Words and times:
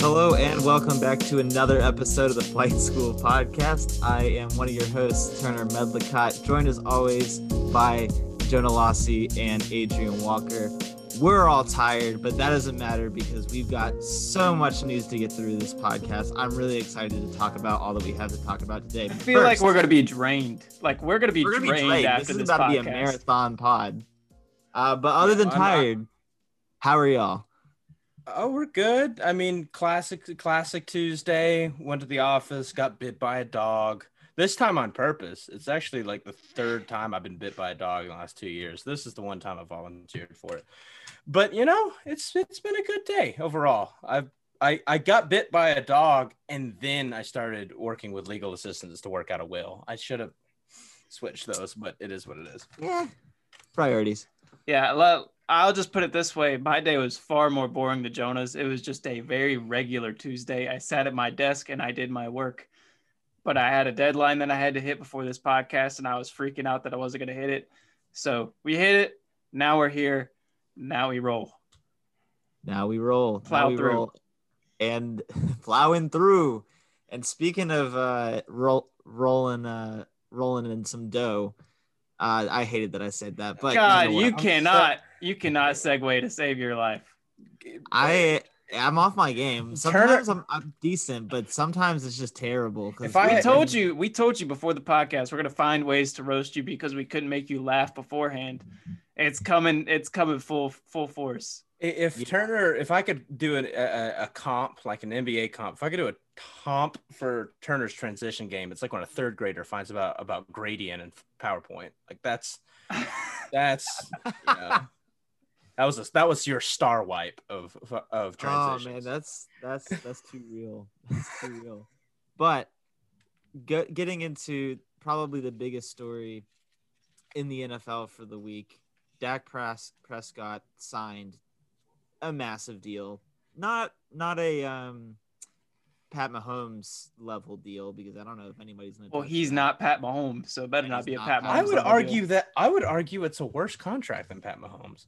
Hello 0.00 0.34
and 0.34 0.64
welcome 0.64 0.98
back 1.00 1.18
to 1.18 1.38
another 1.40 1.80
episode 1.80 2.26
of 2.30 2.34
the 2.36 2.42
Flight 2.42 2.72
School 2.72 3.12
podcast. 3.14 4.02
I 4.02 4.24
am 4.24 4.48
one 4.56 4.68
of 4.68 4.74
your 4.74 4.86
hosts, 4.86 5.40
Turner 5.42 5.64
Medlicott, 5.66 6.44
joined 6.44 6.68
as 6.68 6.78
always 6.86 7.38
by 7.72 8.08
Jonah 8.48 8.68
Lossie 8.70 9.28
and 9.38 9.66
Adrian 9.72 10.20
Walker. 10.22 10.70
We're 11.20 11.48
all 11.48 11.64
tired, 11.64 12.22
but 12.22 12.36
that 12.36 12.50
doesn't 12.50 12.78
matter 12.78 13.10
because 13.10 13.46
we've 13.48 13.68
got 13.70 14.02
so 14.04 14.54
much 14.54 14.84
news 14.84 15.06
to 15.08 15.18
get 15.18 15.32
through 15.32 15.56
this 15.56 15.74
podcast. 15.74 16.32
I'm 16.36 16.54
really 16.54 16.76
excited 16.78 17.32
to 17.32 17.38
talk 17.38 17.56
about 17.56 17.80
all 17.80 17.92
that 17.94 18.04
we 18.04 18.12
have 18.12 18.30
to 18.30 18.44
talk 18.44 18.62
about 18.62 18.88
today. 18.88 19.06
I 19.06 19.14
feel 19.14 19.42
like 19.42 19.60
we're 19.60 19.74
gonna 19.74 19.88
be 19.88 20.02
drained. 20.02 20.64
Like 20.80 21.02
we're 21.02 21.18
be 21.18 21.42
drained, 21.42 21.44
gonna 21.44 21.60
be 21.82 21.86
drained. 21.88 22.06
after 22.06 22.20
This 22.20 22.30
is 22.30 22.36
this, 22.38 22.48
about 22.48 22.60
podcast. 22.70 22.76
to 22.76 22.82
be 22.84 22.88
a 22.88 22.92
marathon 22.92 23.56
pod. 23.56 24.04
Uh, 24.74 24.94
but 24.96 25.12
other 25.14 25.32
Yeah, 25.32 25.38
than 25.38 25.48
I'm 25.50 25.58
not- 25.58 25.74
tired, 25.74 26.06
how 26.78 26.98
are 26.98 27.08
y'all? 27.08 27.46
Oh, 28.34 28.50
we're 28.50 28.66
good. 28.66 29.20
I 29.20 29.32
mean, 29.32 29.68
classic 29.72 30.38
classic 30.38 30.86
Tuesday. 30.86 31.72
Went 31.78 32.02
to 32.02 32.06
the 32.06 32.20
office, 32.20 32.72
got 32.72 32.98
bit 32.98 33.18
by 33.18 33.38
a 33.38 33.44
dog. 33.44 34.04
This 34.36 34.54
time 34.54 34.78
on 34.78 34.92
purpose. 34.92 35.48
It's 35.52 35.68
actually 35.68 36.02
like 36.02 36.24
the 36.24 36.32
third 36.32 36.86
time 36.86 37.14
I've 37.14 37.22
been 37.22 37.38
bit 37.38 37.56
by 37.56 37.70
a 37.70 37.74
dog 37.74 38.04
in 38.04 38.10
the 38.10 38.14
last 38.14 38.38
two 38.38 38.48
years. 38.48 38.82
This 38.82 39.06
is 39.06 39.14
the 39.14 39.22
one 39.22 39.40
time 39.40 39.58
I 39.58 39.64
volunteered 39.64 40.36
for 40.36 40.56
it. 40.56 40.64
But 41.26 41.54
you 41.54 41.64
know, 41.64 41.92
it's 42.04 42.34
it's 42.36 42.60
been 42.60 42.76
a 42.76 42.82
good 42.82 43.04
day 43.04 43.36
overall. 43.40 43.94
I've 44.04 44.30
I, 44.60 44.80
I 44.86 44.98
got 44.98 45.30
bit 45.30 45.50
by 45.50 45.70
a 45.70 45.80
dog 45.80 46.34
and 46.48 46.74
then 46.80 47.12
I 47.12 47.22
started 47.22 47.72
working 47.76 48.12
with 48.12 48.26
legal 48.26 48.52
assistants 48.52 49.00
to 49.02 49.08
work 49.08 49.30
out 49.30 49.40
a 49.40 49.44
will. 49.44 49.84
I 49.86 49.96
should 49.96 50.20
have 50.20 50.32
switched 51.08 51.46
those, 51.46 51.74
but 51.74 51.94
it 52.00 52.10
is 52.10 52.26
what 52.26 52.38
it 52.38 52.48
is. 52.48 52.66
Yeah, 52.80 53.06
priorities. 53.74 54.26
Yeah, 54.66 54.94
well, 54.94 55.32
I'll 55.48 55.72
just 55.72 55.92
put 55.92 56.02
it 56.02 56.12
this 56.12 56.36
way: 56.36 56.56
my 56.56 56.80
day 56.80 56.96
was 56.98 57.16
far 57.16 57.48
more 57.50 57.68
boring 57.68 58.02
than 58.02 58.12
Jonah's. 58.12 58.54
It 58.54 58.64
was 58.64 58.82
just 58.82 59.06
a 59.06 59.20
very 59.20 59.56
regular 59.56 60.12
Tuesday. 60.12 60.68
I 60.68 60.78
sat 60.78 61.06
at 61.06 61.14
my 61.14 61.30
desk 61.30 61.70
and 61.70 61.80
I 61.80 61.92
did 61.92 62.10
my 62.10 62.28
work, 62.28 62.68
but 63.44 63.56
I 63.56 63.70
had 63.70 63.86
a 63.86 63.92
deadline 63.92 64.38
that 64.40 64.50
I 64.50 64.56
had 64.56 64.74
to 64.74 64.80
hit 64.80 64.98
before 64.98 65.24
this 65.24 65.38
podcast, 65.38 65.98
and 65.98 66.06
I 66.06 66.18
was 66.18 66.30
freaking 66.30 66.66
out 66.66 66.84
that 66.84 66.92
I 66.92 66.96
wasn't 66.96 67.24
going 67.24 67.34
to 67.34 67.40
hit 67.40 67.50
it. 67.50 67.70
So 68.12 68.52
we 68.62 68.76
hit 68.76 68.94
it. 68.96 69.20
Now 69.52 69.78
we're 69.78 69.88
here. 69.88 70.30
Now 70.76 71.08
we 71.10 71.18
roll. 71.18 71.52
Now 72.64 72.86
we 72.86 72.98
roll. 72.98 73.40
Plow 73.40 73.60
now 73.62 73.68
we 73.68 73.76
through. 73.76 73.92
roll. 73.92 74.12
And 74.80 75.22
plowing 75.62 76.10
through. 76.10 76.64
And 77.08 77.24
speaking 77.24 77.70
of 77.70 77.96
uh 77.96 78.42
roll, 78.48 78.90
rolling 79.04 79.64
uh 79.64 80.04
rolling 80.30 80.70
in 80.70 80.84
some 80.84 81.08
dough, 81.08 81.54
uh 82.20 82.46
I 82.50 82.64
hated 82.64 82.92
that 82.92 83.02
I 83.02 83.10
said 83.10 83.38
that, 83.38 83.60
but 83.60 83.74
God, 83.74 84.10
know 84.10 84.20
you 84.20 84.26
I'm 84.26 84.32
so- 84.32 84.38
cannot, 84.38 84.98
you 85.20 85.34
cannot 85.36 85.74
segue 85.74 86.20
to 86.20 86.30
save 86.30 86.58
your 86.58 86.76
life. 86.76 87.02
I 87.92 88.42
I'm 88.74 88.98
off 88.98 89.16
my 89.16 89.32
game. 89.32 89.74
Turner- 89.76 89.76
Sometimes 89.76 90.28
I'm, 90.28 90.44
I'm 90.50 90.74
decent, 90.82 91.28
but 91.28 91.50
sometimes 91.50 92.04
it's 92.04 92.18
just 92.18 92.36
terrible. 92.36 92.92
'cause 92.92 93.06
If 93.06 93.16
I- 93.16 93.36
We 93.36 93.40
told 93.42 93.72
you, 93.72 93.94
we 93.94 94.10
told 94.10 94.38
you 94.38 94.46
before 94.46 94.74
the 94.74 94.80
podcast, 94.82 95.32
we're 95.32 95.38
gonna 95.38 95.48
find 95.50 95.84
ways 95.84 96.12
to 96.14 96.22
roast 96.22 96.54
you 96.56 96.62
because 96.62 96.94
we 96.94 97.04
couldn't 97.06 97.28
make 97.30 97.48
you 97.48 97.62
laugh 97.62 97.94
beforehand. 97.94 98.62
It's 99.16 99.40
coming, 99.40 99.86
it's 99.88 100.08
coming 100.10 100.38
full 100.38 100.70
full 100.70 101.08
force. 101.08 101.64
If 101.80 102.18
Yeah. 102.18 102.24
Turner, 102.24 102.74
if 102.74 102.90
I 102.90 103.02
could 103.02 103.24
do 103.38 103.56
an, 103.56 103.64
a, 103.66 104.14
a 104.24 104.26
comp, 104.34 104.84
like 104.84 105.02
an 105.04 105.10
NBA 105.12 105.48
comp, 105.52 105.76
if 105.76 105.82
I 105.82 105.88
could 105.90 105.96
do 105.96 106.08
a 106.08 106.14
comp 106.64 106.98
for 107.12 107.54
Turner's 107.62 107.92
transition 107.94 108.48
game, 108.48 108.70
it's 108.72 108.82
like 108.82 108.92
when 108.92 109.02
a 109.02 109.06
third 109.06 109.36
grader 109.36 109.64
finds 109.64 109.90
about 109.90 110.20
about 110.20 110.50
gradient 110.52 111.00
and 111.02 111.12
PowerPoint. 111.40 111.90
Like 112.10 112.18
that's 112.22 112.58
that's 113.52 113.86
you 114.26 114.32
know, 114.46 114.78
that 115.78 115.84
was 115.84 115.98
a, 115.98 116.12
that 116.12 116.28
was 116.28 116.44
your 116.44 116.60
star 116.60 117.04
wipe 117.04 117.40
of 117.48 117.76
of, 117.90 118.02
of 118.10 118.36
Oh 118.42 118.78
man, 118.80 119.00
that's 119.02 119.46
that's 119.62 119.88
that's 120.00 120.20
too 120.22 120.42
real. 120.50 120.88
That's 121.08 121.40
too 121.40 121.60
real. 121.62 121.88
But 122.36 122.68
get, 123.64 123.94
getting 123.94 124.20
into 124.22 124.78
probably 125.00 125.40
the 125.40 125.52
biggest 125.52 125.88
story 125.90 126.42
in 127.36 127.48
the 127.48 127.68
NFL 127.68 128.10
for 128.10 128.24
the 128.24 128.38
week, 128.38 128.80
Dak 129.20 129.46
Pres- 129.46 129.92
Prescott 130.02 130.62
signed 130.76 131.38
a 132.20 132.32
massive 132.32 132.80
deal. 132.80 133.20
Not 133.56 133.92
not 134.12 134.40
a 134.40 134.64
um 134.64 135.14
Pat 136.10 136.32
Mahomes 136.32 137.10
level 137.20 137.56
deal 137.56 137.92
because 137.92 138.16
I 138.16 138.24
don't 138.24 138.36
know 138.36 138.48
if 138.48 138.60
anybody's 138.60 138.96
gonna. 138.96 139.10
Well, 139.12 139.22
touch 139.22 139.30
he's 139.30 139.50
that. 139.50 139.54
not 139.54 139.78
Pat 139.78 140.02
Mahomes, 140.02 140.48
so 140.48 140.64
it 140.64 140.70
better 140.70 140.86
And 140.86 140.90
not 140.90 141.04
be 141.04 141.14
a 141.14 141.18
Pat 141.20 141.42
Pat 141.42 141.44
Mahomes. 141.44 141.56
I 141.56 141.62
would 141.62 141.78
argue 141.78 142.20
deal. 142.22 142.28
that 142.30 142.48
I 142.56 142.68
would 142.68 142.82
argue 142.82 143.22
it's 143.22 143.38
a 143.38 143.46
worse 143.46 143.76
contract 143.76 144.30
than 144.30 144.40
Pat 144.40 144.60
Mahomes. 144.60 145.06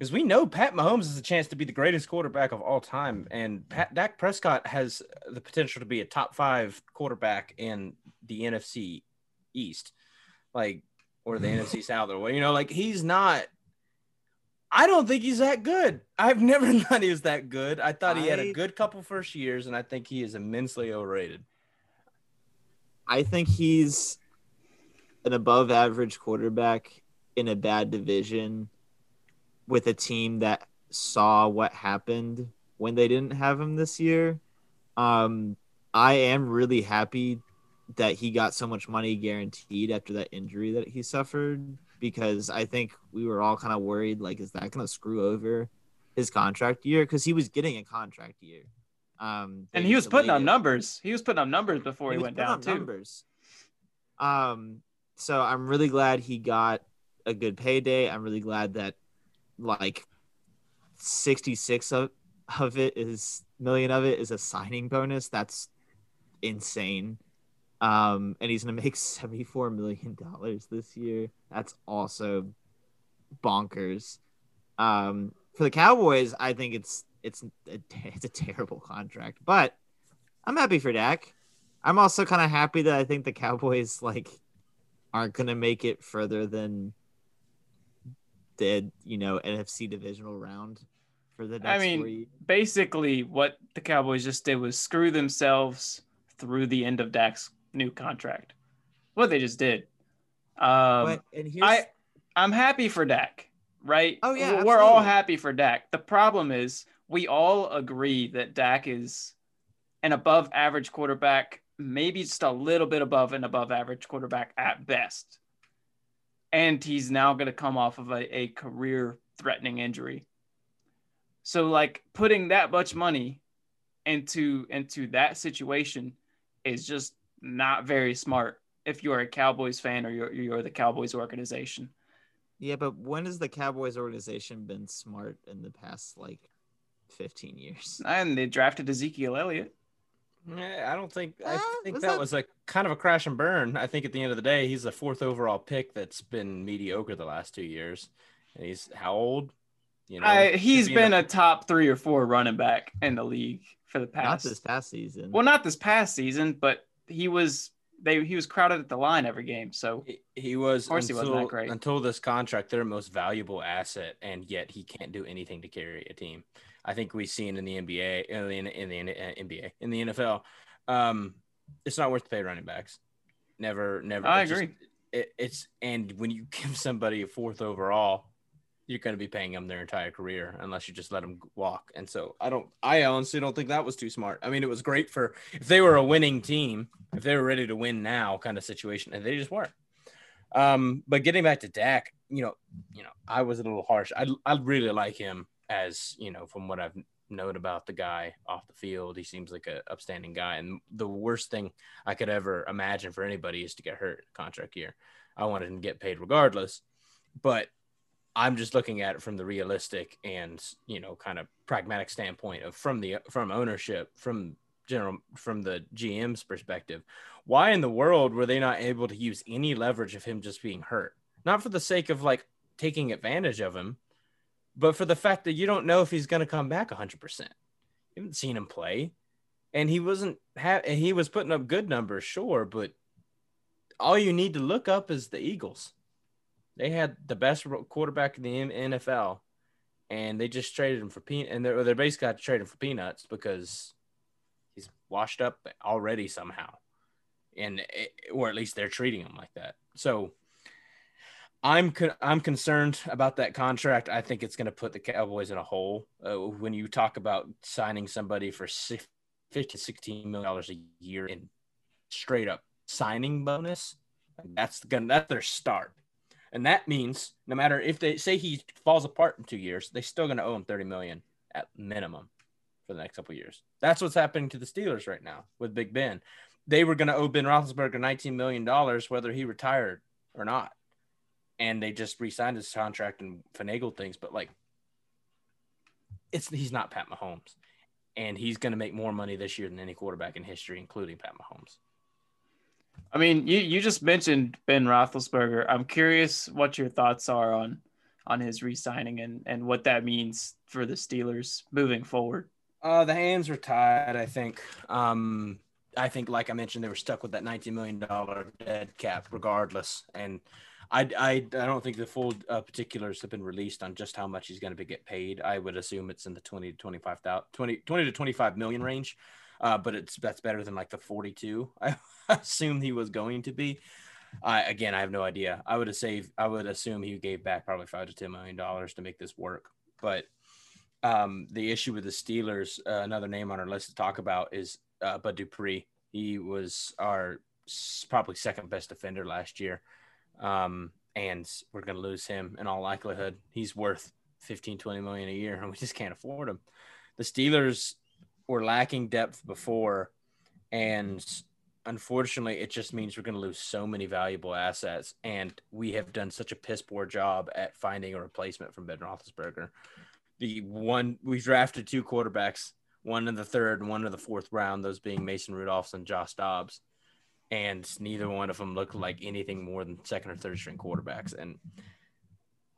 Because 0.00 0.12
we 0.12 0.22
know 0.22 0.46
Pat 0.46 0.72
Mahomes 0.72 1.04
has 1.08 1.18
a 1.18 1.22
chance 1.22 1.48
to 1.48 1.56
be 1.56 1.66
the 1.66 1.72
greatest 1.72 2.08
quarterback 2.08 2.52
of 2.52 2.62
all 2.62 2.80
time, 2.80 3.28
and 3.30 3.68
Pat 3.68 3.92
Dak 3.92 4.16
Prescott 4.16 4.66
has 4.66 5.02
the 5.30 5.42
potential 5.42 5.80
to 5.80 5.84
be 5.84 6.00
a 6.00 6.06
top 6.06 6.34
five 6.34 6.80
quarterback 6.94 7.52
in 7.58 7.92
the 8.26 8.40
NFC 8.44 9.02
East, 9.52 9.92
like 10.54 10.82
or 11.26 11.38
the 11.38 11.48
NFC 11.48 11.84
South, 11.84 12.08
or 12.08 12.18
what 12.18 12.32
you 12.32 12.40
know, 12.40 12.52
like 12.52 12.70
he's 12.70 13.04
not. 13.04 13.44
I 14.72 14.86
don't 14.86 15.06
think 15.06 15.22
he's 15.22 15.40
that 15.40 15.64
good. 15.64 16.00
I've 16.18 16.40
never 16.42 16.72
thought 16.78 17.02
he 17.02 17.10
was 17.10 17.20
that 17.22 17.50
good. 17.50 17.78
I 17.78 17.92
thought 17.92 18.16
he 18.16 18.26
had 18.26 18.38
a 18.38 18.54
good 18.54 18.74
couple 18.74 19.02
first 19.02 19.34
years, 19.34 19.66
and 19.66 19.76
I 19.76 19.82
think 19.82 20.06
he 20.06 20.22
is 20.22 20.34
immensely 20.34 20.94
overrated. 20.94 21.44
I 23.06 23.22
think 23.22 23.48
he's 23.48 24.16
an 25.26 25.34
above 25.34 25.70
average 25.70 26.18
quarterback 26.18 27.02
in 27.36 27.48
a 27.48 27.54
bad 27.54 27.90
division 27.90 28.70
with 29.70 29.86
a 29.86 29.94
team 29.94 30.40
that 30.40 30.66
saw 30.90 31.48
what 31.48 31.72
happened 31.72 32.48
when 32.76 32.94
they 32.94 33.08
didn't 33.08 33.32
have 33.32 33.60
him 33.60 33.76
this 33.76 34.00
year. 34.00 34.40
Um, 34.96 35.56
I 35.94 36.14
am 36.14 36.48
really 36.48 36.82
happy 36.82 37.40
that 37.96 38.14
he 38.14 38.30
got 38.30 38.54
so 38.54 38.66
much 38.66 38.88
money 38.88 39.16
guaranteed 39.16 39.90
after 39.90 40.12
that 40.14 40.28
injury 40.32 40.72
that 40.72 40.88
he 40.88 41.02
suffered 41.02 41.76
because 41.98 42.50
I 42.50 42.64
think 42.64 42.92
we 43.12 43.26
were 43.26 43.42
all 43.42 43.56
kind 43.56 43.72
of 43.72 43.82
worried 43.82 44.20
like, 44.20 44.40
is 44.40 44.52
that 44.52 44.70
going 44.70 44.84
to 44.84 44.88
screw 44.88 45.28
over 45.28 45.68
his 46.16 46.30
contract 46.30 46.84
year? 46.84 47.02
Because 47.02 47.24
he 47.24 47.32
was 47.32 47.48
getting 47.48 47.76
a 47.76 47.84
contract 47.84 48.42
year. 48.42 48.62
Um, 49.18 49.68
and 49.74 49.84
he 49.84 49.94
was 49.94 50.06
putting 50.06 50.30
up 50.30 50.40
numbers. 50.40 50.98
He 51.02 51.12
was 51.12 51.20
putting 51.20 51.38
up 51.38 51.48
numbers 51.48 51.80
before 51.80 52.12
he, 52.12 52.18
was 52.18 52.24
went 52.24 52.36
down 52.36 52.60
too. 52.62 52.74
Numbers. 52.74 53.24
Um, 54.18 54.80
so 55.16 55.40
I'm 55.40 55.66
really 55.66 55.88
glad 55.88 56.20
he 56.20 56.38
got 56.38 56.82
a 57.26 57.34
good 57.34 57.58
payday. 57.58 58.08
I'm 58.08 58.22
really 58.22 58.40
glad 58.40 58.74
that 58.74 58.94
like 59.60 60.04
66 60.96 61.92
of, 61.92 62.10
of 62.58 62.78
it 62.78 62.96
is 62.96 63.44
million 63.58 63.90
of 63.90 64.04
it 64.04 64.18
is 64.18 64.30
a 64.30 64.38
signing 64.38 64.88
bonus. 64.88 65.28
That's 65.28 65.68
insane. 66.42 67.18
Um, 67.80 68.36
and 68.40 68.50
he's 68.50 68.64
gonna 68.64 68.80
make 68.82 68.96
74 68.96 69.70
million 69.70 70.14
dollars 70.14 70.66
this 70.70 70.96
year. 70.96 71.28
That's 71.50 71.74
also 71.86 72.46
bonkers. 73.42 74.18
Um, 74.78 75.32
for 75.54 75.64
the 75.64 75.70
Cowboys, 75.70 76.34
I 76.38 76.52
think 76.52 76.74
it's 76.74 77.04
it's 77.22 77.42
a, 77.42 77.80
it's 78.04 78.24
a 78.24 78.28
terrible 78.28 78.80
contract, 78.80 79.38
but 79.44 79.76
I'm 80.44 80.56
happy 80.56 80.78
for 80.78 80.92
Dak. 80.92 81.34
I'm 81.82 81.98
also 81.98 82.24
kind 82.24 82.42
of 82.42 82.50
happy 82.50 82.82
that 82.82 82.94
I 82.94 83.04
think 83.04 83.24
the 83.24 83.32
Cowboys 83.32 84.02
like 84.02 84.28
aren't 85.12 85.34
gonna 85.34 85.54
make 85.54 85.84
it 85.84 86.04
further 86.04 86.46
than 86.46 86.92
the 88.60 88.92
you 89.02 89.18
know 89.18 89.40
NFC 89.44 89.90
divisional 89.90 90.38
round 90.38 90.80
for 91.36 91.48
the 91.48 91.60
I 91.64 91.78
mean. 91.78 92.26
Basically, 92.46 93.24
what 93.24 93.56
the 93.74 93.80
Cowboys 93.80 94.22
just 94.22 94.44
did 94.44 94.56
was 94.56 94.78
screw 94.78 95.10
themselves 95.10 96.02
through 96.38 96.68
the 96.68 96.84
end 96.84 97.00
of 97.00 97.10
Dak's 97.10 97.50
new 97.72 97.90
contract. 97.90 98.52
What 99.14 99.30
they 99.30 99.40
just 99.40 99.58
did. 99.58 99.88
Um, 100.56 101.06
but 101.06 101.22
and 101.32 101.48
here's 101.48 101.64
I 101.64 101.86
I'm 102.36 102.52
happy 102.52 102.88
for 102.88 103.04
Dak, 103.04 103.50
right? 103.84 104.18
Oh, 104.22 104.34
yeah, 104.34 104.62
we're 104.62 104.78
all 104.78 105.00
happy 105.00 105.36
for 105.36 105.52
Dak. 105.52 105.90
The 105.90 105.98
problem 105.98 106.52
is 106.52 106.84
we 107.08 107.26
all 107.26 107.70
agree 107.70 108.28
that 108.28 108.54
Dak 108.54 108.86
is 108.86 109.34
an 110.02 110.12
above 110.12 110.48
average 110.52 110.92
quarterback, 110.92 111.62
maybe 111.78 112.22
just 112.22 112.42
a 112.42 112.52
little 112.52 112.86
bit 112.86 113.02
above 113.02 113.32
an 113.32 113.42
above 113.42 113.72
average 113.72 114.06
quarterback 114.06 114.52
at 114.56 114.86
best. 114.86 115.39
And 116.52 116.82
he's 116.82 117.10
now 117.10 117.34
going 117.34 117.46
to 117.46 117.52
come 117.52 117.76
off 117.76 117.98
of 117.98 118.10
a, 118.10 118.36
a 118.36 118.48
career 118.48 119.18
threatening 119.38 119.78
injury. 119.78 120.26
So 121.42 121.68
like 121.68 122.02
putting 122.12 122.48
that 122.48 122.70
much 122.70 122.94
money 122.94 123.40
into 124.06 124.66
into 124.70 125.06
that 125.08 125.36
situation 125.36 126.12
is 126.64 126.86
just 126.86 127.14
not 127.40 127.84
very 127.84 128.14
smart 128.14 128.60
if 128.84 129.02
you're 129.02 129.20
a 129.20 129.26
Cowboys 129.26 129.78
fan 129.80 130.06
or 130.06 130.10
you're, 130.10 130.32
you're 130.32 130.62
the 130.62 130.70
Cowboys 130.70 131.14
organization. 131.14 131.90
yeah, 132.58 132.76
but 132.76 132.96
when 132.96 133.26
has 133.26 133.38
the 133.38 133.48
Cowboys 133.48 133.96
organization 133.96 134.64
been 134.64 134.88
smart 134.88 135.38
in 135.46 135.62
the 135.62 135.70
past 135.70 136.18
like 136.18 136.40
15 137.08 137.58
years? 137.58 138.00
And 138.04 138.36
they 138.36 138.46
drafted 138.46 138.88
Ezekiel 138.88 139.36
Elliott. 139.36 139.74
I 140.56 140.94
don't 140.94 141.12
think 141.12 141.34
I 141.46 141.58
think 141.84 141.94
was 141.94 142.02
that, 142.02 142.10
that- 142.12 142.18
was 142.20 142.32
a 142.34 142.44
kind 142.66 142.86
of 142.86 142.92
a 142.92 142.96
crash 142.96 143.26
and 143.26 143.36
burn. 143.36 143.76
I 143.76 143.86
think 143.86 144.04
at 144.04 144.12
the 144.12 144.22
end 144.22 144.30
of 144.30 144.36
the 144.36 144.42
day, 144.42 144.68
he's 144.68 144.82
the 144.84 144.92
fourth 144.92 145.22
overall 145.22 145.58
pick 145.58 145.92
that's 145.94 146.22
been 146.22 146.64
mediocre 146.64 147.14
the 147.14 147.24
last 147.24 147.54
two 147.54 147.62
years, 147.64 148.08
and 148.56 148.64
he's 148.64 148.88
how 148.94 149.12
old? 149.14 149.52
You 150.08 150.20
know, 150.20 150.26
I, 150.26 150.50
should 150.52 150.60
he's 150.60 150.86
be 150.88 150.94
in 150.94 150.98
been 150.98 151.10
the- 151.12 151.18
a 151.20 151.22
top 151.22 151.68
three 151.68 151.88
or 151.88 151.96
four 151.96 152.26
running 152.26 152.56
back 152.56 152.92
in 153.00 153.14
the 153.14 153.24
league 153.24 153.62
for 153.86 153.98
the 154.00 154.06
Not 154.06 154.12
past. 154.14 154.44
this 154.44 154.60
past 154.60 154.90
season. 154.90 155.30
Well, 155.30 155.44
not 155.44 155.62
this 155.62 155.76
past 155.76 156.14
season, 156.16 156.54
but 156.54 156.84
he 157.06 157.28
was 157.28 157.70
they 158.02 158.24
he 158.24 158.34
was 158.34 158.46
crowded 158.46 158.80
at 158.80 158.88
the 158.88 158.96
line 158.96 159.26
every 159.26 159.44
game. 159.44 159.72
So 159.72 160.04
He- 160.06 160.20
He 160.34 160.56
was 160.56 160.88
course 160.88 161.06
he 161.06 161.12
wasn't 161.12 161.36
that 161.36 161.48
great. 161.48 161.70
until 161.70 162.00
this 162.00 162.18
contract 162.18 162.70
their 162.70 162.84
most 162.84 163.12
valuable 163.12 163.62
asset, 163.62 164.16
and 164.22 164.44
yet 164.50 164.70
he 164.70 164.84
can't 164.84 165.12
do 165.12 165.24
anything 165.26 165.62
to 165.62 165.68
carry 165.68 166.06
a 166.08 166.14
team. 166.14 166.42
I 166.84 166.94
think 166.94 167.14
we've 167.14 167.28
seen 167.28 167.56
in 167.56 167.64
the 167.64 167.80
NBA, 167.80 168.24
in 168.26 168.48
the, 168.48 168.58
in 168.58 168.88
the 168.88 169.00
uh, 169.00 169.44
NBA, 169.44 169.70
in 169.80 169.90
the 169.90 170.04
NFL, 170.06 170.42
um, 170.88 171.34
it's 171.84 171.98
not 171.98 172.10
worth 172.10 172.24
to 172.24 172.30
pay 172.30 172.42
running 172.42 172.64
backs. 172.64 172.98
Never, 173.58 174.02
never. 174.02 174.26
I 174.26 174.42
it 174.42 174.46
just- 174.46 174.62
agree. 174.62 174.74
it, 175.12 175.32
it's 175.38 175.68
and 175.82 176.12
when 176.16 176.30
you 176.30 176.46
give 176.50 176.76
somebody 176.76 177.22
a 177.22 177.26
fourth 177.26 177.60
overall, 177.62 178.24
you're 178.86 178.98
going 178.98 179.14
to 179.14 179.18
be 179.18 179.28
paying 179.28 179.52
them 179.52 179.68
their 179.68 179.80
entire 179.82 180.10
career 180.10 180.56
unless 180.58 180.88
you 180.88 180.94
just 180.94 181.12
let 181.12 181.20
them 181.20 181.38
walk. 181.54 181.92
And 181.94 182.10
so 182.10 182.34
I 182.40 182.50
don't, 182.50 182.66
I 182.82 183.04
honestly 183.04 183.38
don't 183.38 183.54
think 183.54 183.68
that 183.68 183.84
was 183.84 183.94
too 183.94 184.10
smart. 184.10 184.40
I 184.42 184.50
mean, 184.50 184.64
it 184.64 184.68
was 184.68 184.82
great 184.82 185.10
for 185.10 185.34
if 185.52 185.68
they 185.68 185.80
were 185.80 185.94
a 185.94 186.02
winning 186.02 186.40
team, 186.40 186.88
if 187.14 187.22
they 187.22 187.36
were 187.36 187.42
ready 187.44 187.68
to 187.68 187.76
win 187.76 188.02
now, 188.02 188.36
kind 188.38 188.58
of 188.58 188.64
situation, 188.64 189.14
and 189.14 189.24
they 189.24 189.36
just 189.36 189.50
weren't. 189.50 189.70
Um, 190.52 191.04
but 191.06 191.22
getting 191.22 191.44
back 191.44 191.60
to 191.60 191.68
Dak, 191.68 192.12
you 192.30 192.42
know, 192.42 192.56
you 192.92 193.04
know, 193.04 193.10
I 193.28 193.42
was 193.42 193.60
a 193.60 193.62
little 193.62 193.84
harsh. 193.86 194.10
I 194.16 194.26
I 194.44 194.56
really 194.56 194.90
like 194.90 195.14
him 195.16 195.46
as 195.70 196.16
you 196.18 196.30
know 196.30 196.44
from 196.44 196.68
what 196.68 196.80
I've 196.80 196.96
known 197.30 197.56
about 197.56 197.86
the 197.86 197.92
guy 197.92 198.34
off 198.46 198.66
the 198.66 198.74
field. 198.74 199.16
He 199.16 199.22
seems 199.22 199.52
like 199.52 199.66
a 199.68 199.80
upstanding 199.90 200.34
guy, 200.34 200.56
and 200.56 200.80
the 200.90 201.08
worst 201.08 201.50
thing 201.50 201.70
I 202.04 202.14
could 202.14 202.28
ever 202.28 202.66
imagine 202.68 203.12
for 203.12 203.22
anybody 203.24 203.62
is 203.62 203.74
to 203.74 203.82
get 203.82 203.94
hurt 203.94 204.26
contract 204.34 204.76
year. 204.76 204.94
I 205.36 205.46
wanted 205.46 205.68
him 205.68 205.76
to 205.76 205.88
get 205.88 206.00
paid 206.00 206.20
regardless, 206.20 206.82
but 207.40 207.68
I'm 208.34 208.56
just 208.56 208.74
looking 208.74 209.00
at 209.00 209.16
it 209.16 209.22
from 209.22 209.36
the 209.36 209.44
realistic 209.44 210.18
and 210.24 210.62
you 210.86 211.00
know 211.00 211.14
kind 211.16 211.38
of 211.38 211.46
pragmatic 211.66 212.10
standpoint 212.10 212.64
of 212.64 212.74
from 212.74 213.00
the 213.00 213.18
from 213.30 213.50
ownership 213.50 214.10
from 214.16 214.56
general 214.86 215.18
from 215.36 215.62
the 215.62 215.84
GM's 215.94 216.42
perspective. 216.42 217.02
Why 217.46 217.70
in 217.70 217.80
the 217.80 217.90
world 217.90 218.34
were 218.34 218.46
they 218.46 218.60
not 218.60 218.80
able 218.80 219.08
to 219.08 219.16
use 219.16 219.42
any 219.46 219.74
leverage 219.74 220.14
of 220.14 220.24
him 220.24 220.42
just 220.42 220.62
being 220.62 220.82
hurt? 220.82 221.14
Not 221.44 221.62
for 221.62 221.68
the 221.68 221.80
sake 221.80 222.10
of 222.10 222.22
like 222.22 222.44
taking 222.76 223.12
advantage 223.12 223.60
of 223.60 223.74
him, 223.74 223.96
but 224.80 224.96
for 224.96 225.04
the 225.04 225.14
fact 225.14 225.44
that 225.44 225.52
you 225.52 225.66
don't 225.66 225.84
know 225.84 226.00
if 226.00 226.10
he's 226.10 226.26
going 226.26 226.40
to 226.40 226.46
come 226.46 226.70
back 226.70 226.90
100%. 226.90 227.40
You 227.40 227.46
haven't 228.16 228.36
seen 228.36 228.56
him 228.56 228.66
play. 228.66 229.12
And 229.74 229.90
he 229.90 230.00
wasn't 230.00 230.38
ha- 230.58 230.80
he 230.84 231.12
was 231.12 231.28
putting 231.28 231.52
up 231.52 231.68
good 231.68 231.88
numbers, 231.88 232.24
sure, 232.24 232.64
but 232.64 232.92
all 234.00 234.18
you 234.18 234.32
need 234.32 234.54
to 234.54 234.58
look 234.58 234.88
up 234.88 235.10
is 235.10 235.28
the 235.28 235.38
Eagles. 235.38 235.92
They 236.76 236.90
had 236.90 237.16
the 237.24 237.36
best 237.36 237.66
quarterback 237.88 238.36
in 238.38 238.42
the 238.42 238.48
NFL, 238.48 239.40
and 240.08 240.40
they 240.40 240.48
just 240.48 240.74
traded 240.74 241.02
him 241.02 241.10
for 241.10 241.20
peanuts. 241.20 241.54
And 241.54 241.64
they're, 241.64 241.84
they're 241.84 241.94
basically 241.94 242.26
got 242.28 242.38
to 242.38 242.42
trade 242.42 242.62
him 242.62 242.66
for 242.66 242.78
peanuts 242.78 243.26
because 243.28 243.94
he's 244.74 244.88
washed 245.08 245.40
up 245.40 245.58
already 245.84 246.26
somehow, 246.26 246.74
and 247.56 247.80
it, 247.80 248.12
or 248.32 248.48
at 248.48 248.56
least 248.56 248.74
they're 248.74 248.88
treating 248.88 249.20
him 249.20 249.34
like 249.36 249.52
that. 249.54 249.74
So 249.94 250.32
I'm 251.62 251.90
con- 251.90 252.14
I'm 252.22 252.40
concerned 252.40 252.98
about 253.06 253.36
that 253.36 253.52
contract. 253.54 254.08
I 254.08 254.22
think 254.22 254.42
it's 254.42 254.56
going 254.56 254.66
to 254.66 254.72
put 254.72 254.92
the 254.92 254.98
Cowboys 254.98 255.50
in 255.50 255.58
a 255.58 255.62
hole. 255.62 256.06
Uh, 256.24 256.38
when 256.38 256.72
you 256.72 256.88
talk 256.88 257.16
about 257.16 257.48
signing 257.62 258.08
somebody 258.08 258.50
for 258.50 258.66
si- 258.66 259.00
50 259.52 259.76
16 259.78 260.30
million 260.30 260.44
dollars 260.44 260.70
a 260.70 260.78
year 261.00 261.26
in 261.26 261.48
straight 262.08 262.48
up 262.48 262.62
signing 262.86 263.44
bonus, 263.44 263.96
that's 264.54 264.82
gonna 264.84 265.06
that's 265.08 265.28
their 265.28 265.42
start. 265.42 265.92
And 266.52 266.66
that 266.66 266.88
means 266.88 267.34
no 267.46 267.54
matter 267.54 267.80
if 267.80 267.98
they 267.98 268.16
say 268.16 268.36
he 268.36 268.62
falls 268.84 269.04
apart 269.04 269.36
in 269.38 269.44
two 269.44 269.58
years, 269.58 269.90
they're 269.90 270.02
still 270.02 270.28
gonna 270.28 270.44
owe 270.44 270.54
him 270.54 270.64
30 270.64 270.84
million 270.84 271.22
at 271.54 271.68
minimum 271.76 272.28
for 272.86 272.94
the 272.94 273.02
next 273.02 273.16
couple 273.16 273.34
years. 273.34 273.62
That's 273.80 274.00
what's 274.00 274.14
happening 274.14 274.48
to 274.50 274.58
the 274.58 274.66
Steelers 274.66 275.06
right 275.06 275.22
now 275.22 275.44
with 275.58 275.74
Big 275.74 275.92
Ben. 275.92 276.22
They 276.66 276.84
were 276.84 276.94
gonna 276.94 277.16
owe 277.16 277.28
Ben 277.28 277.44
Roethlisberger 277.44 278.00
19 278.00 278.34
million 278.36 278.64
dollars 278.64 279.10
whether 279.10 279.30
he 279.30 279.44
retired 279.44 280.00
or 280.32 280.44
not. 280.46 280.72
And 281.60 281.80
they 281.80 281.92
just 281.92 282.18
re-signed 282.18 282.56
his 282.56 282.72
contract 282.72 283.20
and 283.20 283.44
finagled 283.54 283.96
things, 283.96 284.16
but 284.16 284.34
like 284.34 284.50
it's 286.32 286.48
he's 286.48 286.72
not 286.72 286.90
Pat 286.90 287.06
Mahomes. 287.08 287.54
And 288.16 288.36
he's 288.36 288.56
gonna 288.56 288.76
make 288.76 288.92
more 288.92 289.12
money 289.12 289.36
this 289.36 289.58
year 289.58 289.68
than 289.68 289.78
any 289.78 289.94
quarterback 289.94 290.36
in 290.36 290.42
history, 290.42 290.80
including 290.80 291.18
Pat 291.18 291.34
Mahomes. 291.34 291.76
I 293.12 293.18
mean, 293.18 293.46
you 293.46 293.58
you 293.58 293.80
just 293.80 294.02
mentioned 294.02 294.56
Ben 294.66 294.84
Roethlisberger. 294.86 295.66
I'm 295.68 295.84
curious 295.84 296.48
what 296.48 296.78
your 296.78 296.88
thoughts 296.88 297.28
are 297.28 297.54
on 297.54 297.78
on 298.26 298.40
his 298.40 298.62
re-signing 298.62 299.20
and 299.20 299.42
and 299.46 299.66
what 299.66 299.84
that 299.84 300.04
means 300.04 300.54
for 300.66 300.86
the 300.86 300.94
Steelers 300.94 301.62
moving 301.70 302.04
forward. 302.04 302.48
Uh, 302.82 303.04
the 303.04 303.14
hands 303.14 303.48
were 303.48 303.56
tied. 303.56 304.16
I 304.16 304.26
think. 304.26 304.60
Um, 304.88 305.60
I 305.96 306.08
think, 306.08 306.28
like 306.28 306.50
I 306.50 306.52
mentioned, 306.52 306.84
they 306.84 306.88
were 306.88 306.94
stuck 306.94 307.22
with 307.22 307.32
that 307.32 307.44
nineteen 307.44 307.74
million 307.74 307.98
dollar 307.98 308.52
dead 308.64 308.96
cap, 308.96 309.28
regardless. 309.30 310.04
And 310.14 310.40
I, 310.92 311.08
I, 311.16 311.30
I 311.30 311.66
don't 311.66 311.82
think 311.82 311.96
the 311.96 312.06
full 312.06 312.34
uh, 312.48 312.60
particulars 312.62 313.20
have 313.22 313.30
been 313.30 313.42
released 313.42 313.82
on 313.82 313.94
just 313.94 314.16
how 314.16 314.26
much 314.26 314.48
he's 314.48 314.58
going 314.58 314.76
to 314.76 314.84
get 314.84 315.06
paid. 315.06 315.40
I 315.40 315.58
would 315.58 315.76
assume 315.76 316.10
it's 316.10 316.26
in 316.26 316.34
the 316.34 316.40
twenty 316.40 316.72
to 316.72 316.78
25, 316.78 317.18
20, 317.52 317.76
20 317.76 318.04
to 318.04 318.12
twenty 318.12 318.32
five 318.32 318.56
million 318.56 318.82
range. 318.82 319.16
Uh, 319.60 319.78
but 319.78 319.94
it's 319.94 320.16
that's 320.16 320.40
better 320.40 320.64
than 320.64 320.74
like 320.74 320.90
the 320.90 320.98
forty 320.98 321.32
two. 321.32 321.70
I 321.80 321.96
assumed 322.28 322.82
he 322.82 322.92
was 322.92 323.10
going 323.10 323.42
to 323.42 323.52
be. 323.52 323.78
I 324.42 324.62
again, 324.62 324.94
I 324.94 325.00
have 325.00 325.10
no 325.10 325.22
idea. 325.22 325.62
I 325.66 325.76
would 325.76 325.86
have 325.86 325.96
saved. 325.96 326.32
I 326.36 326.46
would 326.48 326.66
assume 326.66 327.02
he 327.02 327.18
gave 327.18 327.44
back 327.44 327.66
probably 327.66 327.86
five 327.86 328.08
to 328.08 328.14
ten 328.14 328.32
million 328.32 328.56
dollars 328.56 328.94
to 328.94 329.02
make 329.02 329.18
this 329.18 329.36
work. 329.36 329.66
But 330.02 330.24
um, 331.02 331.46
the 331.50 331.70
issue 331.70 331.92
with 331.92 332.04
the 332.04 332.10
Steelers, 332.10 332.78
uh, 332.86 333.02
another 333.02 333.28
name 333.28 333.50
on 333.50 333.60
our 333.60 333.66
list 333.66 333.88
to 333.90 333.94
talk 333.94 334.18
about 334.18 334.48
is 334.52 334.78
uh, 335.02 335.18
Bud 335.18 335.36
Dupree. 335.36 335.86
He 336.12 336.38
was 336.38 336.94
our 336.98 337.40
probably 338.08 338.34
second 338.34 338.70
best 338.70 338.88
defender 338.88 339.24
last 339.24 339.60
year. 339.60 339.82
Um, 340.40 340.90
and 341.14 341.48
we're 341.72 341.82
going 341.82 341.96
to 341.96 342.02
lose 342.02 342.26
him 342.26 342.56
in 342.58 342.66
all 342.66 342.80
likelihood. 342.80 343.36
He's 343.52 343.76
worth 343.76 344.12
15, 344.40 344.78
20 344.78 345.00
million 345.00 345.28
a 345.28 345.32
year, 345.32 345.54
and 345.60 345.70
we 345.70 345.76
just 345.76 345.94
can't 345.94 346.12
afford 346.12 346.48
him. 346.48 346.60
The 347.18 347.24
Steelers 347.24 347.94
were 348.48 348.64
lacking 348.64 349.08
depth 349.08 349.46
before, 349.46 350.10
and 350.72 351.24
unfortunately, 351.84 352.58
it 352.58 352.70
just 352.70 352.94
means 352.94 353.16
we're 353.16 353.22
going 353.22 353.34
to 353.34 353.40
lose 353.40 353.58
so 353.58 353.86
many 353.86 354.06
valuable 354.06 354.54
assets. 354.54 355.14
And 355.22 355.52
we 355.70 355.92
have 355.92 356.12
done 356.12 356.30
such 356.30 356.52
a 356.52 356.56
piss 356.56 356.82
poor 356.82 357.06
job 357.06 357.50
at 357.54 357.76
finding 357.76 358.14
a 358.14 358.20
replacement 358.20 358.74
from 358.74 358.86
Ben 358.86 358.98
Roethlisberger 358.98 359.68
the 360.40 360.62
one 360.62 361.18
we 361.22 361.38
drafted 361.38 361.86
two 361.86 362.02
quarterbacks, 362.02 362.72
one 363.02 363.28
in 363.28 363.34
the 363.34 363.44
third 363.44 363.80
and 363.80 363.88
one 363.88 364.04
in 364.04 364.10
the 364.10 364.18
fourth 364.18 364.48
round, 364.50 364.84
those 364.84 364.98
being 364.98 365.24
Mason 365.24 365.54
Rudolph 365.54 365.94
and 365.94 366.06
Josh 366.06 366.34
Dobbs. 366.34 366.80
And 367.50 367.88
neither 368.00 368.28
one 368.28 368.50
of 368.50 368.58
them 368.58 368.74
looked 368.74 368.94
like 368.94 369.18
anything 369.22 369.64
more 369.64 369.84
than 369.84 370.04
second 370.04 370.30
or 370.30 370.36
third 370.36 370.58
string 370.58 370.78
quarterbacks. 370.78 371.34
And 371.36 371.58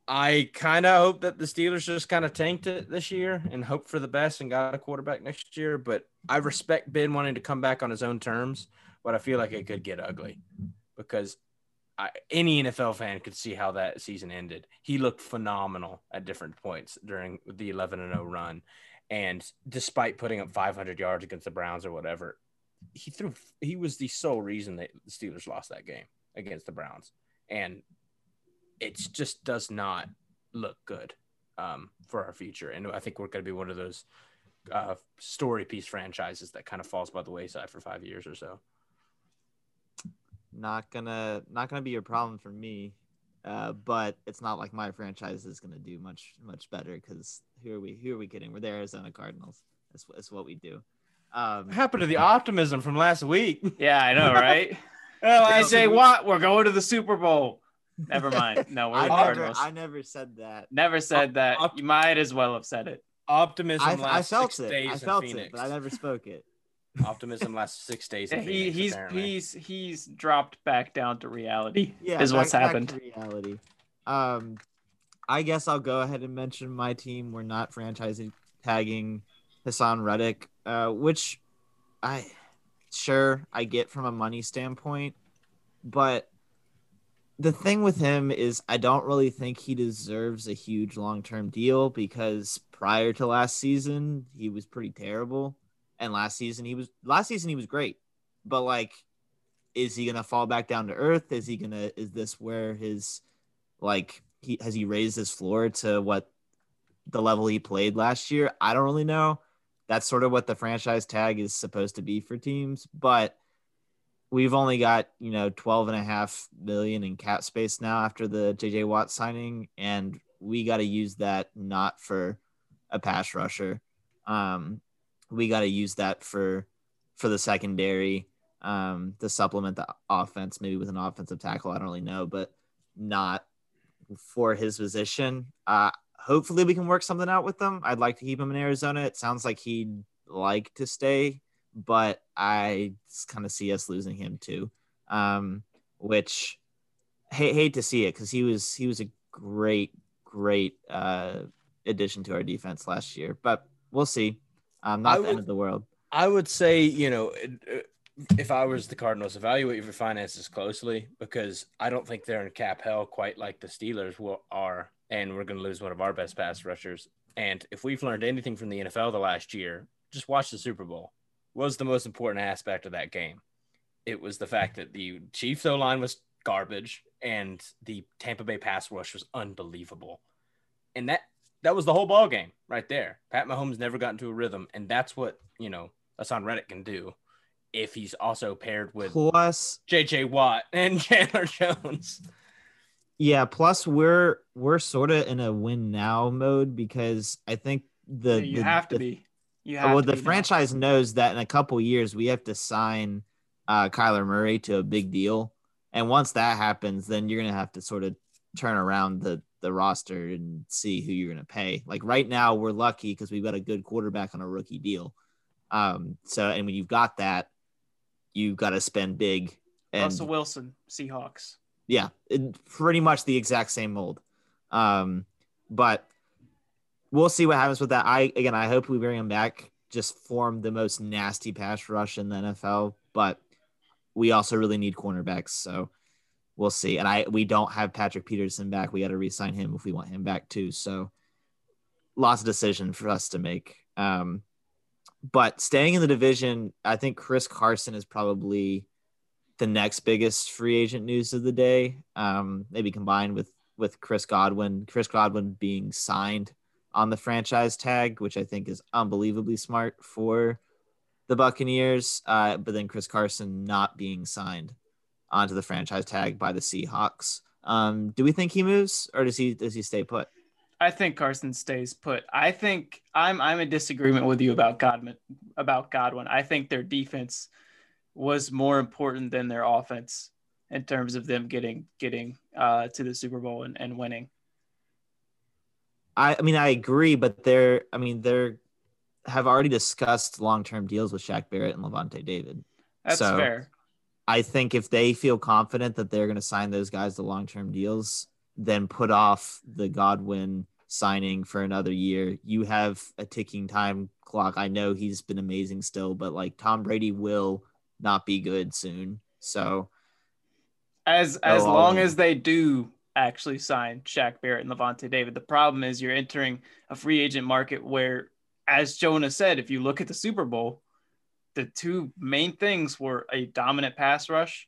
I 0.09 0.51
kind 0.53 0.87
of 0.87 0.97
hope 0.97 1.21
that 1.21 1.39
the 1.39 1.45
Steelers 1.45 1.85
just 1.85 2.09
kind 2.09 2.25
of 2.25 2.33
tanked 2.33 2.67
it 2.67 2.91
this 2.91 3.11
year 3.11 3.43
and 3.51 3.65
hope 3.65 3.89
for 3.89 3.99
the 3.99 4.09
best 4.09 4.41
and 4.41 4.51
got 4.51 4.75
a 4.75 4.79
quarterback 4.79 5.23
next 5.23 5.57
year. 5.57 5.79
But 5.79 6.05
I 6.29 6.39
respect 6.39 6.93
Ben 6.93 7.13
wanting 7.13 7.35
to 7.35 7.41
come 7.41 7.61
back 7.61 7.83
on 7.83 7.91
his 7.91 8.03
own 8.03 8.19
terms, 8.19 8.69
but 9.05 9.15
I 9.15 9.19
feel 9.19 9.39
like 9.39 9.53
it 9.53 9.67
could 9.67 9.83
get 9.83 10.01
ugly 10.01 10.41
because 10.97 11.37
I, 11.99 12.11
any 12.31 12.63
NFL 12.63 12.97
fan 12.97 13.21
could 13.21 13.37
see 13.37 13.55
how 13.55 13.73
that 13.73 14.01
season 14.01 14.31
ended. 14.31 14.67
He 14.83 14.99
looked 14.99 15.21
phenomenal 15.21 16.03
at 16.13 16.25
different 16.25 16.57
points 16.57 16.99
during 17.05 17.39
the 17.47 17.71
11 17.71 18.01
and 18.01 18.13
0 18.13 18.25
run. 18.25 18.63
And 19.09 19.45
despite 19.69 20.19
putting 20.19 20.41
up 20.41 20.53
500 20.53 20.99
yards 20.99 21.23
against 21.23 21.45
the 21.45 21.51
Browns 21.51 21.85
or 21.85 21.93
whatever, 21.93 22.39
he 22.95 23.11
threw, 23.11 23.33
he 23.61 23.77
was 23.77 23.97
the 23.97 24.09
sole 24.09 24.43
reason 24.43 24.77
that 24.77 24.91
the 25.05 25.11
Steelers 25.11 25.47
lost 25.47 25.71
that 25.71 25.87
game 25.87 26.05
against 26.37 26.67
the 26.67 26.73
Browns. 26.73 27.13
And 27.49 27.83
it 28.81 28.97
just 28.97 29.45
does 29.45 29.71
not 29.71 30.09
look 30.53 30.77
good 30.87 31.15
um, 31.59 31.91
for 32.09 32.25
our 32.25 32.33
future. 32.33 32.71
And 32.71 32.89
I 32.89 32.99
think 32.99 33.19
we're 33.19 33.29
going 33.29 33.45
to 33.45 33.49
be 33.49 33.53
one 33.53 33.71
of 33.71 33.77
those 33.77 34.05
uh, 34.71 34.95
story 35.19 35.65
piece 35.65 35.87
franchises 35.87 36.53
that 36.53 36.67
kind 36.67 36.81
of 36.81 36.87
falls 36.87 37.11
by 37.11 37.23
the 37.23 37.31
wayside 37.31 37.71
for 37.71 37.81
five 37.81 38.05
years 38.05 38.27
or 38.27 38.35
so. 38.35 38.61
Not 40.53 40.91
gonna 40.91 41.43
not 41.51 41.71
gonna 41.71 41.83
be 41.83 41.97
a 41.97 42.03
problem 42.03 42.39
for 42.39 42.51
me. 42.51 42.95
Uh, 43.45 43.73
but 43.73 44.17
it's 44.25 44.41
not 44.41 44.59
like 44.59 44.73
my 44.73 44.93
franchise 44.93 45.47
is 45.47 45.59
gonna 45.59 45.79
do 45.79 45.99
much 45.99 46.35
much 46.41 46.71
better 46.71 46.95
because 46.95 47.41
who 47.65 47.73
are 47.73 47.81
we 47.81 47.99
who 48.01 48.15
are 48.15 48.19
we 48.19 48.29
kidding? 48.29 48.53
We're 48.53 48.61
the 48.61 48.69
Arizona 48.69 49.11
Cardinals. 49.11 49.63
That's, 49.93 50.05
that's 50.15 50.31
what 50.31 50.45
we 50.45 50.55
do. 50.55 50.83
Um, 51.35 51.67
What 51.67 51.75
happened 51.75 52.01
to 52.03 52.07
the 52.07 52.19
optimism 52.19 52.81
from 52.81 52.97
last 52.97 53.23
week? 53.23 53.75
Yeah, 53.79 54.03
I 54.03 54.15
know, 54.15 54.33
right? 54.33 54.77
I 55.23 55.63
say 55.63 55.87
what? 55.89 56.27
We're 56.27 56.39
going 56.39 56.65
to 56.65 56.73
the 56.73 56.83
Super 56.83 57.17
Bowl. 57.17 57.61
Never 58.09 58.31
mind. 58.31 58.67
No, 58.71 58.91
we're 58.91 58.97
I 58.99 59.09
the 59.09 59.41
never. 59.41 59.53
I 59.57 59.71
never 59.71 60.03
said 60.03 60.37
that. 60.39 60.67
Never 60.71 61.01
said 61.01 61.35
that. 61.35 61.59
Op- 61.61 61.79
You 61.79 61.85
might 61.85 62.19
as 62.19 62.35
well 62.35 62.55
have 62.55 62.65
said 62.67 62.89
it. 62.89 63.05
optimism 63.29 63.87
I, 63.89 63.95
lasts 63.95 64.33
I 64.33 64.37
felt 64.37 64.53
six 64.53 64.61
it. 64.67 64.71
days 64.71 64.91
I 64.93 64.97
felt 64.97 65.25
Phoenix. 65.25 65.47
it, 65.47 65.53
but 65.53 65.61
I 65.61 65.69
never 65.69 65.91
spoke 65.91 66.27
it. 66.27 66.45
Optimism 67.07 67.55
lasts 67.55 67.87
six 67.87 68.09
days. 68.09 68.31
He 68.33 68.71
he's 68.71 68.93
apparently. 68.93 69.23
he's 69.23 69.53
he's 69.53 70.05
dropped 70.07 70.59
back 70.65 70.93
down 70.93 71.21
to 71.21 71.29
reality. 71.29 71.95
Yeah, 72.03 72.21
is 72.21 72.33
what's 72.35 72.53
back- 72.53 72.61
back 72.61 72.67
happened. 72.73 72.89
to 72.91 72.97
reality. 72.99 73.59
Um, 74.07 74.57
I 75.29 75.43
guess 75.43 75.69
I'll 75.69 75.79
go 75.79 76.01
ahead 76.01 76.23
and 76.23 76.35
mention 76.35 76.69
my 76.71 76.93
team. 76.95 77.33
We're 77.33 77.45
not 77.45 77.73
franchising 77.73 78.33
tagging 78.63 79.23
Haason 79.67 80.03
Reddick. 80.03 80.49
Uh, 80.67 80.89
which 80.89 81.41
I 82.03 82.27
sure 82.91 83.47
I 83.53 83.65
get 83.65 83.91
from 83.91 84.05
a 84.05 84.13
money 84.13 84.43
standpoint, 84.43 85.15
but 85.83 86.29
the 87.39 87.53
thing 87.53 87.83
with 87.83 87.99
him 87.99 88.31
is 88.31 88.63
I 88.69 88.77
don't 88.77 89.05
really 89.05 89.31
think 89.31 89.59
he 89.59 89.75
deserves 89.75 90.47
a 90.47 90.53
huge 90.53 90.97
long 90.97 91.23
term 91.23 91.51
deal 91.51 91.91
because 91.91 92.61
prior 92.71 93.13
to 93.15 93.27
last 93.27 93.59
season 93.59 94.27
he 94.37 94.49
was 94.49 94.67
pretty 94.67 94.91
terrible, 94.91 95.57
and 95.99 96.13
last 96.13 96.37
season 96.37 96.65
he 96.65 96.75
was 96.75 96.89
last 97.05 97.29
season 97.29 97.49
he 97.49 97.57
was 97.57 97.67
great, 97.67 97.99
but 98.45 98.63
like, 98.63 98.93
is 99.75 99.97
he 99.97 100.07
gonna 100.07 100.23
fall 100.23 100.47
back 100.47 100.69
down 100.69 100.87
to 100.89 100.95
earth? 100.95 101.33
Is 101.33 101.47
he 101.47 101.57
gonna? 101.57 101.91
Is 101.97 102.11
this 102.11 102.41
where 102.41 102.75
his 102.75 103.23
like 103.81 104.23
he 104.41 104.59
has 104.61 104.75
he 104.75 104.85
raised 104.85 105.17
his 105.17 105.31
floor 105.31 105.69
to 105.71 106.01
what 106.01 106.31
the 107.07 107.23
level 107.23 107.47
he 107.47 107.59
played 107.59 107.97
last 107.97 108.31
year? 108.31 108.53
I 108.61 108.75
don't 108.75 108.85
really 108.85 109.05
know. 109.05 109.41
That's 109.93 110.07
sort 110.07 110.25
of 110.25 110.33
what 110.33 110.47
the 110.47 110.55
franchise 110.55 111.05
tag 111.05 111.39
is 111.39 111.55
supposed 111.55 111.97
to 111.97 112.03
be 112.03 112.21
for 112.21 112.39
teams, 112.39 112.89
but 112.99 113.37
we've 114.31 114.55
only 114.55 114.79
got 114.79 115.09
you 115.19 115.31
know 115.31 115.51
12 115.51 115.89
and 115.89 115.97
a 115.99 116.03
half 116.03 116.49
million 116.59 117.05
in 117.05 117.19
cap 117.19 117.43
space 117.43 117.79
now 117.79 117.99
after 117.99 118.27
the 118.27 118.55
jj 118.55 118.87
watt 118.87 119.11
signing 119.11 119.69
and 119.77 120.19
we 120.41 120.65
got 120.65 120.79
to 120.79 120.83
use 120.83 121.17
that 121.17 121.51
not 121.55 122.01
for 122.01 122.39
a 122.89 122.99
pass 122.99 123.35
rusher. 123.35 123.83
Um, 124.27 124.81
we 125.31 125.49
got 125.49 125.61
to 125.61 125.67
use 125.67 125.97
that 125.97 126.25
for 126.25 126.67
for 127.17 127.29
the 127.29 127.39
secondary 127.39 128.29
um, 128.63 129.17
to 129.21 129.29
supplement 129.29 129.77
the 129.77 129.87
offense 130.09 130.59
maybe 130.59 130.79
with 130.79 130.89
an 130.89 130.97
offensive 130.97 131.39
tackle 131.39 131.71
i 131.71 131.75
don't 131.75 131.85
really 131.85 132.01
know 132.01 132.25
but 132.25 132.51
not 132.97 133.45
for 134.19 134.55
his 134.55 134.79
position. 134.79 135.47
Uh, 135.67 135.91
hopefully 136.25 136.65
we 136.65 136.75
can 136.75 136.87
work 136.87 137.03
something 137.03 137.29
out 137.29 137.45
with 137.45 137.59
them 137.59 137.81
i'd 137.85 137.99
like 137.99 138.19
to 138.19 138.25
keep 138.25 138.41
him 138.41 138.51
in 138.51 138.57
arizona 138.57 139.01
it 139.03 139.17
sounds 139.17 139.45
like 139.45 139.59
he'd 139.59 140.03
like 140.27 140.73
to 140.75 140.87
stay 140.87 141.41
but 141.75 142.23
I 142.37 142.95
kind 143.29 143.45
of 143.45 143.53
see 143.53 143.73
us 143.73 143.89
losing 143.89 144.17
him 144.17 144.39
too. 144.41 144.71
Um, 145.09 145.63
which 145.99 146.59
hate 147.31 147.55
hate 147.55 147.75
to 147.75 147.83
see 147.83 148.05
it 148.05 148.15
because 148.15 148.31
he 148.31 148.43
was 148.43 148.75
he 148.75 148.87
was 148.87 149.01
a 149.01 149.09
great 149.31 149.93
great 150.25 150.77
uh, 150.91 151.41
addition 151.87 152.23
to 152.25 152.35
our 152.35 152.43
defense 152.43 152.87
last 152.87 153.17
year. 153.17 153.37
But 153.43 153.67
we'll 153.91 154.07
see. 154.07 154.41
Um, 154.83 155.03
not 155.03 155.15
I 155.15 155.17
the 155.17 155.23
would, 155.23 155.31
end 155.31 155.39
of 155.39 155.47
the 155.47 155.55
world. 155.55 155.85
I 156.11 156.29
would 156.29 156.49
say 156.49 156.83
you 156.83 157.11
know 157.11 157.33
if 158.39 158.51
I 158.51 158.65
was 158.65 158.89
the 158.89 158.95
Cardinals, 158.95 159.37
evaluate 159.37 159.83
your 159.83 159.93
finances 159.93 160.49
closely 160.49 161.09
because 161.19 161.67
I 161.81 161.91
don't 161.91 162.07
think 162.07 162.25
they're 162.25 162.45
in 162.45 162.51
cap 162.51 162.83
hell 162.83 163.07
quite 163.07 163.39
like 163.39 163.61
the 163.61 163.67
Steelers 163.67 164.19
will, 164.19 164.43
are, 164.51 164.91
and 165.11 165.35
we're 165.35 165.45
going 165.45 165.59
to 165.59 165.63
lose 165.63 165.81
one 165.81 165.93
of 165.93 166.01
our 166.01 166.13
best 166.13 166.37
pass 166.37 166.65
rushers. 166.65 167.09
And 167.37 167.65
if 167.71 167.85
we've 167.85 168.03
learned 168.03 168.25
anything 168.25 168.57
from 168.57 168.69
the 168.69 168.81
NFL 168.81 169.13
the 169.13 169.19
last 169.19 169.55
year, 169.55 169.87
just 170.13 170.29
watch 170.29 170.51
the 170.51 170.59
Super 170.59 170.85
Bowl 170.85 171.13
What 171.55 171.65
was 171.65 171.79
the 171.79 171.85
most 171.85 172.05
important 172.05 172.45
aspect 172.45 172.85
of 172.85 172.93
that 172.93 173.11
game. 173.11 173.41
It 174.05 174.21
was 174.21 174.37
the 174.37 174.47
fact 174.47 174.77
that 174.77 174.93
the 174.93 175.21
Chiefs 175.33 175.65
O 175.65 175.77
line 175.77 176.01
was 176.01 176.21
garbage 176.45 177.03
and 177.23 177.63
the 177.85 178.05
Tampa 178.19 178.45
Bay 178.45 178.59
pass 178.59 178.91
rush 178.91 179.15
was 179.15 179.25
unbelievable. 179.33 180.21
And 180.95 181.09
that 181.09 181.21
that 181.63 181.77
was 181.77 181.85
the 181.85 181.93
whole 181.95 182.07
ball 182.07 182.29
game 182.29 182.51
right 182.69 182.87
there. 182.89 183.21
Pat 183.31 183.47
Mahomes 183.47 183.79
never 183.79 183.97
got 183.97 184.11
into 184.11 184.29
a 184.29 184.33
rhythm, 184.33 184.67
and 184.75 184.89
that's 184.89 185.17
what 185.17 185.39
you 185.59 185.71
know 185.71 185.93
Haason 186.21 186.45
Reddick 186.45 186.69
can 186.69 186.83
do 186.83 187.15
if 187.73 187.95
he's 187.95 188.15
also 188.15 188.55
paired 188.55 188.91
with 188.95 189.13
plus 189.13 189.81
JJ 189.91 190.31
Watt 190.31 190.65
and 190.73 191.01
Chandler 191.03 191.47
Jones. 191.47 192.21
Yeah, 193.19 193.45
plus 193.45 193.87
we're 193.87 194.39
we're 194.55 194.79
sort 194.79 195.11
of 195.11 195.27
in 195.27 195.41
a 195.41 195.53
win 195.53 195.91
now 195.91 196.31
mode 196.31 196.75
because 196.75 197.39
I 197.47 197.57
think 197.57 197.85
the 198.09 198.45
you 198.45 198.57
the, 198.57 198.65
have 198.65 198.89
to 198.89 198.99
the, 198.99 199.11
be 199.11 199.27
well, 199.65 200.03
the 200.03 200.17
franchise 200.17 200.75
now. 200.75 200.81
knows 200.91 201.15
that 201.15 201.33
in 201.33 201.39
a 201.39 201.47
couple 201.47 201.81
years 201.81 202.17
we 202.17 202.27
have 202.27 202.43
to 202.45 202.55
sign 202.55 203.23
uh, 203.69 203.89
Kyler 203.91 204.27
Murray 204.27 204.59
to 204.61 204.77
a 204.77 204.83
big 204.83 205.13
deal, 205.13 205.53
and 205.93 206.09
once 206.09 206.33
that 206.33 206.57
happens, 206.57 207.07
then 207.07 207.29
you're 207.29 207.41
gonna 207.41 207.55
have 207.55 207.73
to 207.73 207.81
sort 207.81 208.05
of 208.05 208.17
turn 208.59 208.77
around 208.77 209.23
the 209.23 209.41
the 209.61 209.73
roster 209.73 210.29
and 210.29 210.65
see 210.69 211.01
who 211.01 211.13
you're 211.13 211.33
gonna 211.33 211.45
pay. 211.45 211.85
Like 211.87 212.03
right 212.05 212.29
now, 212.29 212.57
we're 212.57 212.73
lucky 212.73 213.13
because 213.13 213.31
we've 213.31 213.45
got 213.45 213.55
a 213.55 213.61
good 213.61 213.85
quarterback 213.85 214.35
on 214.35 214.41
a 214.41 214.49
rookie 214.49 214.79
deal. 214.81 215.15
Um, 215.71 216.19
so 216.25 216.51
and 216.51 216.67
when 216.67 216.75
you've 216.75 216.89
got 216.89 217.19
that, 217.19 217.49
you've 218.35 218.57
got 218.57 218.71
to 218.71 218.81
spend 218.81 219.19
big. 219.19 219.57
And, 219.93 220.05
Russell 220.05 220.27
Wilson, 220.27 220.75
Seahawks. 220.89 221.57
Yeah, 221.87 222.09
it, 222.31 222.65
pretty 222.65 223.01
much 223.01 223.25
the 223.25 223.37
exact 223.37 223.71
same 223.71 223.93
mold. 223.93 224.21
Um, 224.71 225.27
but 225.69 226.09
we'll 227.11 227.29
see 227.29 227.47
what 227.47 227.57
happens 227.57 227.81
with 227.81 227.91
that. 227.91 228.07
I 228.07 228.33
again, 228.35 228.55
I 228.55 228.69
hope 228.69 228.89
we 228.89 228.99
bring 228.99 229.19
him 229.19 229.29
back. 229.29 229.71
Just 229.91 230.17
form 230.27 230.63
the 230.63 230.71
most 230.71 231.01
nasty 231.01 231.53
pass 231.53 231.89
rush 231.89 232.17
in 232.17 232.29
the 232.29 232.37
NFL, 232.37 232.95
but 233.13 233.39
we 234.15 234.33
also 234.33 234.57
really 234.57 234.79
need 234.79 234.95
cornerbacks. 234.95 235.51
So 235.51 235.91
we'll 236.57 236.71
see. 236.71 236.99
And 236.99 237.07
I 237.07 237.27
we 237.29 237.45
don't 237.45 237.73
have 237.73 237.93
Patrick 237.93 238.27
Peterson 238.27 238.71
back. 238.71 238.93
We 238.93 239.01
got 239.01 239.09
to 239.09 239.17
re-sign 239.17 239.55
him 239.55 239.75
if 239.75 239.85
we 239.85 239.93
want 239.93 240.09
him 240.09 240.23
back 240.23 240.49
too. 240.49 240.71
So 240.71 241.11
lots 242.17 242.43
of 242.43 242.47
decision 242.47 242.93
for 242.93 243.09
us 243.09 243.31
to 243.31 243.39
make. 243.39 243.77
Um, 243.97 244.43
but 245.31 245.61
staying 245.61 245.95
in 245.95 246.01
the 246.01 246.07
division, 246.07 246.73
I 246.85 246.97
think 246.97 247.17
Chris 247.17 247.47
Carson 247.47 247.95
is 247.95 248.05
probably 248.05 248.85
the 249.59 249.67
next 249.67 250.01
biggest 250.01 250.51
free 250.51 250.77
agent 250.77 251.05
news 251.05 251.33
of 251.33 251.43
the 251.43 251.53
day. 251.53 251.99
Um, 252.17 252.67
maybe 252.71 252.91
combined 252.91 253.35
with 253.35 253.51
with 253.77 254.01
Chris 254.01 254.27
Godwin. 254.27 254.87
Chris 254.91 255.09
Godwin 255.09 255.57
being 255.59 255.93
signed 255.93 256.53
on 256.95 257.11
the 257.11 257.17
franchise 257.17 257.77
tag, 257.77 258.21
which 258.21 258.37
I 258.37 258.45
think 258.45 258.69
is 258.69 258.83
unbelievably 258.93 259.57
smart 259.57 259.97
for 260.03 260.61
the 261.29 261.37
Buccaneers. 261.37 262.23
Uh, 262.27 262.57
but 262.57 262.75
then 262.75 262.89
Chris 262.89 263.07
Carson 263.07 263.65
not 263.65 263.97
being 263.97 264.27
signed 264.27 264.75
onto 265.31 265.55
the 265.55 265.63
franchise 265.63 266.05
tag 266.05 266.39
by 266.39 266.53
the 266.53 266.61
Seahawks. 266.61 267.41
Um, 267.65 268.11
do 268.11 268.25
we 268.25 268.33
think 268.33 268.53
he 268.53 268.63
moves 268.63 269.09
or 269.15 269.25
does 269.25 269.37
he 269.37 269.55
does 269.55 269.75
he 269.75 269.83
stay 269.83 270.05
put? 270.05 270.29
I 270.83 270.91
think 270.91 271.17
Carson 271.17 271.53
stays 271.53 271.95
put. 271.95 272.25
I 272.33 272.51
think 272.51 273.03
I'm 273.15 273.41
I'm 273.41 273.61
in 273.61 273.71
disagreement 273.71 274.27
with 274.27 274.41
you 274.41 274.51
about 274.51 274.81
Godwin 274.81 275.17
about 275.57 275.93
Godwin. 275.93 276.27
I 276.27 276.43
think 276.43 276.69
their 276.69 276.83
defense 276.83 277.49
was 278.15 278.51
more 278.51 278.81
important 278.81 279.31
than 279.31 279.47
their 279.47 279.63
offense 279.63 280.31
in 280.71 280.83
terms 280.83 281.15
of 281.15 281.25
them 281.25 281.47
getting 281.47 281.87
getting 282.01 282.37
uh, 282.57 282.89
to 282.89 283.05
the 283.05 283.15
Super 283.15 283.39
Bowl 283.39 283.63
and, 283.63 283.81
and 283.81 283.97
winning. 283.97 284.29
I, 286.17 286.35
I 286.37 286.43
mean, 286.43 286.57
I 286.57 286.69
agree, 286.69 287.15
but 287.15 287.45
they're, 287.45 287.83
I 287.93 287.99
mean, 287.99 288.21
they're 288.21 288.57
have 289.27 289.47
already 289.47 289.69
discussed 289.69 290.41
long 290.41 290.65
term 290.65 290.89
deals 290.89 291.13
with 291.13 291.23
Shaq 291.23 291.49
Barrett 291.49 291.77
and 291.77 291.85
Lavonte 291.85 292.25
David. 292.25 292.65
That's 293.05 293.21
so 293.21 293.37
fair. 293.37 293.69
I 294.27 294.43
think 294.43 294.75
if 294.75 294.91
they 294.91 295.13
feel 295.13 295.39
confident 295.39 295.95
that 295.95 296.11
they're 296.11 296.27
going 296.27 296.35
to 296.35 296.43
sign 296.43 296.71
those 296.71 296.91
guys 296.91 297.15
to 297.17 297.23
long 297.23 297.47
term 297.47 297.71
deals, 297.71 298.27
then 298.57 298.89
put 298.89 299.13
off 299.13 299.61
the 299.77 299.89
Godwin 299.89 300.67
signing 300.93 301.43
for 301.43 301.63
another 301.63 301.91
year. 301.91 302.39
You 302.45 302.65
have 302.65 303.03
a 303.17 303.25
ticking 303.25 303.67
time 303.67 304.11
clock. 304.25 304.55
I 304.57 304.69
know 304.69 304.93
he's 304.93 305.23
been 305.23 305.39
amazing 305.39 305.81
still, 305.83 306.15
but 306.15 306.35
like 306.35 306.59
Tom 306.59 306.83
Brady 306.83 307.13
will 307.13 307.65
not 307.99 308.27
be 308.27 308.41
good 308.41 308.75
soon. 308.75 309.21
So 309.41 309.89
as 311.07 311.37
as 311.39 311.65
long 311.65 311.99
as 311.99 312.15
they 312.15 312.35
do 312.35 312.91
actually 313.17 313.59
sign 313.59 314.01
Shaq 314.05 314.41
Barrett 314.41 314.67
and 314.67 314.71
Lavonte 314.71 315.11
David. 315.11 315.35
The 315.35 315.41
problem 315.41 315.85
is 315.85 316.01
you're 316.01 316.13
entering 316.13 316.61
a 316.89 316.95
free 316.95 317.21
agent 317.21 317.47
market 317.47 317.85
where, 317.85 318.31
as 318.67 318.97
Jonah 318.97 319.31
said, 319.31 319.59
if 319.59 319.71
you 319.71 319.83
look 319.83 320.01
at 320.01 320.09
the 320.09 320.15
Super 320.15 320.45
Bowl, 320.45 320.83
the 321.55 321.67
two 321.67 322.13
main 322.19 322.57
things 322.57 322.99
were 322.99 323.27
a 323.31 323.47
dominant 323.47 323.97
pass 323.97 324.31
rush 324.31 324.67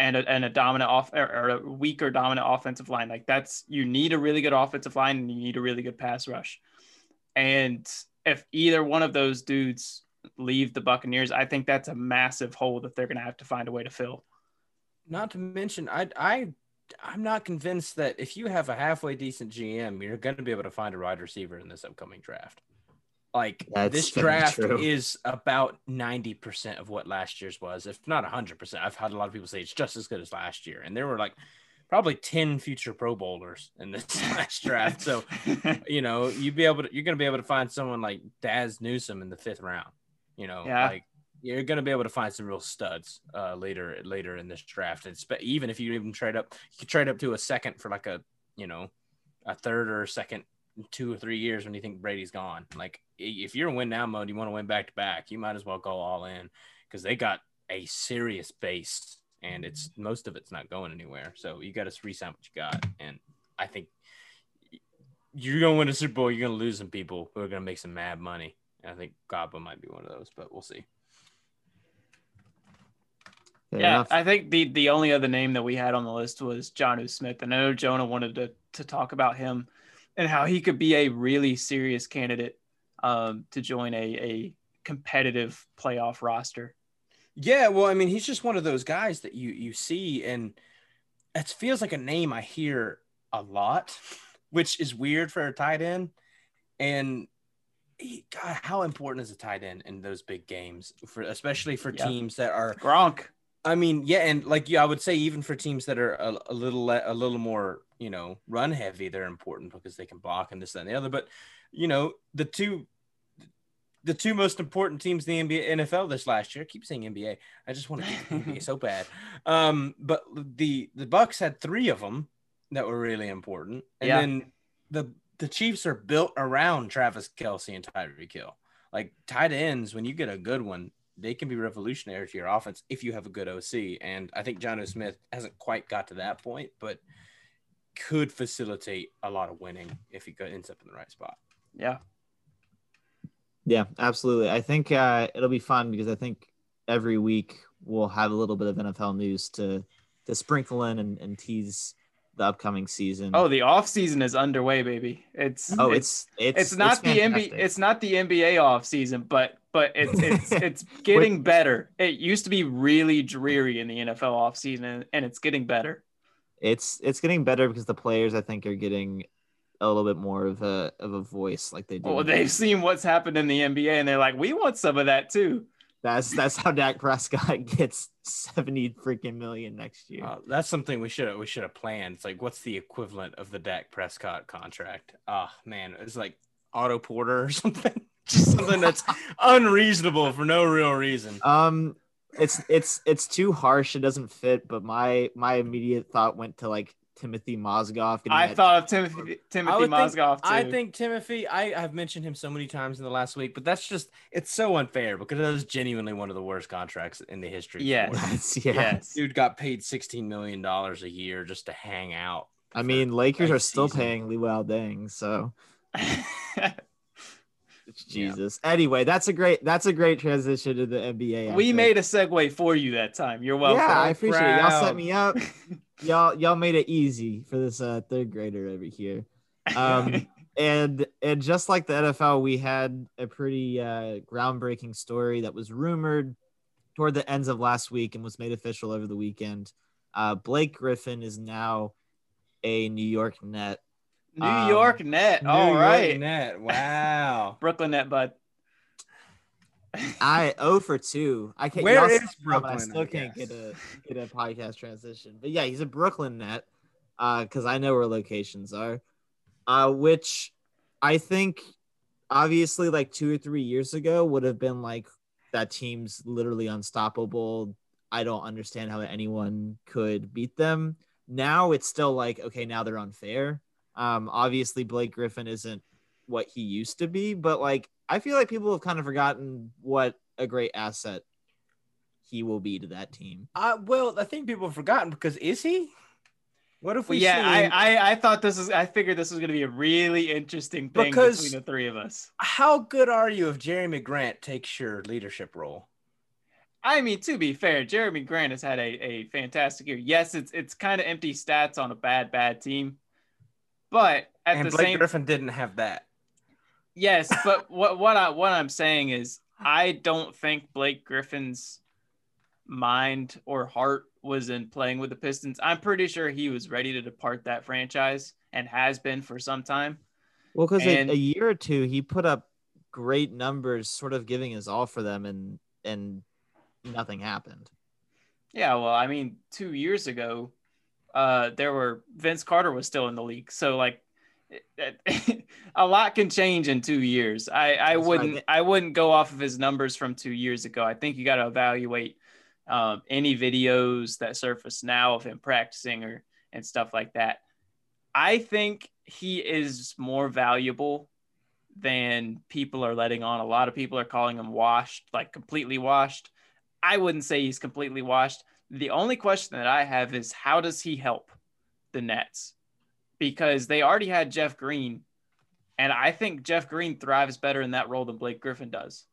and 0.00 0.16
a, 0.16 0.26
and 0.26 0.46
a 0.46 0.48
dominant 0.48 0.90
off 0.90 1.12
or, 1.12 1.22
or 1.22 1.48
a 1.50 1.58
weaker 1.60 2.10
dominant 2.10 2.46
offensive 2.48 2.88
line. 2.88 3.10
Like 3.10 3.26
that's 3.26 3.64
you 3.68 3.84
need 3.84 4.14
a 4.14 4.18
really 4.18 4.40
good 4.40 4.54
offensive 4.54 4.96
line 4.96 5.18
and 5.18 5.30
you 5.30 5.36
need 5.36 5.58
a 5.58 5.60
really 5.60 5.82
good 5.82 5.98
pass 5.98 6.26
rush. 6.26 6.58
And 7.36 7.86
if 8.24 8.42
either 8.50 8.82
one 8.82 9.02
of 9.02 9.12
those 9.12 9.42
dudes 9.42 10.02
leave 10.38 10.72
the 10.72 10.80
Buccaneers, 10.80 11.30
I 11.30 11.44
think 11.44 11.66
that's 11.66 11.88
a 11.88 11.94
massive 11.94 12.54
hole 12.54 12.80
that 12.80 12.96
they're 12.96 13.06
going 13.06 13.18
to 13.18 13.24
have 13.24 13.36
to 13.36 13.44
find 13.44 13.68
a 13.68 13.72
way 13.72 13.82
to 13.82 13.90
fill. 13.90 14.24
Not 15.06 15.32
to 15.32 15.38
mention, 15.38 15.86
I 15.90 16.08
I 16.16 16.48
I'm 17.02 17.22
not 17.22 17.44
convinced 17.44 17.96
that 17.96 18.16
if 18.18 18.38
you 18.38 18.46
have 18.46 18.70
a 18.70 18.74
halfway 18.74 19.16
decent 19.16 19.52
GM, 19.52 20.02
you're 20.02 20.16
going 20.16 20.36
to 20.36 20.42
be 20.42 20.50
able 20.50 20.62
to 20.62 20.70
find 20.70 20.94
a 20.94 20.98
wide 20.98 21.20
receiver 21.20 21.58
in 21.58 21.68
this 21.68 21.84
upcoming 21.84 22.20
draft. 22.20 22.62
Like 23.32 23.66
That's 23.72 23.94
this 23.94 24.10
draft 24.10 24.58
is 24.58 25.16
about 25.24 25.78
90% 25.88 26.80
of 26.80 26.88
what 26.88 27.06
last 27.06 27.40
year's 27.40 27.60
was, 27.60 27.86
if 27.86 27.98
not 28.06 28.24
100%. 28.24 28.74
I've 28.82 28.96
had 28.96 29.12
a 29.12 29.16
lot 29.16 29.28
of 29.28 29.32
people 29.32 29.46
say 29.46 29.60
it's 29.60 29.72
just 29.72 29.96
as 29.96 30.08
good 30.08 30.20
as 30.20 30.32
last 30.32 30.66
year. 30.66 30.82
And 30.84 30.96
there 30.96 31.06
were 31.06 31.18
like 31.18 31.34
probably 31.88 32.16
10 32.16 32.58
future 32.58 32.92
pro 32.92 33.14
bowlers 33.14 33.70
in 33.78 33.92
this 33.92 34.20
last 34.32 34.64
draft. 34.64 35.02
So, 35.02 35.22
you 35.86 36.02
know, 36.02 36.28
you'd 36.28 36.56
be 36.56 36.64
able 36.64 36.82
to, 36.82 36.88
you're 36.92 37.04
going 37.04 37.16
to 37.16 37.22
be 37.22 37.26
able 37.26 37.36
to 37.36 37.44
find 37.44 37.70
someone 37.70 38.00
like 38.00 38.20
Dazz 38.42 38.80
Newsome 38.80 39.22
in 39.22 39.30
the 39.30 39.36
fifth 39.36 39.60
round, 39.60 39.90
you 40.36 40.48
know, 40.48 40.64
yeah. 40.66 40.88
like 40.88 41.04
you're 41.42 41.62
going 41.62 41.76
to 41.76 41.82
be 41.82 41.90
able 41.90 42.02
to 42.02 42.08
find 42.08 42.32
some 42.32 42.46
real 42.46 42.60
studs 42.60 43.20
uh, 43.34 43.54
later 43.54 43.98
later 44.04 44.36
in 44.36 44.48
this 44.48 44.62
draft. 44.62 45.06
And 45.06 45.16
even 45.40 45.70
if 45.70 45.80
you 45.80 45.92
even 45.92 46.12
trade 46.12 46.36
up, 46.36 46.54
you 46.72 46.78
could 46.80 46.88
trade 46.88 47.08
up 47.08 47.18
to 47.20 47.32
a 47.32 47.38
second 47.38 47.80
for 47.80 47.90
like 47.90 48.06
a 48.06 48.20
you 48.56 48.66
know 48.66 48.88
a 49.46 49.54
third 49.54 49.88
or 49.88 50.02
a 50.02 50.08
second 50.08 50.44
two 50.90 51.12
or 51.12 51.16
three 51.16 51.38
years 51.38 51.64
when 51.64 51.74
you 51.74 51.80
think 51.80 52.00
Brady's 52.00 52.30
gone. 52.30 52.66
Like 52.76 53.00
if 53.18 53.54
you're 53.54 53.68
in 53.68 53.74
win 53.74 53.88
now 53.88 54.06
mode, 54.06 54.28
you 54.28 54.34
want 54.34 54.48
to 54.48 54.52
win 54.52 54.66
back 54.66 54.88
to 54.88 54.92
back, 54.94 55.30
you 55.30 55.38
might 55.38 55.56
as 55.56 55.64
well 55.64 55.78
go 55.78 55.90
all 55.90 56.24
in 56.24 56.50
because 56.88 57.02
they 57.02 57.16
got 57.16 57.40
a 57.70 57.86
serious 57.86 58.50
base 58.50 59.18
and 59.42 59.64
it's 59.64 59.90
most 59.96 60.28
of 60.28 60.36
it's 60.36 60.52
not 60.52 60.70
going 60.70 60.92
anywhere. 60.92 61.32
So 61.36 61.60
you 61.60 61.72
got 61.72 61.90
to 61.90 62.00
resign 62.04 62.30
what 62.30 62.44
you 62.44 62.62
got. 62.62 62.84
And 62.98 63.18
I 63.58 63.66
think 63.66 63.88
you're 65.32 65.60
gonna 65.60 65.76
win 65.76 65.88
a 65.88 65.92
Super 65.92 66.14
Bowl, 66.14 66.30
you're 66.30 66.48
gonna 66.48 66.58
lose 66.58 66.78
some 66.78 66.88
people 66.88 67.30
who 67.34 67.40
are 67.40 67.48
gonna 67.48 67.60
make 67.60 67.78
some 67.78 67.94
mad 67.94 68.20
money. 68.20 68.56
And 68.82 68.92
I 68.92 68.96
think 68.96 69.12
Godwin 69.28 69.62
might 69.62 69.80
be 69.80 69.88
one 69.88 70.04
of 70.04 70.08
those, 70.08 70.28
but 70.36 70.52
we'll 70.52 70.62
see. 70.62 70.84
Fair 73.70 73.80
yeah, 73.80 73.94
enough. 73.96 74.08
I 74.10 74.24
think 74.24 74.50
the 74.50 74.64
the 74.72 74.90
only 74.90 75.12
other 75.12 75.28
name 75.28 75.52
that 75.52 75.62
we 75.62 75.76
had 75.76 75.94
on 75.94 76.04
the 76.04 76.12
list 76.12 76.42
was 76.42 76.70
Jonnu 76.70 77.08
Smith, 77.08 77.42
and 77.42 77.54
I 77.54 77.58
know 77.58 77.74
Jonah 77.74 78.04
wanted 78.04 78.34
to 78.34 78.50
to 78.72 78.84
talk 78.84 79.12
about 79.12 79.36
him 79.36 79.68
and 80.20 80.28
how 80.28 80.44
he 80.44 80.60
could 80.60 80.78
be 80.78 80.94
a 80.94 81.08
really 81.08 81.56
serious 81.56 82.06
candidate 82.06 82.58
um, 83.02 83.46
to 83.52 83.62
join 83.62 83.94
a 83.94 83.96
a 83.96 84.54
competitive 84.84 85.66
playoff 85.78 86.20
roster. 86.20 86.74
Yeah, 87.34 87.68
well, 87.68 87.86
I 87.86 87.94
mean, 87.94 88.08
he's 88.08 88.26
just 88.26 88.44
one 88.44 88.58
of 88.58 88.62
those 88.62 88.84
guys 88.84 89.20
that 89.20 89.34
you 89.34 89.48
you 89.48 89.72
see, 89.72 90.22
and 90.22 90.52
it 91.34 91.48
feels 91.48 91.80
like 91.80 91.94
a 91.94 91.98
name 91.98 92.34
I 92.34 92.42
hear 92.42 92.98
a 93.32 93.40
lot, 93.40 93.98
which 94.50 94.78
is 94.78 94.94
weird 94.94 95.32
for 95.32 95.46
a 95.46 95.54
tight 95.54 95.80
end. 95.80 96.10
And 96.78 97.26
he, 97.96 98.26
God, 98.30 98.58
how 98.62 98.82
important 98.82 99.22
is 99.22 99.30
a 99.30 99.36
tight 99.36 99.62
end 99.62 99.84
in 99.86 100.02
those 100.02 100.20
big 100.20 100.46
games, 100.46 100.92
for 101.06 101.22
especially 101.22 101.76
for 101.76 101.92
Yeah. 101.92 102.08
teams 102.08 102.36
that 102.36 102.52
are 102.52 102.74
Gronk, 102.74 103.24
I 103.64 103.74
mean, 103.74 104.02
yeah, 104.06 104.20
and 104.20 104.44
like 104.44 104.68
yeah, 104.68 104.82
I 104.82 104.86
would 104.86 105.00
say 105.02 105.14
even 105.16 105.42
for 105.42 105.54
teams 105.54 105.86
that 105.86 105.98
are 105.98 106.14
a, 106.14 106.38
a 106.46 106.54
little 106.54 106.84
le- 106.86 107.02
a 107.04 107.12
little 107.14 107.38
more 107.38 107.80
you 107.98 108.08
know 108.10 108.38
run 108.48 108.72
heavy, 108.72 109.08
they're 109.08 109.24
important 109.24 109.72
because 109.72 109.96
they 109.96 110.06
can 110.06 110.18
block 110.18 110.52
and 110.52 110.60
this 110.62 110.72
that, 110.72 110.80
and 110.80 110.88
the 110.88 110.94
other. 110.94 111.08
But 111.10 111.28
you 111.70 111.86
know, 111.88 112.14
the 112.34 112.44
two 112.46 112.86
the 114.02 114.14
two 114.14 114.32
most 114.32 114.60
important 114.60 115.02
teams 115.02 115.28
in 115.28 115.46
the 115.48 115.58
NBA 115.58 115.70
NFL 115.72 116.08
this 116.08 116.26
last 116.26 116.54
year. 116.54 116.62
I 116.62 116.66
keep 116.66 116.86
saying 116.86 117.02
NBA. 117.02 117.36
I 117.66 117.72
just 117.74 117.90
want 117.90 118.02
to 118.02 118.10
get 118.10 118.28
NBA 118.46 118.62
so 118.62 118.76
bad. 118.78 119.06
Um, 119.44 119.94
but 119.98 120.22
the 120.34 120.88
the 120.94 121.06
Bucs 121.06 121.38
had 121.38 121.60
three 121.60 121.90
of 121.90 122.00
them 122.00 122.28
that 122.72 122.86
were 122.86 122.98
really 122.98 123.28
important, 123.28 123.84
and 124.00 124.08
Yeah. 124.08 124.20
then 124.20 124.52
the 124.90 125.10
the 125.38 125.48
Chiefs 125.48 125.84
are 125.86 125.94
built 125.94 126.32
around 126.36 126.88
Travis 126.88 127.28
Kelce 127.28 127.74
and 127.74 127.84
Tyreek 127.84 128.32
Hill. 128.32 128.56
Like 128.92 129.12
tight 129.26 129.52
ends, 129.52 129.94
when 129.94 130.04
you 130.04 130.14
get 130.14 130.28
a 130.28 130.36
good 130.38 130.62
one, 130.62 130.90
they 131.20 131.34
can 131.34 131.48
be 131.48 131.56
revolutionary 131.56 132.26
to 132.26 132.38
your 132.38 132.46
offense 132.46 132.82
if 132.88 133.04
you 133.04 133.12
have 133.12 133.26
a 133.26 133.30
good 133.30 133.48
OC. 133.48 133.98
And 134.00 134.30
I 134.34 134.42
think 134.42 134.60
Jonnu 134.60 134.88
Smith 134.88 135.16
hasn't 135.32 135.58
quite 135.58 135.88
got 135.88 136.08
to 136.08 136.14
that 136.14 136.42
point, 136.42 136.70
but 136.80 136.98
could 138.08 138.32
facilitate 138.32 139.10
a 139.22 139.30
lot 139.30 139.50
of 139.50 139.60
winning 139.60 139.98
if 140.10 140.24
he 140.24 140.32
go- 140.32 140.44
ends 140.44 140.70
up 140.70 140.78
in 140.82 140.88
the 140.90 140.96
right 140.96 141.10
spot. 141.10 141.36
yeah, 141.76 141.98
Yeah, 143.64 143.84
absolutely. 143.98 144.50
I 144.50 144.60
think 144.60 144.90
uh, 144.92 145.28
it'll 145.34 145.48
be 145.48 145.58
fun 145.58 145.90
because 145.90 146.08
I 146.08 146.14
think 146.14 146.46
every 146.88 147.18
week 147.18 147.56
we'll 147.84 148.08
have 148.08 148.30
a 148.30 148.34
little 148.34 148.56
bit 148.56 148.68
of 148.68 148.76
NFL 148.76 149.16
news 149.16 149.48
to 149.50 149.84
to 150.26 150.34
sprinkle 150.34 150.84
in 150.84 150.98
and, 150.98 151.18
and 151.18 151.38
tease 151.38 151.94
the 152.40 152.46
upcoming 152.46 152.86
season. 152.86 153.32
Oh, 153.34 153.48
the 153.48 153.60
off 153.60 153.86
season 153.86 154.22
is 154.22 154.34
underway, 154.34 154.82
baby. 154.82 155.26
It's 155.34 155.78
oh, 155.78 155.90
it's 155.90 156.26
it's 156.38 156.58
it's 156.58 156.72
it's 156.72 156.78
not 156.78 157.02
the 157.02 157.18
NBA. 157.18 157.52
It's 157.52 157.76
not 157.76 158.00
the 158.00 158.14
NBA 158.14 158.60
off 158.62 158.86
season, 158.86 159.26
but 159.28 159.58
but 159.72 159.92
it's 159.94 160.18
it's 160.18 160.52
it's 160.66 160.84
getting 161.02 161.42
better. 161.42 161.90
It 161.98 162.14
used 162.14 162.44
to 162.44 162.50
be 162.50 162.64
really 162.64 163.22
dreary 163.22 163.78
in 163.78 163.88
the 163.88 163.98
NFL 163.98 164.32
off 164.32 164.56
season, 164.56 164.86
and, 164.86 165.04
and 165.12 165.24
it's 165.24 165.38
getting 165.38 165.66
better. 165.66 166.02
it's 166.60 166.98
it's 167.02 167.20
getting 167.20 167.44
better 167.44 167.68
because 167.68 167.84
the 167.84 167.94
players 167.94 168.34
I 168.34 168.40
think 168.40 168.64
are 168.64 168.74
getting 168.74 169.24
a 169.82 169.86
little 169.86 170.04
bit 170.04 170.16
more 170.16 170.46
of 170.46 170.62
a 170.62 170.92
of 170.98 171.12
a 171.12 171.20
voice 171.20 171.74
like 171.74 171.88
they 171.88 171.98
do. 171.98 172.08
Well, 172.08 172.24
they've 172.24 172.50
seen 172.50 172.80
what's 172.80 173.02
happened 173.02 173.36
in 173.36 173.48
the 173.48 173.60
NBA, 173.60 173.92
and 173.92 174.08
they're 174.08 174.16
like, 174.16 174.36
we 174.36 174.54
want 174.54 174.78
some 174.78 174.96
of 174.96 175.06
that 175.06 175.28
too. 175.28 175.66
That's 176.02 176.34
that's 176.34 176.56
how 176.56 176.72
Dak 176.72 176.98
Prescott 176.98 177.66
gets 177.76 178.08
seventy 178.24 178.90
freaking 178.90 179.36
million 179.36 179.76
next 179.76 180.10
year. 180.10 180.24
Uh, 180.24 180.36
that's 180.46 180.68
something 180.68 181.00
we 181.00 181.10
should 181.10 181.36
we 181.38 181.46
should 181.46 181.62
have 181.62 181.74
planned. 181.74 182.16
It's 182.16 182.24
like 182.24 182.40
what's 182.40 182.62
the 182.62 182.76
equivalent 182.76 183.34
of 183.34 183.50
the 183.50 183.58
Dak 183.58 183.90
Prescott 183.90 184.46
contract? 184.46 185.12
Oh 185.28 185.50
man, 185.66 185.96
it's 186.00 186.16
like 186.16 186.36
Otto 186.72 186.98
Porter 186.98 187.44
or 187.44 187.50
something. 187.50 188.00
Just 188.26 188.52
something 188.52 188.80
that's 188.80 189.02
unreasonable 189.40 190.32
for 190.32 190.44
no 190.44 190.64
real 190.64 190.92
reason. 190.92 191.38
Um, 191.42 191.96
it's 192.38 192.62
it's 192.68 193.00
it's 193.04 193.26
too 193.26 193.52
harsh. 193.52 193.94
It 193.94 194.00
doesn't 194.00 194.32
fit. 194.32 194.66
But 194.68 194.82
my 194.82 195.30
my 195.34 195.54
immediate 195.54 196.10
thought 196.10 196.36
went 196.36 196.58
to 196.58 196.68
like 196.68 196.94
Timothy 197.20 197.56
Mozgov. 197.56 198.20
I 198.30 198.46
that- 198.48 198.56
thought 198.56 198.82
of 198.84 198.88
Timothy 198.88 199.32
I 199.32 199.38
Timothy 199.50 199.78
would 199.78 199.90
think- 199.90 200.12
Mozgov 200.12 200.36
too. 200.36 200.40
I 200.44 200.64
think 200.70 200.94
Timothy, 200.94 201.46
I 201.46 201.78
have 201.78 201.92
mentioned 201.92 202.24
him 202.24 202.34
so 202.34 202.48
many 202.50 202.66
times 202.66 202.98
in 202.98 203.04
the 203.04 203.10
last 203.10 203.36
week, 203.36 203.54
but 203.54 203.64
that's 203.64 203.86
just 203.86 204.10
it's 204.32 204.50
so 204.50 204.76
unfair 204.76 205.18
because 205.18 205.38
that 205.38 205.52
is 205.54 205.64
genuinely 205.64 206.12
one 206.12 206.30
of 206.30 206.34
the 206.36 206.42
worst 206.42 206.68
contracts 206.68 207.20
in 207.20 207.40
the 207.40 207.48
history. 207.48 207.82
of 207.82 207.86
Yes. 207.86 208.64
yeah. 208.64 208.72
yes. 208.74 209.12
Dude 209.14 209.34
got 209.34 209.56
paid 209.56 209.84
sixteen 209.84 210.28
million 210.28 210.62
dollars 210.62 211.02
a 211.02 211.10
year 211.10 211.44
just 211.44 211.66
to 211.66 211.72
hang 211.72 212.14
out. 212.14 212.48
I 212.74 212.82
mean, 212.82 213.12
Lakers 213.12 213.50
are 213.50 213.58
still 213.58 213.88
season. 213.88 214.00
paying 214.00 214.28
Luol 214.28 214.64
Deng, 214.64 215.10
so 215.10 215.52
Yeah. 216.56 216.72
Jesus. 218.08 218.60
Anyway, 218.62 219.02
that's 219.02 219.26
a 219.26 219.32
great 219.32 219.64
that's 219.64 219.86
a 219.86 219.92
great 219.92 220.20
transition 220.20 220.76
to 220.76 220.86
the 220.86 220.96
NBA. 220.96 221.50
I 221.50 221.54
we 221.56 221.64
think. 221.66 221.76
made 221.76 221.98
a 221.98 222.02
segue 222.02 222.52
for 222.52 222.76
you 222.76 222.92
that 222.92 223.14
time. 223.14 223.42
You're 223.42 223.56
welcome. 223.56 223.80
yeah, 223.84 224.00
I 224.00 224.10
appreciate 224.10 224.42
it. 224.54 224.58
Y'all 224.60 224.84
set 224.84 224.94
me 224.94 225.10
up. 225.12 225.36
y'all 226.02 226.34
y'all 226.34 226.56
made 226.56 226.74
it 226.74 226.88
easy 226.88 227.42
for 227.48 227.58
this 227.58 227.80
uh, 227.80 228.00
third 228.08 228.30
grader 228.30 228.68
over 228.68 228.84
here. 228.84 229.24
Um, 229.76 230.26
and 230.56 231.06
and 231.22 231.42
just 231.42 231.68
like 231.68 231.86
the 231.86 231.92
NFL, 231.94 232.42
we 232.42 232.58
had 232.58 233.06
a 233.18 233.26
pretty 233.26 233.80
uh, 233.80 234.20
groundbreaking 234.30 234.94
story 234.96 235.42
that 235.42 235.54
was 235.54 235.72
rumored 235.72 236.36
toward 236.96 237.14
the 237.14 237.28
ends 237.30 237.48
of 237.48 237.60
last 237.60 237.90
week 237.90 238.14
and 238.14 238.24
was 238.24 238.38
made 238.38 238.52
official 238.52 238.90
over 238.90 239.06
the 239.06 239.16
weekend. 239.16 239.72
Uh, 240.12 240.34
Blake 240.34 240.74
Griffin 240.76 241.22
is 241.22 241.38
now 241.38 241.92
a 242.64 242.88
New 242.88 243.06
York 243.06 243.42
Net. 243.42 243.78
New 244.36 244.46
Um, 244.46 244.68
York 244.68 245.04
Net. 245.04 245.46
All 245.46 245.74
right. 245.74 246.18
New 246.18 246.26
All 246.26 246.32
York. 246.42 246.60
Net. 246.60 246.60
Wow. 246.60 247.56
Brooklyn 247.60 247.92
Net, 247.92 248.08
bud. 248.08 248.32
I 250.20 250.54
oh 250.58 250.80
for 250.80 250.98
two. 250.98 251.54
I 251.56 251.68
can't. 251.68 251.84
Where 251.84 252.10
is 252.10 252.20
saw 252.20 252.24
it, 252.24 252.30
but 252.36 252.44
Brooklyn, 252.44 252.72
I 252.72 252.76
still 252.78 253.00
I 253.00 253.06
can't 253.06 253.34
get 253.34 253.50
a 253.50 253.74
get 254.06 254.16
a 254.16 254.26
podcast 254.26 254.76
transition. 254.76 255.36
But 255.40 255.50
yeah, 255.50 255.64
he's 255.64 255.80
a 255.80 255.86
Brooklyn 255.86 256.38
net. 256.38 256.64
Uh, 257.18 257.42
because 257.42 257.66
I 257.66 257.76
know 257.76 257.94
where 257.94 258.06
locations 258.06 258.72
are. 258.72 259.02
Uh, 259.66 259.90
which 259.90 260.52
I 261.02 261.18
think 261.18 261.60
obviously 262.30 262.88
like 262.88 263.12
two 263.12 263.34
or 263.34 263.36
three 263.36 263.62
years 263.62 263.92
ago 263.92 264.24
would 264.24 264.42
have 264.42 264.58
been 264.58 264.80
like 264.80 265.06
that 265.52 265.70
team's 265.70 266.22
literally 266.24 266.66
unstoppable. 266.66 267.76
I 268.10 268.24
don't 268.24 268.42
understand 268.42 268.90
how 268.90 269.00
anyone 269.00 269.76
could 269.86 270.32
beat 270.32 270.56
them. 270.56 270.96
Now 271.28 271.72
it's 271.72 271.86
still 271.86 272.14
like 272.14 272.40
okay, 272.40 272.64
now 272.64 272.82
they're 272.84 272.98
unfair. 272.98 273.60
Um, 273.94 274.30
obviously 274.32 274.84
Blake 274.84 275.12
Griffin 275.12 275.46
isn't 275.46 275.82
what 276.26 276.48
he 276.48 276.62
used 276.62 277.00
to 277.00 277.06
be, 277.06 277.34
but 277.34 277.60
like 277.60 277.90
I 278.10 278.18
feel 278.18 278.36
like 278.36 278.48
people 278.48 278.72
have 278.72 278.80
kind 278.80 278.98
of 278.98 279.04
forgotten 279.04 279.70
what 279.80 280.18
a 280.36 280.46
great 280.46 280.72
asset 280.74 281.22
he 282.28 282.42
will 282.42 282.60
be 282.60 282.78
to 282.80 282.88
that 282.88 283.12
team. 283.12 283.48
Uh, 283.54 283.78
well, 283.84 284.18
I 284.18 284.24
think 284.24 284.46
people 284.46 284.66
have 284.66 284.74
forgotten 284.74 285.10
because 285.10 285.36
is 285.36 285.62
he? 285.62 285.88
What 286.80 286.96
if 286.96 287.08
we? 287.08 287.16
Well, 287.16 287.22
yeah, 287.22 287.42
I, 287.72 287.94
I 287.96 288.10
I 288.12 288.14
thought 288.16 288.42
this 288.42 288.58
is 288.58 288.70
I 288.70 288.86
figured 288.86 289.16
this 289.16 289.30
was 289.30 289.38
gonna 289.38 289.52
be 289.52 289.62
a 289.62 289.68
really 289.68 290.32
interesting 290.32 290.88
thing 290.90 291.10
Because- 291.10 291.42
between 291.42 291.60
the 291.60 291.64
three 291.64 291.86
of 291.86 291.96
us. 291.96 292.30
How 292.38 292.78
good 292.78 293.08
are 293.08 293.30
you 293.30 293.48
if 293.48 293.58
Jerami 293.58 294.02
Grant 294.02 294.42
takes 294.42 294.80
your 294.80 295.02
leadership 295.02 295.54
role? 295.54 295.88
I 296.82 297.02
mean, 297.02 297.20
to 297.20 297.36
be 297.36 297.52
fair, 297.52 297.84
Jerami 297.84 298.26
Grant 298.26 298.52
has 298.52 298.62
had 298.62 298.78
a, 298.78 298.82
a 298.82 299.24
fantastic 299.24 299.86
year. 299.86 299.98
Yes, 299.98 300.34
it's 300.34 300.50
it's 300.52 300.72
kind 300.74 301.00
of 301.00 301.06
empty 301.06 301.34
stats 301.34 301.76
on 301.78 301.90
a 301.90 301.94
bad, 301.94 302.32
bad 302.32 302.62
team. 302.62 302.96
But 303.90 304.28
at 304.46 304.56
and 304.56 304.66
the 304.66 304.70
Blake 304.70 304.86
same 304.86 304.98
Griffin 304.98 305.24
didn't 305.24 305.48
have 305.48 305.76
that. 305.76 306.06
Yes, 306.94 307.32
but 307.44 307.70
what 307.70 307.98
what 307.98 308.16
I 308.16 308.30
what 308.30 308.52
I'm 308.52 308.68
saying 308.68 309.10
is 309.10 309.40
I 309.58 309.92
don't 309.92 310.34
think 310.34 310.72
Blake 310.72 311.04
Griffin's 311.04 311.80
mind 312.66 313.40
or 313.44 313.66
heart 313.66 314.04
was 314.22 314.50
in 314.50 314.68
playing 314.68 314.98
with 314.98 315.10
the 315.10 315.16
Pistons. 315.16 315.58
I'm 315.62 315.80
pretty 315.80 316.06
sure 316.06 316.28
he 316.28 316.48
was 316.48 316.70
ready 316.70 316.92
to 316.92 317.02
depart 317.02 317.44
that 317.44 317.64
franchise 317.64 318.34
and 318.52 318.66
has 318.68 318.98
been 318.98 319.22
for 319.22 319.38
some 319.38 319.62
time. 319.62 319.98
Well, 320.54 320.66
because 320.66 320.86
a, 320.86 321.10
a 321.10 321.14
year 321.14 321.48
or 321.48 321.54
two, 321.54 321.84
he 321.84 322.02
put 322.02 322.26
up 322.26 322.48
great 322.90 323.32
numbers, 323.32 323.88
sort 323.88 324.12
of 324.12 324.26
giving 324.26 324.52
his 324.52 324.68
all 324.68 324.86
for 324.86 325.02
them, 325.02 325.26
and 325.26 325.58
and 325.84 326.22
nothing 326.84 327.20
happened. 327.20 327.70
Yeah, 328.52 328.74
well, 328.74 328.88
I 328.94 329.06
mean, 329.06 329.36
2 329.52 329.74
years 329.74 330.06
ago 330.06 330.52
uh 331.12 331.50
there 331.56 331.72
were 331.72 332.04
Vince 332.14 332.44
Carter 332.44 332.70
was 332.70 332.86
still 332.86 333.08
in 333.08 333.14
the 333.14 333.22
league. 333.22 333.50
So 333.50 333.76
like 333.76 334.02
a 335.76 335.86
lot 335.86 336.14
can 336.14 336.28
change 336.28 336.68
in 336.68 336.80
2 336.80 337.00
years. 337.00 337.48
I 337.48 337.74
I 337.74 337.96
That's 337.96 338.06
wouldn't 338.06 338.44
I 338.48 338.60
wouldn't 338.60 338.94
go 338.94 339.12
off 339.12 339.32
of 339.32 339.38
his 339.38 339.58
numbers 339.58 339.96
from 339.96 340.14
2 340.14 340.30
years 340.30 340.64
ago. 340.64 340.84
I 340.84 340.94
think 340.94 341.16
you 341.16 341.24
got 341.24 341.36
to 341.36 341.46
evaluate 341.46 342.16
um, 342.68 343.02
any 343.08 343.36
videos 343.36 344.18
that 344.18 344.36
surface 344.36 344.82
now 344.82 345.14
of 345.14 345.24
him 345.24 345.38
practicing 345.38 346.04
or 346.04 346.24
and 346.52 346.64
stuff 346.64 346.92
like 346.92 347.12
that. 347.14 347.38
I 348.14 348.38
think 348.38 348.88
he 349.04 349.38
is 349.38 349.94
more 349.98 350.28
valuable 350.28 351.08
than 351.76 352.40
people 352.48 352.84
are 352.84 352.94
letting 352.94 353.22
on. 353.22 353.40
A 353.40 353.44
lot 353.46 353.68
of 353.68 353.74
people 353.74 353.98
are 353.98 354.04
calling 354.04 354.38
him 354.38 354.52
washed, 354.52 355.08
like 355.12 355.32
completely 355.32 355.78
washed. 355.78 356.30
I 356.82 356.96
wouldn't 356.96 357.24
say 357.24 357.42
he's 357.42 357.58
completely 357.58 358.02
washed. 358.02 358.42
The 358.70 358.90
only 358.90 359.16
question 359.16 359.58
that 359.58 359.66
I 359.66 359.84
have 359.84 360.14
is 360.14 360.32
how 360.32 360.60
does 360.60 360.80
he 360.80 360.96
help 360.96 361.30
the 361.92 362.00
Nets? 362.00 362.54
Because 363.20 363.68
they 363.68 363.82
already 363.82 364.08
had 364.08 364.32
Jeff 364.32 364.56
Green, 364.56 365.02
and 365.78 365.92
I 365.92 366.10
think 366.10 366.42
Jeff 366.42 366.68
Green 366.68 366.98
thrives 366.98 367.36
better 367.36 367.60
in 367.62 367.70
that 367.72 367.88
role 367.88 368.04
than 368.04 368.16
Blake 368.16 368.40
Griffin 368.40 368.70
does. 368.70 369.04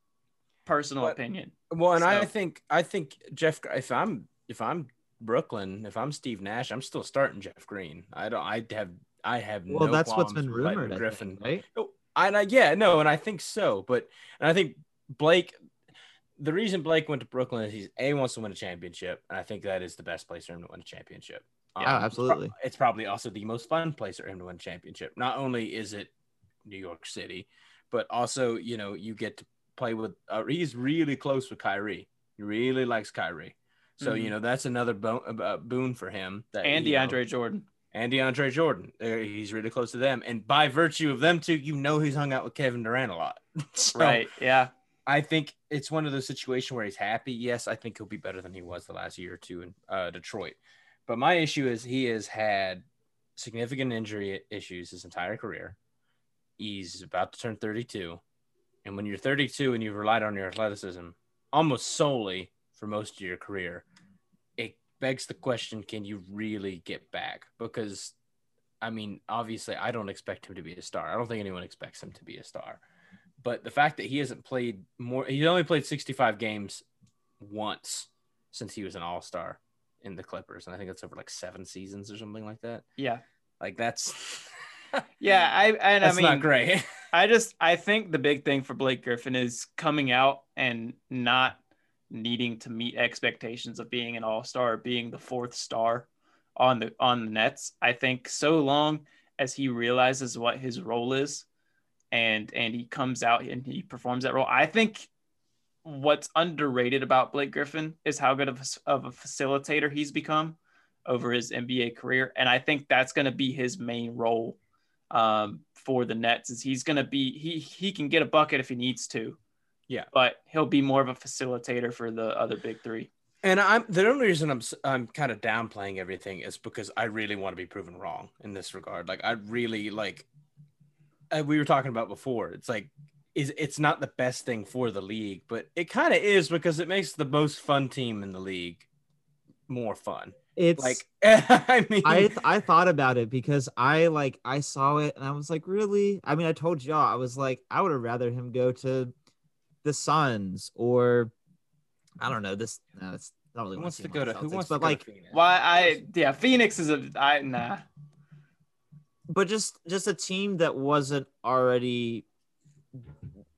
Personal 0.65 1.03
But- 1.03 1.11
opinion. 1.13 1.51
Well, 1.69 1.93
and 1.93 2.03
I 2.03 2.23
think 2.25 2.61
I 2.69 2.81
think 2.81 3.17
Jeff. 3.33 3.59
If 3.75 3.91
I'm 3.91 4.27
if 4.47 4.61
I'm 4.61 4.87
Brooklyn, 5.19 5.85
if 5.85 5.97
I'm 5.97 6.11
Steve 6.13 6.41
Nash, 6.41 6.71
I'm 6.71 6.81
still 6.81 7.03
starting 7.03 7.41
Jeff 7.41 7.67
Green. 7.67 8.05
I 8.13 8.29
don't. 8.29 8.41
I 8.41 8.65
have. 8.71 8.89
I 9.23 9.39
have. 9.39 9.63
Well, 9.67 9.87
no 9.87 9.91
that's 9.93 10.11
what's 10.15 10.31
been 10.31 10.49
rumored, 10.49 10.95
Griffin. 10.95 11.35
think, 11.35 11.45
right? 11.45 11.65
Oh, 11.75 11.89
And 12.15 12.37
I, 12.37 12.41
yeah, 12.47 12.73
no, 12.75 13.01
and 13.01 13.09
I 13.09 13.17
think 13.17 13.41
so. 13.41 13.83
But 13.85 14.07
and 14.39 14.49
I 14.49 14.53
think 14.53 14.77
Blake. 15.09 15.53
The 16.39 16.53
reason 16.53 16.83
Blake 16.83 17.09
went 17.09 17.21
to 17.21 17.27
Brooklyn 17.27 17.63
is 17.65 17.73
he's 17.73 17.89
a 17.99 18.13
wants 18.13 18.35
to 18.35 18.39
win 18.41 18.51
a 18.51 18.55
championship, 18.55 19.21
and 19.29 19.37
I 19.37 19.43
think 19.43 19.63
that 19.63 19.81
is 19.81 19.95
the 19.97 20.03
best 20.03 20.27
place 20.27 20.45
for 20.45 20.53
him 20.53 20.61
to 20.61 20.67
win 20.71 20.79
a 20.79 20.83
championship. 20.83 21.43
Um, 21.75 21.83
Yeah, 21.83 22.05
it's 22.05 22.15
pro- 22.15 22.25
absolutely. 22.25 22.49
It's 22.63 22.75
probably 22.75 23.05
also 23.05 23.29
the 23.29 23.45
most 23.45 23.69
fun 23.69 23.93
place 23.93 24.17
for 24.17 24.27
him 24.27 24.39
to 24.39 24.45
win 24.45 24.57
championship. 24.57 25.13
Not 25.17 25.37
only 25.37 25.75
is 25.75 25.93
it 25.93 26.09
New 26.65 26.77
York 26.77 27.05
City, 27.05 27.47
but 27.91 28.07
also 28.09 28.55
you 28.55 28.77
know 28.77 28.93
you 28.93 29.13
get 29.15 29.37
to 29.37 29.45
play 29.75 29.93
with. 29.93 30.13
Uh, 30.29 30.43
he's 30.45 30.75
really 30.75 31.15
close 31.15 31.49
with 31.49 31.59
Kyrie. 31.59 32.07
He 32.35 32.43
really 32.43 32.85
likes 32.85 33.11
Kyrie. 33.11 33.55
So 33.99 34.13
Mhm. 34.13 34.23
you 34.23 34.29
know 34.29 34.39
that's 34.39 34.65
another 34.65 34.93
bo- 34.93 35.19
uh, 35.19 35.57
boon 35.57 35.95
for 35.95 36.09
him. 36.09 36.43
That, 36.53 36.65
And 36.65 36.85
you 36.85 36.93
know, 36.93 37.07
DeAndre 37.07 37.25
Jordan. 37.27 37.65
and 37.93 38.11
DeAndre 38.11 38.51
Jordan. 38.51 38.91
He's 38.99 39.53
really 39.53 39.69
close 39.69 39.91
to 39.91 39.97
them, 39.97 40.23
and 40.25 40.45
by 40.45 40.67
virtue 40.67 41.11
of 41.11 41.19
them 41.19 41.39
too, 41.39 41.55
you 41.55 41.75
know 41.75 41.99
he's 41.99 42.15
hung 42.15 42.33
out 42.33 42.43
with 42.43 42.53
Kevin 42.53 42.83
Durant 42.83 43.11
a 43.11 43.15
lot. 43.15 43.37
So 43.73 43.99
Right. 43.99 44.27
Yeah. 44.41 44.69
I 45.09 45.21
think 45.21 45.55
it's 45.69 45.89
one 45.89 46.05
of 46.05 46.11
those 46.11 46.27
situations 46.27 46.75
where 46.75 46.83
he's 46.83 46.97
happy. 46.97 47.31
Yes, 47.31 47.67
I 47.69 47.75
think 47.75 47.97
he'll 47.97 48.05
be 48.07 48.17
better 48.17 48.41
than 48.41 48.53
he 48.53 48.61
was 48.61 48.85
the 48.85 48.93
last 48.93 49.17
year 49.17 49.33
or 49.35 49.37
two 49.37 49.61
in 49.61 49.73
uh, 49.87 50.09
Detroit. 50.11 50.55
But 51.07 51.17
my 51.17 51.35
issue 51.35 51.67
is 51.67 51.83
he 51.83 52.05
has 52.05 52.27
had 52.27 52.83
significant 53.35 53.93
injury 53.93 54.41
issues 54.51 54.91
his 54.91 55.05
entire 55.05 55.37
career. 55.37 55.77
He's 56.57 57.01
about 57.01 57.33
to 57.33 57.39
turn 57.39 57.55
32. 57.55 58.19
And 58.85 58.95
when 58.95 59.05
you're 59.05 59.17
32 59.17 59.73
and 59.73 59.81
you've 59.81 59.95
relied 59.95 60.23
on 60.23 60.35
your 60.35 60.47
athleticism 60.47 61.09
almost 61.53 61.87
solely 61.87 62.51
for 62.75 62.87
most 62.87 63.15
of 63.15 63.21
your 63.21 63.37
career, 63.37 63.85
it 64.57 64.77
begs 64.99 65.25
the 65.25 65.33
question 65.33 65.81
can 65.81 66.03
you 66.03 66.23
really 66.29 66.81
get 66.85 67.09
back? 67.11 67.45
Because, 67.57 68.13
I 68.81 68.89
mean, 68.89 69.21
obviously, 69.29 69.75
I 69.75 69.91
don't 69.91 70.09
expect 70.09 70.47
him 70.47 70.55
to 70.55 70.61
be 70.61 70.73
a 70.73 70.81
star. 70.81 71.07
I 71.09 71.15
don't 71.15 71.27
think 71.27 71.39
anyone 71.39 71.63
expects 71.63 72.03
him 72.03 72.11
to 72.13 72.23
be 72.25 72.37
a 72.37 72.43
star. 72.43 72.79
But 73.43 73.63
the 73.63 73.71
fact 73.71 73.97
that 73.97 74.07
he 74.07 74.17
hasn't 74.17 74.43
played 74.43 74.83
more, 74.97 75.25
he's 75.25 75.45
only 75.45 75.63
played 75.63 75.85
65 75.85 76.37
games 76.37 76.83
once 77.39 78.07
since 78.51 78.73
he 78.73 78.83
was 78.83 78.95
an 78.95 79.03
all 79.03 79.21
star 79.21 79.59
in 80.07 80.15
the 80.15 80.23
Clippers. 80.23 80.65
And 80.65 80.73
I 80.73 80.77
think 80.77 80.89
that's 80.89 81.03
over 81.03 81.15
like 81.15 81.29
seven 81.29 81.65
seasons 81.65 82.11
or 82.11 82.17
something 82.17 82.45
like 82.45 82.61
that. 82.61 82.83
Yeah. 82.95 83.19
Like, 83.61 83.77
that's. 83.77 84.13
Yeah. 85.19 85.51
I 85.53 85.73
and 85.73 86.03
That's 86.03 86.17
I 86.17 86.21
mean 86.21 86.31
not 86.31 86.39
great. 86.39 86.81
I 87.11 87.27
just 87.27 87.53
I 87.59 87.75
think 87.75 88.09
the 88.09 88.17
big 88.17 88.45
thing 88.45 88.63
for 88.63 88.73
Blake 88.73 89.03
Griffin 89.03 89.35
is 89.35 89.67
coming 89.75 90.11
out 90.11 90.43
and 90.55 90.93
not 91.09 91.57
needing 92.09 92.59
to 92.59 92.69
meet 92.69 92.95
expectations 92.95 93.79
of 93.79 93.89
being 93.89 94.15
an 94.15 94.23
all-star, 94.23 94.77
being 94.77 95.11
the 95.11 95.19
fourth 95.19 95.53
star 95.53 96.07
on 96.55 96.79
the 96.79 96.93
on 97.01 97.25
the 97.25 97.31
Nets. 97.31 97.73
I 97.81 97.93
think 97.93 98.29
so 98.29 98.59
long 98.59 99.01
as 99.37 99.53
he 99.53 99.67
realizes 99.67 100.37
what 100.37 100.57
his 100.57 100.81
role 100.81 101.13
is 101.13 101.45
and 102.11 102.51
and 102.53 102.73
he 102.73 102.85
comes 102.85 103.23
out 103.23 103.43
and 103.43 103.65
he 103.65 103.83
performs 103.83 104.23
that 104.23 104.33
role. 104.33 104.47
I 104.47 104.65
think 104.65 105.07
what's 105.87 106.29
underrated 106.35 107.03
about 107.03 107.31
Blake 107.31 107.51
Griffin 107.51 107.93
is 108.03 108.19
how 108.19 108.33
good 108.35 108.49
of 108.49 108.59
a, 108.59 108.89
of 108.89 109.05
a 109.05 109.11
facilitator 109.11 109.91
he's 109.91 110.11
become 110.11 110.57
over 111.05 111.31
his 111.31 111.51
NBA 111.51 111.95
career 111.95 112.33
and 112.35 112.49
I 112.49 112.59
think 112.59 112.87
that's 112.89 113.13
going 113.13 113.25
to 113.25 113.31
be 113.31 113.51
his 113.53 113.79
main 113.79 114.15
role 114.15 114.57
um, 115.11 115.61
for 115.73 116.05
the 116.05 116.15
Nets 116.15 116.49
is 116.49 116.61
he's 116.61 116.83
going 116.83 116.97
to 116.97 117.03
be 117.03 117.37
he 117.37 117.59
he 117.59 117.91
can 117.91 118.09
get 118.09 118.21
a 118.21 118.25
bucket 118.25 118.59
if 118.59 118.69
he 118.69 118.75
needs 118.75 119.07
to. 119.09 119.37
Yeah. 119.87 120.03
But 120.13 120.35
he'll 120.45 120.65
be 120.65 120.81
more 120.81 121.01
of 121.01 121.07
a 121.07 121.13
facilitator 121.13 121.93
for 121.93 122.11
the 122.11 122.37
other 122.37 122.57
big 122.57 122.81
3. 122.81 123.09
And 123.43 123.59
I'm 123.59 123.85
the 123.87 124.07
only 124.07 124.27
reason 124.27 124.49
I'm 124.49 124.61
I'm 124.83 125.07
kind 125.07 125.31
of 125.31 125.39
downplaying 125.39 125.97
everything 125.97 126.39
is 126.39 126.57
because 126.57 126.91
I 126.97 127.05
really 127.05 127.35
want 127.35 127.53
to 127.53 127.57
be 127.57 127.65
proven 127.65 127.97
wrong 127.97 128.29
in 128.43 128.53
this 128.53 128.73
regard. 128.73 129.07
Like 129.07 129.21
I 129.23 129.31
really 129.31 129.89
like 129.89 130.25
uh, 131.31 131.43
we 131.45 131.57
were 131.57 131.65
talking 131.65 131.89
about 131.89 132.09
before. 132.09 132.49
It's 132.49 132.67
like 132.67 132.89
is 133.37 133.53
it's 133.55 133.77
not 133.77 134.01
the 134.01 134.07
best 134.17 134.47
thing 134.47 134.65
for 134.65 134.89
the 134.89 135.01
league, 135.01 135.43
but 135.47 135.67
it 135.75 135.91
kind 135.91 136.11
of 136.11 136.19
is 136.19 136.49
because 136.49 136.79
it 136.79 136.87
makes 136.87 137.11
the 137.11 137.23
most 137.23 137.59
fun 137.59 137.87
team 137.87 138.23
in 138.23 138.31
the 138.31 138.39
league 138.39 138.83
more 139.67 139.93
fun. 139.93 140.33
It's 140.55 140.83
Like 140.83 141.05
I 141.23 141.85
mean, 141.87 142.01
I 142.03 142.19
th- 142.21 142.39
I 142.43 142.59
thought 142.59 142.87
about 142.87 143.17
it 143.17 143.29
because 143.29 143.69
I 143.77 144.07
like 144.07 144.39
I 144.43 144.61
saw 144.61 144.97
it 144.97 145.15
and 145.15 145.23
I 145.23 145.29
was 145.31 145.51
like, 145.51 145.67
really? 145.67 146.19
I 146.23 146.33
mean, 146.33 146.47
I 146.47 146.53
told 146.53 146.83
y'all 146.83 146.95
I 146.95 147.13
was 147.13 147.37
like, 147.37 147.61
I 147.69 147.79
would 147.79 147.91
have 147.91 148.01
rather 148.01 148.31
him 148.31 148.51
go 148.51 148.71
to 148.71 149.13
the 149.83 149.93
Suns 149.93 150.71
or 150.73 151.31
I 152.19 152.31
don't 152.31 152.41
know. 152.41 152.55
This 152.55 152.79
no, 152.99 153.13
it's 153.13 153.31
not 153.53 153.65
really 153.65 153.75
who 153.75 153.83
wants 153.83 153.97
to 153.97 154.07
go 154.07 154.25
to 154.25 154.33
the 154.33 154.39
who 154.39 154.49
wants 154.49 154.67
but 154.67 154.79
to 154.79 154.83
like, 154.83 155.05
to 155.05 155.11
Why 155.31 155.59
I 155.61 156.05
yeah, 156.15 156.31
Phoenix 156.31 156.79
is 156.79 156.89
a 156.89 157.07
I 157.15 157.41
nah. 157.41 157.77
but 159.29 159.47
just 159.47 159.77
just 159.87 160.07
a 160.07 160.15
team 160.15 160.57
that 160.57 160.75
wasn't 160.75 161.27
already 161.45 162.25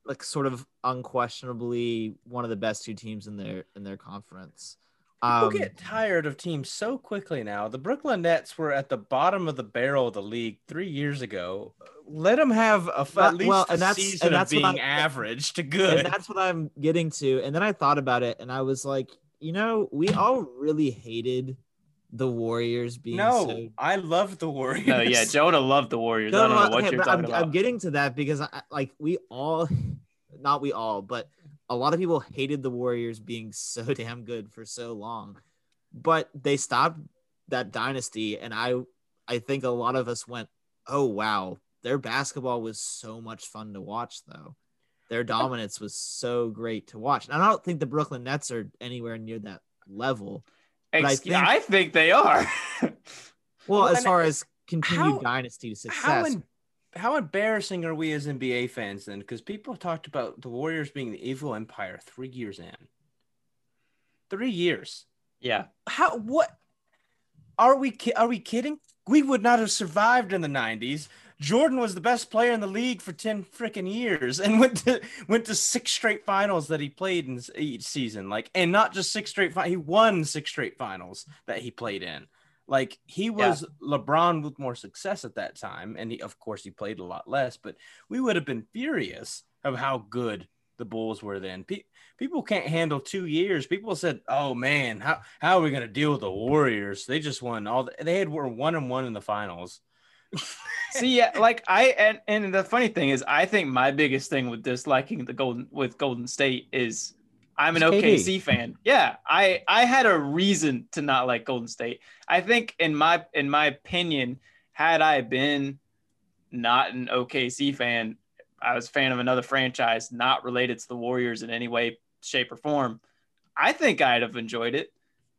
like 0.09 0.23
sort 0.23 0.47
of 0.47 0.65
unquestionably 0.83 2.15
one 2.25 2.43
of 2.43 2.49
the 2.49 2.55
best 2.55 2.83
two 2.83 2.93
teams 2.95 3.27
in 3.27 3.37
their 3.37 3.63
in 3.75 3.83
their 3.83 3.95
conference. 3.95 4.75
People 5.21 5.47
Um, 5.47 5.53
get 5.53 5.77
tired 5.77 6.25
of 6.25 6.37
teams 6.37 6.69
so 6.69 6.97
quickly 6.97 7.43
now. 7.43 7.67
The 7.67 7.77
Brooklyn 7.77 8.21
Nets 8.21 8.57
were 8.57 8.71
at 8.71 8.87
the 8.89 8.95
bottom 8.97 9.47
of 9.49 9.55
the 9.57 9.63
barrel 9.63 10.07
of 10.07 10.13
the 10.13 10.21
league 10.21 10.59
three 10.67 10.87
years 10.89 11.21
ago. 11.21 11.73
Let 12.07 12.37
them 12.37 12.49
have 12.51 12.87
a 12.87 13.01
f- 13.01 13.15
Well- 13.15 13.27
at 13.27 13.35
least 13.35 13.49
well, 13.49 13.65
a 13.69 13.73
and 13.73 13.81
that's- 13.81 13.97
season 13.97 14.27
and 14.27 14.35
that's 14.35 14.51
of 14.53 14.55
being 14.57 14.65
I- 14.65 14.77
average 14.77 15.53
to 15.53 15.61
and 15.61 15.71
good. 15.71 16.05
that's 16.05 16.27
what 16.29 16.37
I'm 16.37 16.71
getting 16.79 17.11
to. 17.11 17.41
And 17.43 17.53
then 17.53 17.61
I 17.61 17.73
thought 17.73 17.97
about 17.97 18.23
it 18.23 18.37
and 18.39 18.49
I 18.51 18.61
was 18.61 18.85
like, 18.85 19.11
you 19.41 19.51
know, 19.51 19.89
we 19.91 20.09
all 20.09 20.41
really 20.41 20.89
hated 20.89 21.57
the 22.11 22.27
Warriors 22.27 22.97
being 22.97 23.17
No, 23.17 23.47
so 23.47 23.69
I 23.77 23.97
love 23.97 24.39
the 24.39 24.49
Warriors. 24.59 24.87
No, 24.87 25.01
yeah, 25.01 25.25
Jonah 25.25 25.59
loved 25.59 25.89
the 25.89 25.99
Warriors. 25.99 26.31
No, 26.31 26.39
I 26.39 26.47
don't 26.47 26.55
no, 26.55 26.63
know 26.63 26.69
what 26.69 26.83
okay, 26.83 26.91
you're 26.91 26.97
but 26.99 27.05
talking 27.05 27.25
I'm, 27.25 27.31
about. 27.31 27.43
I'm 27.43 27.51
getting 27.51 27.79
to 27.79 27.91
that 27.91 28.15
because 28.15 28.41
I 28.41 28.61
like 28.71 28.91
we 28.99 29.17
all, 29.29 29.67
not 30.39 30.61
we 30.61 30.71
all, 30.71 31.01
but 31.01 31.29
a 31.69 31.75
lot 31.75 31.93
of 31.93 31.99
people 31.99 32.19
hated 32.19 32.63
the 32.63 32.71
Warriors 32.71 33.19
being 33.19 33.51
so 33.53 33.83
damn 33.93 34.23
good 34.23 34.51
for 34.51 34.65
so 34.65 34.93
long, 34.93 35.37
but 35.93 36.29
they 36.33 36.57
stopped 36.57 36.99
that 37.49 37.71
dynasty, 37.71 38.37
and 38.37 38.53
I, 38.53 38.75
I 39.27 39.39
think 39.39 39.63
a 39.63 39.69
lot 39.69 39.95
of 39.95 40.07
us 40.07 40.27
went, 40.27 40.49
oh 40.87 41.05
wow, 41.05 41.57
their 41.83 41.97
basketball 41.97 42.61
was 42.61 42.79
so 42.79 43.21
much 43.21 43.45
fun 43.45 43.73
to 43.73 43.81
watch 43.81 44.23
though. 44.25 44.55
Their 45.09 45.23
dominance 45.23 45.79
was 45.79 45.95
so 45.95 46.49
great 46.49 46.87
to 46.87 46.99
watch. 46.99 47.27
And 47.27 47.41
I 47.41 47.47
don't 47.47 47.63
think 47.63 47.79
the 47.79 47.87
Brooklyn 47.87 48.23
Nets 48.23 48.51
are 48.51 48.69
anywhere 48.79 49.17
near 49.17 49.39
that 49.39 49.61
level. 49.87 50.45
But 50.91 51.05
I 51.05 51.15
think- 51.15 51.35
I 51.35 51.59
think 51.59 51.93
they 51.93 52.11
are. 52.11 52.45
Well, 53.67 53.81
Well, 53.83 53.87
as 53.95 54.03
far 54.03 54.21
as 54.23 54.43
continued 54.67 55.05
how- 55.15 55.19
dynasty 55.19 55.75
success, 55.75 56.01
how 56.03 56.25
in, 56.25 56.43
how 56.95 57.17
embarrassing 57.17 57.85
are 57.85 57.93
we 57.93 58.11
as 58.13 58.25
NBA 58.25 58.71
fans 58.71 59.05
then? 59.05 59.19
Because 59.19 59.41
people 59.41 59.75
talked 59.75 60.07
about 60.07 60.41
the 60.41 60.49
Warriors 60.49 60.89
being 60.89 61.11
the 61.11 61.29
evil 61.29 61.53
empire 61.53 61.99
three 62.03 62.29
years 62.29 62.57
in. 62.57 62.73
Three 64.31 64.49
years. 64.49 65.05
yeah. 65.39 65.65
How? 65.87 66.17
What? 66.17 66.49
Are 67.59 67.75
we? 67.75 67.91
ki- 67.91 68.13
Are 68.13 68.27
we 68.27 68.39
kidding? 68.39 68.79
We 69.07 69.21
would 69.21 69.43
not 69.43 69.59
have 69.59 69.69
survived 69.71 70.33
in 70.33 70.41
the 70.41 70.47
'90s. 70.47 71.07
Jordan 71.39 71.79
was 71.79 71.95
the 71.95 72.01
best 72.01 72.29
player 72.29 72.51
in 72.51 72.59
the 72.59 72.67
league 72.67 73.01
for 73.01 73.13
ten 73.13 73.43
freaking 73.43 73.91
years, 73.91 74.39
and 74.39 74.59
went 74.59 74.77
to 74.85 75.01
went 75.27 75.45
to 75.45 75.55
six 75.55 75.91
straight 75.91 76.25
finals 76.25 76.67
that 76.67 76.81
he 76.81 76.89
played 76.89 77.27
in 77.27 77.41
each 77.55 77.83
season. 77.83 78.29
Like, 78.29 78.49
and 78.53 78.71
not 78.71 78.93
just 78.93 79.11
six 79.11 79.29
straight. 79.29 79.57
He 79.65 79.77
won 79.77 80.25
six 80.25 80.49
straight 80.49 80.77
finals 80.77 81.25
that 81.47 81.59
he 81.59 81.71
played 81.71 82.03
in. 82.03 82.27
Like 82.67 82.99
he 83.05 83.31
was 83.31 83.65
LeBron 83.81 84.43
with 84.43 84.59
more 84.59 84.75
success 84.75 85.25
at 85.25 85.35
that 85.35 85.55
time, 85.55 85.95
and 85.97 86.11
he, 86.11 86.21
of 86.21 86.37
course 86.37 86.63
he 86.63 86.69
played 86.69 86.99
a 86.99 87.03
lot 87.03 87.27
less. 87.27 87.57
But 87.57 87.75
we 88.09 88.19
would 88.21 88.35
have 88.35 88.45
been 88.45 88.67
furious 88.73 89.43
of 89.63 89.75
how 89.75 90.05
good 90.09 90.47
the 90.77 90.85
Bulls 90.85 91.23
were 91.23 91.39
then. 91.39 91.63
Pe- 91.63 91.83
people 92.17 92.43
can't 92.43 92.67
handle 92.67 92.99
two 92.99 93.25
years. 93.25 93.65
People 93.65 93.95
said, 93.95 94.21
"Oh 94.27 94.53
man, 94.53 94.99
how 94.99 95.21
how 95.39 95.57
are 95.57 95.61
we 95.61 95.71
going 95.71 95.81
to 95.81 95.87
deal 95.87 96.11
with 96.11 96.21
the 96.21 96.31
Warriors? 96.31 97.05
They 97.05 97.19
just 97.19 97.41
won 97.41 97.65
all. 97.65 97.85
The, 97.85 97.95
they 98.01 98.19
had 98.19 98.29
were 98.29 98.47
one 98.47 98.75
and 98.75 98.89
one 98.89 99.05
in 99.05 99.13
the 99.13 99.21
finals." 99.21 99.81
See, 100.91 101.17
yeah, 101.17 101.37
like 101.39 101.63
I 101.67 101.87
and 101.89 102.19
and 102.27 102.53
the 102.53 102.63
funny 102.63 102.87
thing 102.87 103.09
is, 103.09 103.23
I 103.27 103.45
think 103.45 103.69
my 103.69 103.91
biggest 103.91 104.29
thing 104.29 104.49
with 104.49 104.63
disliking 104.63 105.25
the 105.25 105.33
Golden 105.33 105.67
with 105.71 105.97
Golden 105.97 106.27
State 106.27 106.67
is 106.71 107.13
I'm 107.57 107.75
an 107.75 107.83
It's 107.83 107.91
KD. 107.91 108.15
OKC 108.15 108.41
fan. 108.41 108.77
Yeah, 108.83 109.17
I 109.27 109.63
I 109.67 109.85
had 109.85 110.05
a 110.05 110.17
reason 110.17 110.87
to 110.93 111.01
not 111.01 111.27
like 111.27 111.45
Golden 111.45 111.67
State. 111.67 111.99
I 112.27 112.41
think 112.41 112.75
in 112.79 112.95
my 112.95 113.25
in 113.33 113.49
my 113.49 113.67
opinion, 113.67 114.39
had 114.71 115.01
I 115.01 115.21
been 115.21 115.79
not 116.51 116.93
an 116.93 117.07
OKC 117.11 117.75
fan. 117.75 118.17
I 118.61 118.75
was 118.75 118.87
a 118.87 118.91
fan 118.91 119.11
of 119.11 119.19
another 119.19 119.41
franchise, 119.41 120.11
not 120.11 120.43
related 120.43 120.79
to 120.79 120.87
the 120.87 120.95
Warriors 120.95 121.43
in 121.43 121.49
any 121.49 121.67
way, 121.67 121.97
shape, 122.21 122.51
or 122.51 122.57
form. 122.57 122.99
I 123.55 123.73
think 123.73 124.01
I'd 124.01 124.21
have 124.21 124.35
enjoyed 124.35 124.75
it 124.75 124.91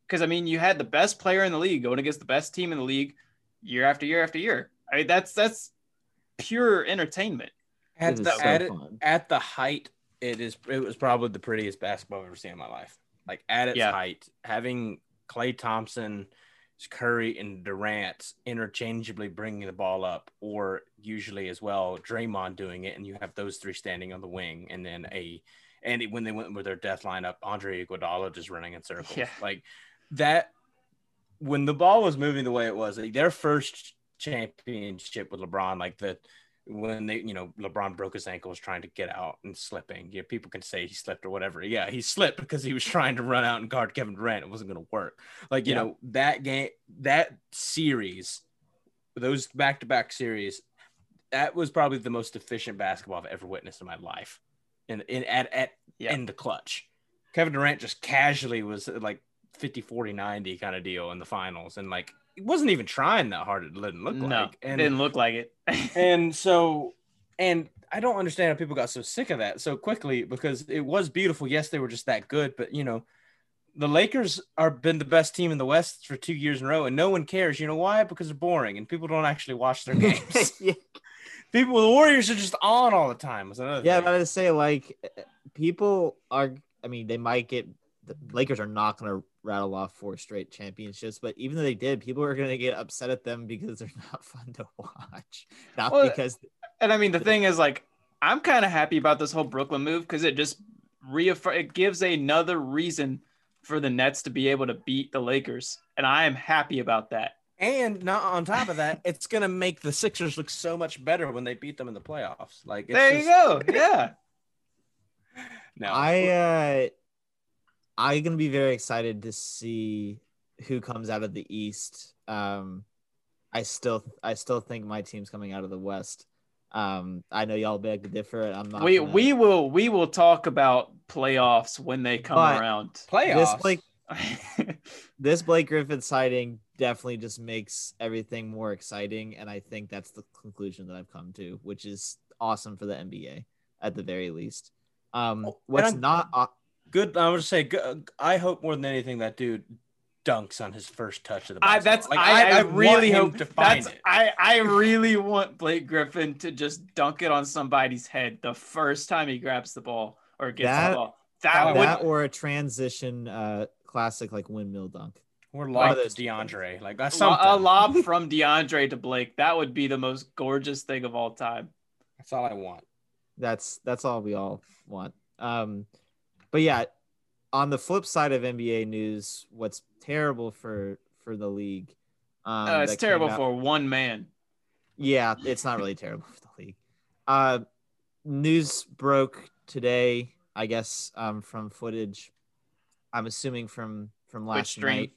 because 0.07 0.23
I 0.23 0.27
mean, 0.27 0.47
you 0.47 0.59
had 0.59 0.79
the 0.79 0.85
best 0.85 1.19
player 1.19 1.45
in 1.45 1.53
the 1.53 1.59
league 1.59 1.83
going 1.83 1.99
against 1.99 2.19
the 2.19 2.25
best 2.25 2.55
team 2.55 2.73
in 2.73 2.79
the 2.79 2.85
league 2.85 3.15
year 3.63 3.85
after 3.85 4.07
year 4.07 4.23
after 4.23 4.39
year. 4.39 4.71
I 4.93 4.97
mean, 4.97 5.07
that's 5.07 5.33
that's 5.33 5.71
pure 6.39 6.85
entertainment. 6.85 7.53
At 7.99 8.17
the, 8.17 8.31
so 8.31 8.41
at, 8.41 8.63
it, 8.63 8.73
at 9.03 9.29
the 9.29 9.39
height, 9.39 9.91
it 10.21 10.41
is 10.41 10.57
it 10.69 10.81
was 10.81 10.97
probably 10.97 11.29
the 11.29 11.39
prettiest 11.39 11.81
basketball 11.81 12.21
I've 12.21 12.27
ever 12.27 12.37
seen 12.37 12.53
in 12.53 12.59
my 12.59 12.69
life. 12.69 12.97
Like 13.29 13.45
at 13.49 13.69
its 13.69 13.77
Yeah. 13.77 13.93
height, 13.93 14.27
having 14.43 15.01
Klay 15.29 15.57
Thompson, 15.57 16.27
Curry, 16.91 17.39
and 17.39 17.63
Durant 17.63 18.33
interchangeably 18.47 19.29
bringing 19.29 19.67
the 19.67 19.73
ball 19.73 20.05
up, 20.05 20.31
or 20.41 20.83
usually 20.99 21.49
as 21.49 21.61
well 21.61 21.99
Draymond 21.99 22.57
doing 22.57 22.85
it, 22.85 22.97
and 22.97 23.07
you 23.07 23.19
have 23.21 23.35
those 23.35 23.59
three 23.59 23.75
standing 23.75 24.13
on 24.15 24.23
the 24.23 24.29
wing, 24.29 24.69
and 24.71 24.85
then 24.85 25.07
a 25.13 25.43
and 25.83 26.03
when 26.11 26.25
they 26.25 26.33
went 26.33 26.55
with 26.55 26.65
their 26.65 26.77
death 26.77 27.03
lineup, 27.05 27.37
Andre 27.43 27.85
Iguodala 27.85 28.35
just 28.35 28.51
running 28.51 28.75
in 28.75 28.83
circles, 28.83 29.17
Yeah. 29.17 29.29
like 29.41 29.63
that. 30.13 30.51
When 31.39 31.65
the 31.65 31.73
ball 31.73 32.03
was 32.03 32.19
moving 32.19 32.45
the 32.45 32.51
way 32.51 32.67
it 32.67 32.77
was, 32.77 32.99
like 32.99 33.15
their 33.15 33.31
first 33.31 33.95
championship 34.21 35.31
with 35.33 35.41
LeBron, 35.41 35.79
like 35.79 35.99
the 35.99 36.19
when 36.67 37.07
they, 37.07 37.17
you 37.17 37.35
know, 37.35 37.53
LeBron 37.59 37.97
broke 37.97 38.15
his 38.15 38.29
ankles 38.29 38.59
trying 38.59 38.83
to 38.83 38.89
get 38.89 39.09
out 39.15 39.39
and 39.43 39.57
slipping. 39.57 40.11
Yeah, 40.13 40.23
people 40.29 40.51
can 40.51 40.63
say 40.63 40.87
he 40.87 40.95
slipped 40.95 41.25
or 41.25 41.31
whatever. 41.31 41.63
Yeah, 41.63 41.91
he 41.91 42.01
slipped 42.01 42.39
because 42.39 42.63
he 42.63 42.73
was 42.73 42.85
trying 42.85 43.17
to 43.17 43.23
run 43.25 43.45
out 43.45 43.61
and 43.61 43.69
guard 43.71 43.95
Kevin 43.95 44.15
Durant. 44.15 44.45
It 44.45 44.51
wasn't 44.51 44.71
going 44.73 44.85
to 44.85 44.89
work. 44.93 45.19
Like, 45.51 45.67
you 45.67 45.75
Yeah. 45.75 45.83
know, 45.83 45.97
that 46.11 46.43
game, 46.45 46.69
that 47.01 47.35
series, 47.51 48.43
those 49.17 49.49
back 49.49 49.81
to 49.81 49.87
back 49.87 50.13
series, 50.13 50.61
that 51.33 51.57
was 51.57 51.71
probably 51.71 51.99
the 51.99 52.11
most 52.11 52.37
efficient 52.37 52.79
basketball 52.79 53.19
I've 53.19 53.27
ever 53.33 53.47
witnessed 53.47 53.81
in 53.81 53.87
my 53.87 53.97
life. 53.97 54.39
In, 54.89 55.01
in 55.03 55.25
at, 55.25 55.53
at 55.53 55.71
Yeah. 55.99 56.13
in 56.13 56.27
the 56.27 56.33
clutch. 56.33 56.89
Kevin 57.33 57.53
Durant 57.53 57.81
just 57.81 58.01
casually 58.01 58.63
was 58.63 58.87
like 58.87 59.23
50, 59.59 59.81
40, 59.81 60.13
90 60.13 60.59
kind 60.59 60.77
of 60.77 60.85
deal 60.85 61.11
in 61.11 61.19
the 61.19 61.25
finals. 61.25 61.79
And 61.79 61.91
like, 61.91 62.13
wasn't 62.39 62.71
even 62.71 62.87
trying 62.87 63.31
that 63.31 63.45
hard. 63.45 63.65
It 63.65 63.75
didn't 63.75 64.05
look 64.05 64.15
no, 64.15 64.27
like. 64.27 64.59
And 64.63 64.79
didn't 64.79 64.99
look 64.99 65.17
like 65.17 65.35
it. 65.35 65.53
and 65.95 66.35
so 66.35 66.95
and 67.39 67.69
I 67.91 68.01
don't 68.01 68.17
understand 68.17 68.51
how 68.51 68.59
people 68.59 68.77
got 68.77 68.91
so 68.91 69.03
sick 69.03 69.31
of 69.31 69.39
that 69.39 69.61
so 69.61 69.77
quickly 69.77 70.23
because 70.23 70.63
it 70.69 70.81
was 70.81 71.09
beautiful. 71.09 71.49
Yes, 71.49 71.71
they 71.71 71.79
were 71.79 71.89
just 71.89 72.07
that 72.07 72.29
good, 72.29 72.55
but 72.57 72.73
you 72.75 72.85
know, 72.85 73.05
the 73.75 73.89
Lakers 73.89 74.41
are 74.57 74.71
been 74.71 74.99
the 74.99 75.05
best 75.05 75.35
team 75.35 75.51
in 75.51 75.59
the 75.59 75.67
West 75.67 76.07
for 76.07 76.17
two 76.17 76.35
years 76.35 76.61
in 76.61 76.67
a 76.67 76.71
row, 76.71 76.85
and 76.85 76.95
no 76.95 77.11
one 77.11 77.25
cares. 77.25 77.59
You 77.59 77.67
know 77.67 77.77
why? 77.77 78.05
Because 78.05 78.29
they're 78.29 78.35
boring 78.35 78.79
and 78.79 78.89
people 78.89 79.09
don't 79.09 79.25
actually 79.25 79.55
watch 79.55 79.85
their 79.85 79.95
games. 79.97 80.53
yeah, 80.61 80.75
people, 81.53 81.81
the 81.81 81.89
Warriors 81.89 82.31
are 82.31 82.35
just 82.35 82.55
on 82.63 82.95
all 82.95 83.09
the 83.09 83.15
time. 83.15 83.49
Was 83.49 83.59
another 83.59 83.85
yeah, 83.85 83.99
thing. 83.99 84.09
I 84.09 84.19
was 84.19 84.31
say 84.31 84.51
like 84.51 84.97
people 85.55 86.17
are. 86.31 86.55
I 86.83 86.89
mean, 86.89 87.09
they 87.09 87.19
might 87.19 87.49
get 87.49 87.69
the 88.07 88.17
Lakers 88.33 88.61
are 88.61 88.67
not 88.67 88.99
going 88.99 89.11
to 89.11 89.27
rattle 89.43 89.75
off 89.75 89.95
four 89.95 90.17
straight 90.17 90.51
championships, 90.51 91.19
but 91.19 91.35
even 91.39 91.57
though 91.57 91.63
they 91.63 91.75
did, 91.75 92.01
people 92.01 92.23
are 92.23 92.35
going 92.35 92.49
to 92.51 92.59
get 92.59 92.75
upset 92.75 93.11
at 93.11 93.25
them 93.25 93.47
because 93.47 93.79
they're 93.79 93.91
not 94.13 94.25
fun 94.25 94.53
to 94.55 94.67
watch, 94.77 95.47
not 95.77 95.93
Well, 95.93 96.09
because 96.09 96.39
And 96.81 96.93
I 96.93 96.97
mean, 96.97 97.13
the 97.13 97.21
thing 97.21 97.45
is, 97.45 97.59
like, 97.59 97.85
I'm 98.23 98.41
kind 98.41 98.65
of 98.65 98.71
happy 98.71 98.97
about 98.99 99.19
this 99.19 99.33
whole 99.33 99.45
Brooklyn 99.45 99.83
move 99.83 100.03
because 100.03 100.25
it 100.25 100.37
just 100.37 100.61
reaffirm 101.09 101.55
it 101.55 101.73
gives 101.73 102.03
another 102.03 102.59
reason 102.59 103.21
for 103.63 103.81
the 103.81 103.91
Nets 103.91 104.23
to 104.23 104.31
be 104.31 104.49
able 104.49 104.67
to 104.67 104.75
beat 104.75 105.13
the 105.13 105.21
Lakers, 105.21 105.79
and 105.97 106.07
I 106.07 106.25
am 106.25 106.35
happy 106.35 106.81
about 106.81 107.11
that. 107.11 107.33
and 107.59 108.03
not 108.05 108.23
on 108.23 108.45
top 108.45 108.69
of 108.69 108.77
that, 108.77 109.01
it's 109.05 109.27
gonna 109.27 109.49
make 109.49 109.81
the 109.81 109.93
Sixers 109.93 110.37
look 110.39 110.51
so 110.51 110.77
much 110.77 111.03
better 111.03 111.31
when 111.33 111.45
they 111.45 111.55
beat 111.55 111.77
them 111.79 111.89
in 111.89 111.95
the 111.95 112.01
playoffs. 112.01 112.67
Like 112.67 112.87
it's 112.89 112.95
there 112.95 113.19
you 113.19 113.25
go. 113.25 113.63
Yeah. 113.73 114.11
No, 115.77 115.89
I 115.89 116.27
uh 116.29 116.89
I'm 118.01 118.23
gonna 118.23 118.37
be 118.37 118.49
very 118.49 118.73
excited 118.75 119.23
to 119.23 119.33
see 119.33 120.21
who 120.67 120.81
comes 120.81 121.11
out 121.11 121.23
of 121.23 121.35
the 121.35 121.47
East. 121.55 122.15
Um 122.29 122.85
I 123.53 123.63
still 123.63 124.05
I 124.23 124.35
still 124.35 124.61
think 124.61 124.85
my 124.87 125.03
team's 125.03 125.31
coming 125.31 125.53
out 125.53 125.65
of 125.65 125.71
the 125.71 125.79
West. 125.79 126.27
Um 126.73 127.25
I 127.31 127.45
know 127.45 127.55
y'all 127.57 127.79
beg 127.79 128.05
to 128.05 128.09
differ. 128.09 128.43
I'm 128.43 128.71
not 128.71 128.83
we 128.83 128.99
gonna- 128.99 129.11
we 129.11 129.33
will 129.33 129.71
we 129.71 129.89
will 129.89 130.07
talk 130.09 130.47
about 130.47 130.93
playoffs 131.09 131.79
when 131.79 132.03
they 132.03 132.19
come 132.19 132.37
But- 132.37 132.61
around. 132.61 132.91
playoffs. 133.11 133.35
this 133.37 133.55
Blake 133.63 133.81
this 135.19 135.43
Blake 135.43 135.69
Griffin 135.69 136.01
sighting 136.01 136.59
definitely 136.77 137.17
just 137.19 137.39
makes 137.39 137.95
everything 138.01 138.49
more 138.49 138.73
exciting, 138.73 139.37
and 139.37 139.49
I 139.49 139.61
think 139.61 139.89
that's 139.89 140.11
the 140.11 140.25
conclusion 140.41 140.87
that 140.89 140.97
I've 140.97 141.13
come 141.13 141.33
to, 141.35 141.61
which 141.63 141.85
is 141.85 142.19
awesome 142.41 142.77
for 142.77 142.87
the 142.87 142.95
NBA 142.95 143.45
at 143.81 143.95
the 143.95 144.03
very 144.03 144.31
least. 144.31 144.73
Um, 145.13 145.47
Oh, 145.47 145.59
what's 145.67 145.93
not 145.93 146.29
aw- 146.33 146.51
good. 146.91 147.17
I 147.17 147.31
would 147.31 147.45
say, 147.45 147.65
good, 147.65 148.09
I 148.19 148.37
hope 148.37 148.63
more 148.63 148.75
than 148.75 148.85
anything 148.85 149.19
that 149.19 149.37
dude 149.37 149.65
dunks 150.25 150.61
on 150.61 150.73
his 150.73 150.87
first 150.87 151.25
touch 151.25 151.51
of 151.51 151.57
the. 151.57 151.65
I 151.65 151.79
that's 151.81 152.09
Like, 152.09 152.19
I, 152.19 152.51
I, 152.59 152.63
want 152.63 152.77
really 152.77 153.11
hope 153.11 153.37
to 153.39 153.47
find 153.47 153.85
that's 153.85 153.95
it. 153.95 154.01
I 154.05 154.31
I 154.39 154.59
really 154.59 155.17
want 155.17 155.59
Blake 155.59 155.87
Griffin 155.87 156.35
to 156.39 156.51
just 156.51 156.95
dunk 156.95 157.23
it 157.23 157.31
on 157.31 157.45
somebody's 157.45 158.07
head 158.07 158.39
the 158.43 158.55
first 158.55 159.09
time 159.09 159.29
he 159.29 159.39
grabs 159.39 159.75
the 159.75 159.81
ball 159.81 160.19
or 160.39 160.53
gets 160.53 160.67
That- 160.67 160.91
the 160.91 160.97
ball. 160.97 161.17
That 161.43 161.75
would 161.75 162.07
or 162.07 162.23
a 162.23 162.29
transition 162.29 163.27
uh 163.27 163.65
classic 163.87 164.31
like 164.31 164.51
windmill 164.51 164.89
dunk. 164.89 165.19
We're 165.53 165.65
One 165.65 165.73
like 165.73 165.91
of 165.93 165.97
those 165.97 166.15
two 166.15 166.25
DeAndre. 166.25 166.83
Like 166.83 166.99
that's 166.99 167.17
something. 167.17 167.45
a 167.45 167.57
lob 167.57 167.97
from 168.05 168.29
DeAndre 168.29 168.91
to 168.91 168.97
Blake. 168.99 169.37
That 169.37 169.57
would 169.57 169.73
be 169.73 169.87
the 169.87 169.97
most 169.97 170.35
gorgeous 170.37 170.83
thing 170.83 171.07
of 171.07 171.15
all 171.15 171.31
time. 171.31 171.71
That's 172.19 172.33
all 172.35 172.45
I 172.45 172.53
want. 172.53 172.85
That's 173.39 173.81
that's 173.85 174.05
all 174.05 174.21
we 174.21 174.35
all 174.35 174.63
want. 174.87 175.15
Um, 175.39 175.87
but 176.51 176.63
yeah, 176.63 176.85
on 177.53 177.71
the 177.71 177.79
flip 177.79 178.07
side 178.07 178.33
of 178.33 178.43
NBA 178.43 178.87
news, 178.87 179.47
what's 179.51 179.83
terrible 180.01 180.51
for 180.51 180.99
for 181.25 181.37
the 181.37 181.49
league? 181.49 181.95
Um, 182.45 182.69
Uh, 182.69 182.81
it's 182.83 182.97
terrible 182.97 183.29
out- 183.29 183.37
for 183.37 183.55
one 183.55 183.89
man. 183.89 184.29
Yeah, 184.97 185.35
it's 185.45 185.65
not 185.65 185.79
really 185.79 185.95
terrible 185.95 186.27
for 186.27 186.41
the 186.41 186.65
league. 186.65 186.77
Uh, 187.27 187.61
news 188.25 188.85
broke 188.85 189.51
today, 189.67 190.35
I 190.55 190.67
guess, 190.67 191.11
um, 191.15 191.43
from 191.43 191.71
footage. 191.71 192.33
I'm 193.13 193.27
assuming 193.27 193.69
from 193.69 194.11
from 194.29 194.47
last 194.47 194.71
stream. 194.73 194.97
night. 194.97 195.13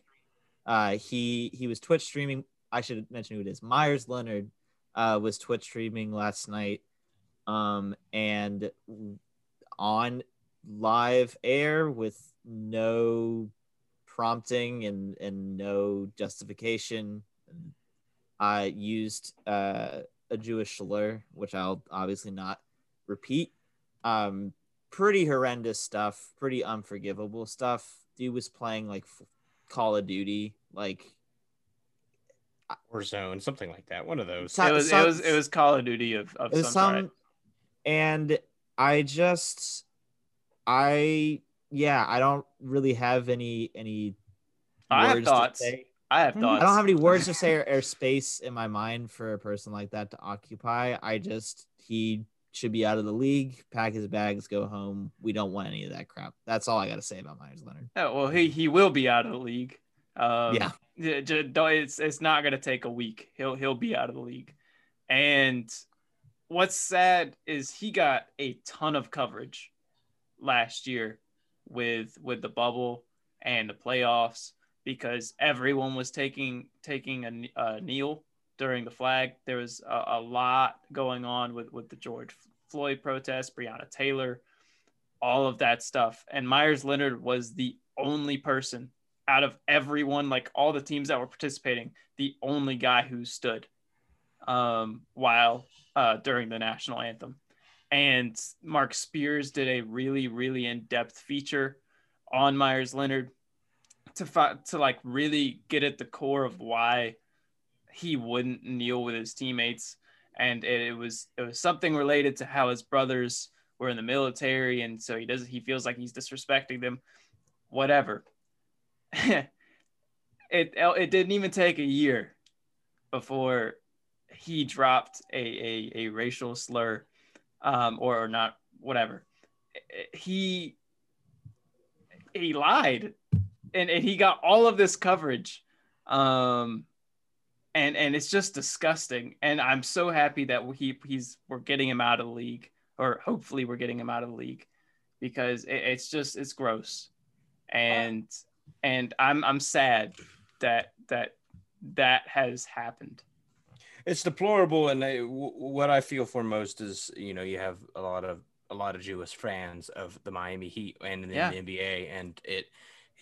Uh, 0.66 0.98
he 0.98 1.52
he 1.54 1.68
was 1.68 1.80
Twitch 1.80 2.04
streaming. 2.04 2.46
I 2.72 2.82
should 2.82 3.10
mention 3.12 3.36
who 3.36 3.42
it 3.42 3.48
is. 3.48 3.62
Meyers 3.62 4.08
Leonard 4.08 4.50
uh, 4.96 5.20
was 5.22 5.38
Twitch 5.38 5.64
streaming 5.64 6.12
last 6.12 6.48
night, 6.48 6.82
um, 7.46 7.96
and 8.12 8.72
on 9.78 10.24
live 10.68 11.36
air 11.44 11.90
with 11.90 12.34
no 12.46 13.50
prompting 14.06 14.86
and 14.86 15.18
and 15.20 15.58
no 15.58 16.10
justification. 16.18 17.24
I 18.40 18.66
used 18.66 19.34
uh, 19.48 20.00
a 20.30 20.38
Jewish 20.38 20.78
slur, 20.78 21.24
which 21.34 21.56
I'll 21.56 21.82
obviously 21.92 22.32
not 22.32 22.60
repeat. 23.08 23.52
Um, 24.04 24.54
pretty 24.90 25.26
horrendous 25.26 25.80
stuff, 25.80 26.32
pretty 26.40 26.64
unforgivable 26.64 27.46
stuff. 27.46 27.90
Dude 28.18 28.34
was 28.34 28.50
playing 28.50 28.88
like 28.88 29.04
f- 29.06 29.26
Call 29.70 29.96
of 29.96 30.06
Duty, 30.08 30.54
like 30.74 31.14
Warzone, 32.92 33.42
something 33.42 33.70
like 33.70 33.86
that. 33.88 34.06
One 34.06 34.20
of 34.20 34.28
those. 34.28 34.54
So- 34.54 34.66
It 34.68 34.72
was 34.74 34.90
some- 34.90 35.02
it 35.02 35.06
was 35.06 35.20
it 35.22 35.34
was 35.36 35.48
Call 35.48 35.76
of 35.76 35.86
Duty 35.86 36.14
of, 36.14 36.36
of 36.36 36.54
some, 36.54 36.64
some, 36.64 36.94
kind. 36.94 37.10
and 37.86 38.40
I 38.78 39.02
just, 39.04 39.86
I 40.66 41.42
yeah, 41.70 42.06
I 42.08 42.20
don't 42.20 42.46
really 42.62 42.94
have 42.94 43.30
any 43.30 43.72
any. 43.76 44.16
I 44.90 45.08
have 45.08 45.16
words 45.16 45.26
to 45.28 45.32
thoughts. 45.32 45.60
say. 45.60 45.86
I 46.12 46.22
have 46.22 46.36
thoughts. 46.36 46.62
I 46.62 46.66
don't 46.66 46.76
have 46.76 46.86
any 46.86 46.94
words 46.96 47.26
to 47.26 47.34
say 47.34 47.56
or, 47.56 47.66
or 47.68 47.82
space 47.82 48.40
in 48.40 48.54
my 48.54 48.68
mind 48.68 49.10
for 49.10 49.34
a 49.34 49.40
person 49.40 49.74
like 49.74 49.92
that 49.92 50.12
to 50.12 50.20
occupy. 50.22 50.96
I 51.02 51.18
just 51.18 51.66
he 51.78 52.26
should 52.52 52.72
be 52.72 52.86
out 52.86 53.00
of 53.00 53.06
the 53.06 53.12
league, 53.12 53.64
pack 53.72 53.94
his 53.94 54.08
bags, 54.08 54.48
go 54.48 54.68
home. 54.68 55.12
We 55.22 55.34
don't 55.34 55.52
want 55.52 55.70
any 55.70 55.86
of 55.86 55.92
that 55.92 56.08
crap. 56.08 56.36
That's 56.46 56.68
all 56.68 56.78
I 56.78 56.88
got 56.88 56.98
to 56.98 57.02
say 57.02 57.20
about 57.20 57.40
Meyers 57.40 57.64
Leonard. 57.66 57.90
Oh, 57.96 58.16
well, 58.16 58.28
he 58.28 58.50
he 58.50 58.68
will 58.68 58.92
be 58.92 59.10
out 59.10 59.26
of 59.26 59.32
the 59.32 59.40
league. 59.40 59.80
Um, 60.16 60.54
Yeah. 60.56 60.72
yeah, 60.96 61.22
It's 61.26 61.98
it's 61.98 62.22
not 62.22 62.44
gonna 62.44 62.60
take 62.60 62.86
a 62.86 62.92
week. 62.92 63.30
He'll 63.34 63.56
he'll 63.56 63.74
be 63.74 63.96
out 63.96 64.10
of 64.10 64.16
the 64.16 64.22
league. 64.22 64.54
And 65.10 65.68
what's 66.48 66.76
sad 66.76 67.36
is 67.48 67.72
he 67.72 67.90
got 67.90 68.28
a 68.38 68.54
ton 68.66 68.96
of 68.96 69.10
coverage 69.10 69.72
last 70.44 70.88
year 70.88 71.20
with 71.70 72.18
with 72.22 72.42
the 72.42 72.50
bubble 72.50 73.06
and 73.42 73.70
the 73.70 73.74
playoffs 73.74 74.54
because 74.86 75.34
everyone 75.40 75.96
was 75.96 76.12
taking 76.12 76.68
taking 76.84 77.26
a, 77.26 77.62
a 77.62 77.82
kneel 77.82 78.24
during 78.58 78.86
the 78.86 78.92
flag. 78.92 79.34
There 79.46 79.58
was 79.58 79.82
a, 79.88 80.04
a 80.08 80.22
lot 80.22 80.76
going 80.92 81.26
on 81.26 81.54
with 81.56 81.72
with 81.74 81.90
the 81.90 81.98
George 81.98 82.36
Floyd 82.70 83.02
protest, 83.04 83.56
Breonna 83.58 83.90
Taylor, 83.90 84.42
all 85.22 85.48
of 85.48 85.60
that 85.60 85.84
stuff. 85.84 86.26
And 86.32 86.48
Meyers 86.50 86.86
Leonard 86.86 87.22
was 87.24 87.56
the 87.56 87.78
only 87.98 88.38
person 88.38 88.92
out 89.28 89.44
of 89.44 89.58
everyone, 89.68 90.30
like 90.30 90.52
all 90.56 90.74
the 90.74 90.82
teams 90.82 91.10
that 91.10 91.20
were 91.20 91.28
participating, 91.28 91.92
the 92.18 92.36
only 92.42 92.76
guy 92.78 93.04
who 93.04 93.26
stood. 93.26 93.68
um, 94.48 95.02
while 95.14 95.66
uh, 95.96 96.18
during 96.18 96.50
the 96.50 96.60
national 96.60 97.02
anthem. 97.02 97.38
And 97.94 98.36
Marc 98.64 98.96
Spears 98.96 99.52
did 99.52 99.68
a 99.68 99.82
really, 99.82 100.28
really 100.28 100.66
in 100.66 100.86
depth 100.86 101.16
feature 101.16 101.78
on 102.34 102.58
Meyers 102.58 102.96
Leonard 102.96 103.30
to 104.16 104.26
fi- 104.26 104.56
to 104.70 104.80
like 104.80 104.98
really 105.04 105.62
get 105.70 105.84
at 105.84 106.00
the 106.00 106.06
core 106.06 106.44
of 106.44 106.60
why 106.60 107.18
he 107.92 108.16
wouldn't 108.16 108.64
kneel 108.64 109.04
with 109.04 109.14
his 109.14 109.36
teammates, 109.36 109.98
and 110.40 110.64
it, 110.64 110.88
it 110.88 110.94
was 110.94 111.28
it 111.38 111.44
was 111.44 111.60
something 111.60 111.96
related 111.96 112.38
to 112.38 112.46
how 112.46 112.70
his 112.70 112.82
brothers 112.82 113.50
were 113.78 113.90
in 113.90 113.96
the 113.96 114.02
military, 114.02 114.82
and 114.82 115.00
so 115.00 115.16
he 115.16 115.28
does 115.28 115.46
he 115.46 115.60
feels 115.60 115.86
like 115.86 115.96
he's 115.96 116.14
disrespecting 116.14 116.82
them, 116.82 117.00
whatever. 117.70 118.24
it 119.14 119.52
it 120.50 121.12
didn't 121.12 121.32
even 121.32 121.52
take 121.52 121.78
a 121.78 121.84
year 121.84 122.36
before 123.12 123.76
he 124.34 124.64
dropped 124.64 125.22
a 125.32 125.38
a, 125.38 125.92
a 125.96 126.08
racial 126.08 126.56
slur, 126.56 127.06
um, 127.64 127.98
or, 128.00 128.24
or 128.24 128.28
not 128.28 128.58
whatever. 128.80 129.24
He 130.14 130.76
he 132.34 132.54
lied 132.54 133.14
and, 133.74 133.90
and 133.90 134.04
he 134.04 134.16
got 134.18 134.40
all 134.44 134.68
of 134.68 134.78
this 134.78 134.96
coverage. 134.96 135.64
Um 136.08 136.86
and 137.74 137.96
and 137.96 138.16
it's 138.16 138.30
just 138.30 138.54
disgusting. 138.54 139.36
And 139.42 139.60
i'm 139.60 139.84
so 139.84 140.10
happy 140.10 140.46
that 140.46 140.64
he 140.76 141.00
he's 141.08 141.38
we're 141.48 141.60
getting 141.60 141.90
him 141.90 142.02
out 142.02 142.20
of 142.20 142.28
the 142.28 142.34
league 142.34 142.70
or 143.00 143.22
hopefully 143.26 143.66
we're 143.66 143.78
getting 143.78 144.00
him 144.00 144.10
out 144.10 144.24
of 144.24 144.30
the 144.30 144.36
league 144.36 144.66
because 145.20 145.64
it, 145.64 145.76
it's 145.76 146.10
just 146.10 146.38
it's 146.38 146.54
gross. 146.54 147.10
And 147.70 148.28
and 148.84 149.14
i'm 149.18 149.44
i'm 149.44 149.60
sad 149.60 150.14
that 150.60 150.94
that 151.10 151.36
that 151.96 152.22
has 152.28 152.66
happened 152.66 153.24
it's 154.06 154.24
deplorable 154.24 154.90
and 154.90 155.04
I, 155.04 155.18
w- 155.18 155.54
what 155.56 155.90
i 155.90 156.02
feel 156.02 156.26
for 156.26 156.44
most 156.44 156.82
is 156.82 157.12
you 157.16 157.34
know 157.34 157.44
you 157.44 157.58
have 157.60 157.78
a 157.96 158.02
lot 158.02 158.24
of 158.26 158.42
a 158.70 158.76
lot 158.76 158.96
of 158.96 159.02
jewish 159.02 159.36
fans 159.36 159.90
of 159.90 160.20
the 160.24 160.32
miami 160.32 160.70
heat 160.70 160.98
and 161.02 161.24
in 161.24 161.30
the 161.30 161.36
Yeah. 161.36 161.52
nba 161.52 162.10
and 162.12 162.40
it 162.44 162.66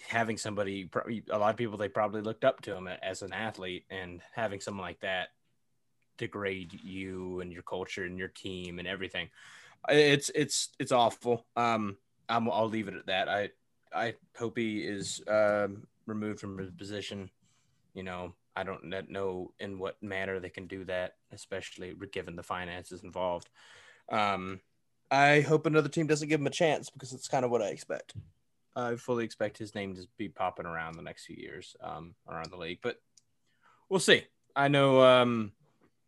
having 0.08 0.38
somebody 0.38 0.90
a 1.30 1.38
lot 1.38 1.52
of 1.52 1.58
people 1.58 1.78
they 1.78 1.90
probably 1.90 2.22
looked 2.22 2.44
up 2.46 2.62
to 2.62 2.76
him 2.76 2.88
as 2.88 3.22
an 3.22 3.34
athlete 3.34 3.86
and 3.90 4.22
having 4.34 4.60
someone 4.60 4.86
like 4.86 5.00
that 5.02 5.30
degrade 6.18 6.74
you 6.84 7.40
and 7.42 7.52
your 7.52 7.64
culture 7.64 8.04
and 8.06 8.18
your 8.18 8.28
team 8.28 8.80
and 8.80 8.88
everything 8.88 9.30
it's 9.90 10.30
it's 10.36 10.70
it's 10.80 10.92
awful 10.92 11.46
um 11.56 11.98
I'm, 12.30 12.50
i'll 12.50 12.70
leave 12.70 12.88
it 12.88 12.96
at 12.96 13.08
that 13.08 13.28
i 13.30 13.50
i 13.94 14.14
hope 14.38 14.58
he 14.58 14.82
is 14.82 15.22
um 15.28 15.88
removed 16.06 16.40
from 16.40 16.58
his 16.58 16.72
position 16.72 17.30
you 17.94 18.04
know 18.04 18.34
i 18.56 18.64
don't 18.64 18.84
know 19.10 19.52
in 19.60 19.80
what 19.80 20.02
manner 20.02 20.40
they 20.40 20.50
can 20.50 20.68
do 20.68 20.84
that 20.86 21.14
especially 21.32 21.94
given 22.12 22.36
the 22.36 22.44
finances 22.44 23.04
involved 23.04 23.50
um 24.12 24.60
i 25.10 25.42
hope 25.42 25.66
another 25.66 25.90
team 25.90 26.08
doesn't 26.08 26.30
give 26.30 26.40
him 26.40 26.48
a 26.48 26.52
chance 26.52 26.90
because 26.90 27.14
it's 27.14 27.28
kind 27.28 27.46
of 27.46 27.52
what 27.52 27.62
i 27.62 27.68
expect 27.68 28.14
I 28.76 28.96
fully 28.96 29.26
expect 29.26 29.58
his 29.58 29.76
name 29.76 29.96
to 29.96 30.08
be 30.18 30.30
popping 30.30 30.66
around 30.66 30.96
the 30.96 31.02
next 31.02 31.26
few 31.26 31.36
years 31.36 31.76
um, 31.82 32.16
around 32.28 32.52
the 32.52 32.58
league, 32.58 32.80
but 32.82 32.98
we'll 33.90 34.00
see. 34.00 34.24
I 34.56 34.68
know 34.68 35.02
um, 35.02 35.52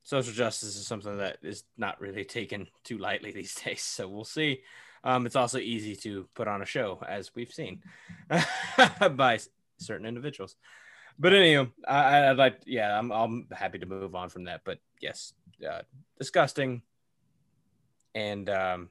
social 0.04 0.34
justice 0.34 0.76
is 0.76 0.88
something 0.88 1.18
that 1.18 1.38
is 1.42 1.64
not 1.78 2.00
really 2.00 2.26
taken 2.26 2.68
too 2.84 2.98
lightly 2.98 3.32
these 3.32 3.56
days, 3.56 3.82
so 3.82 4.08
we'll 4.08 4.24
see. 4.24 4.62
Um, 5.04 5.26
it's 5.26 5.36
also 5.36 5.58
easy 5.58 5.96
to 5.98 6.30
put 6.34 6.48
on 6.48 6.62
a 6.62 6.66
show, 6.66 7.04
as 7.06 7.36
we've 7.36 7.52
seen 7.52 7.82
by 9.12 9.40
certain 9.78 10.06
individuals. 10.06 10.56
But 11.20 11.34
anyway, 11.34 11.70
I, 11.88 11.96
I- 11.96 12.30
I'd 12.32 12.38
like, 12.38 12.62
yeah, 12.66 12.98
I'm, 12.98 13.12
I'm 13.12 13.48
happy 13.52 13.80
to 13.80 13.86
move 13.86 14.16
on 14.16 14.30
from 14.30 14.46
that. 14.46 14.62
But 14.64 14.80
yes, 15.02 15.34
uh, 15.68 15.82
disgusting, 16.18 16.82
and 18.16 18.50
um, 18.50 18.90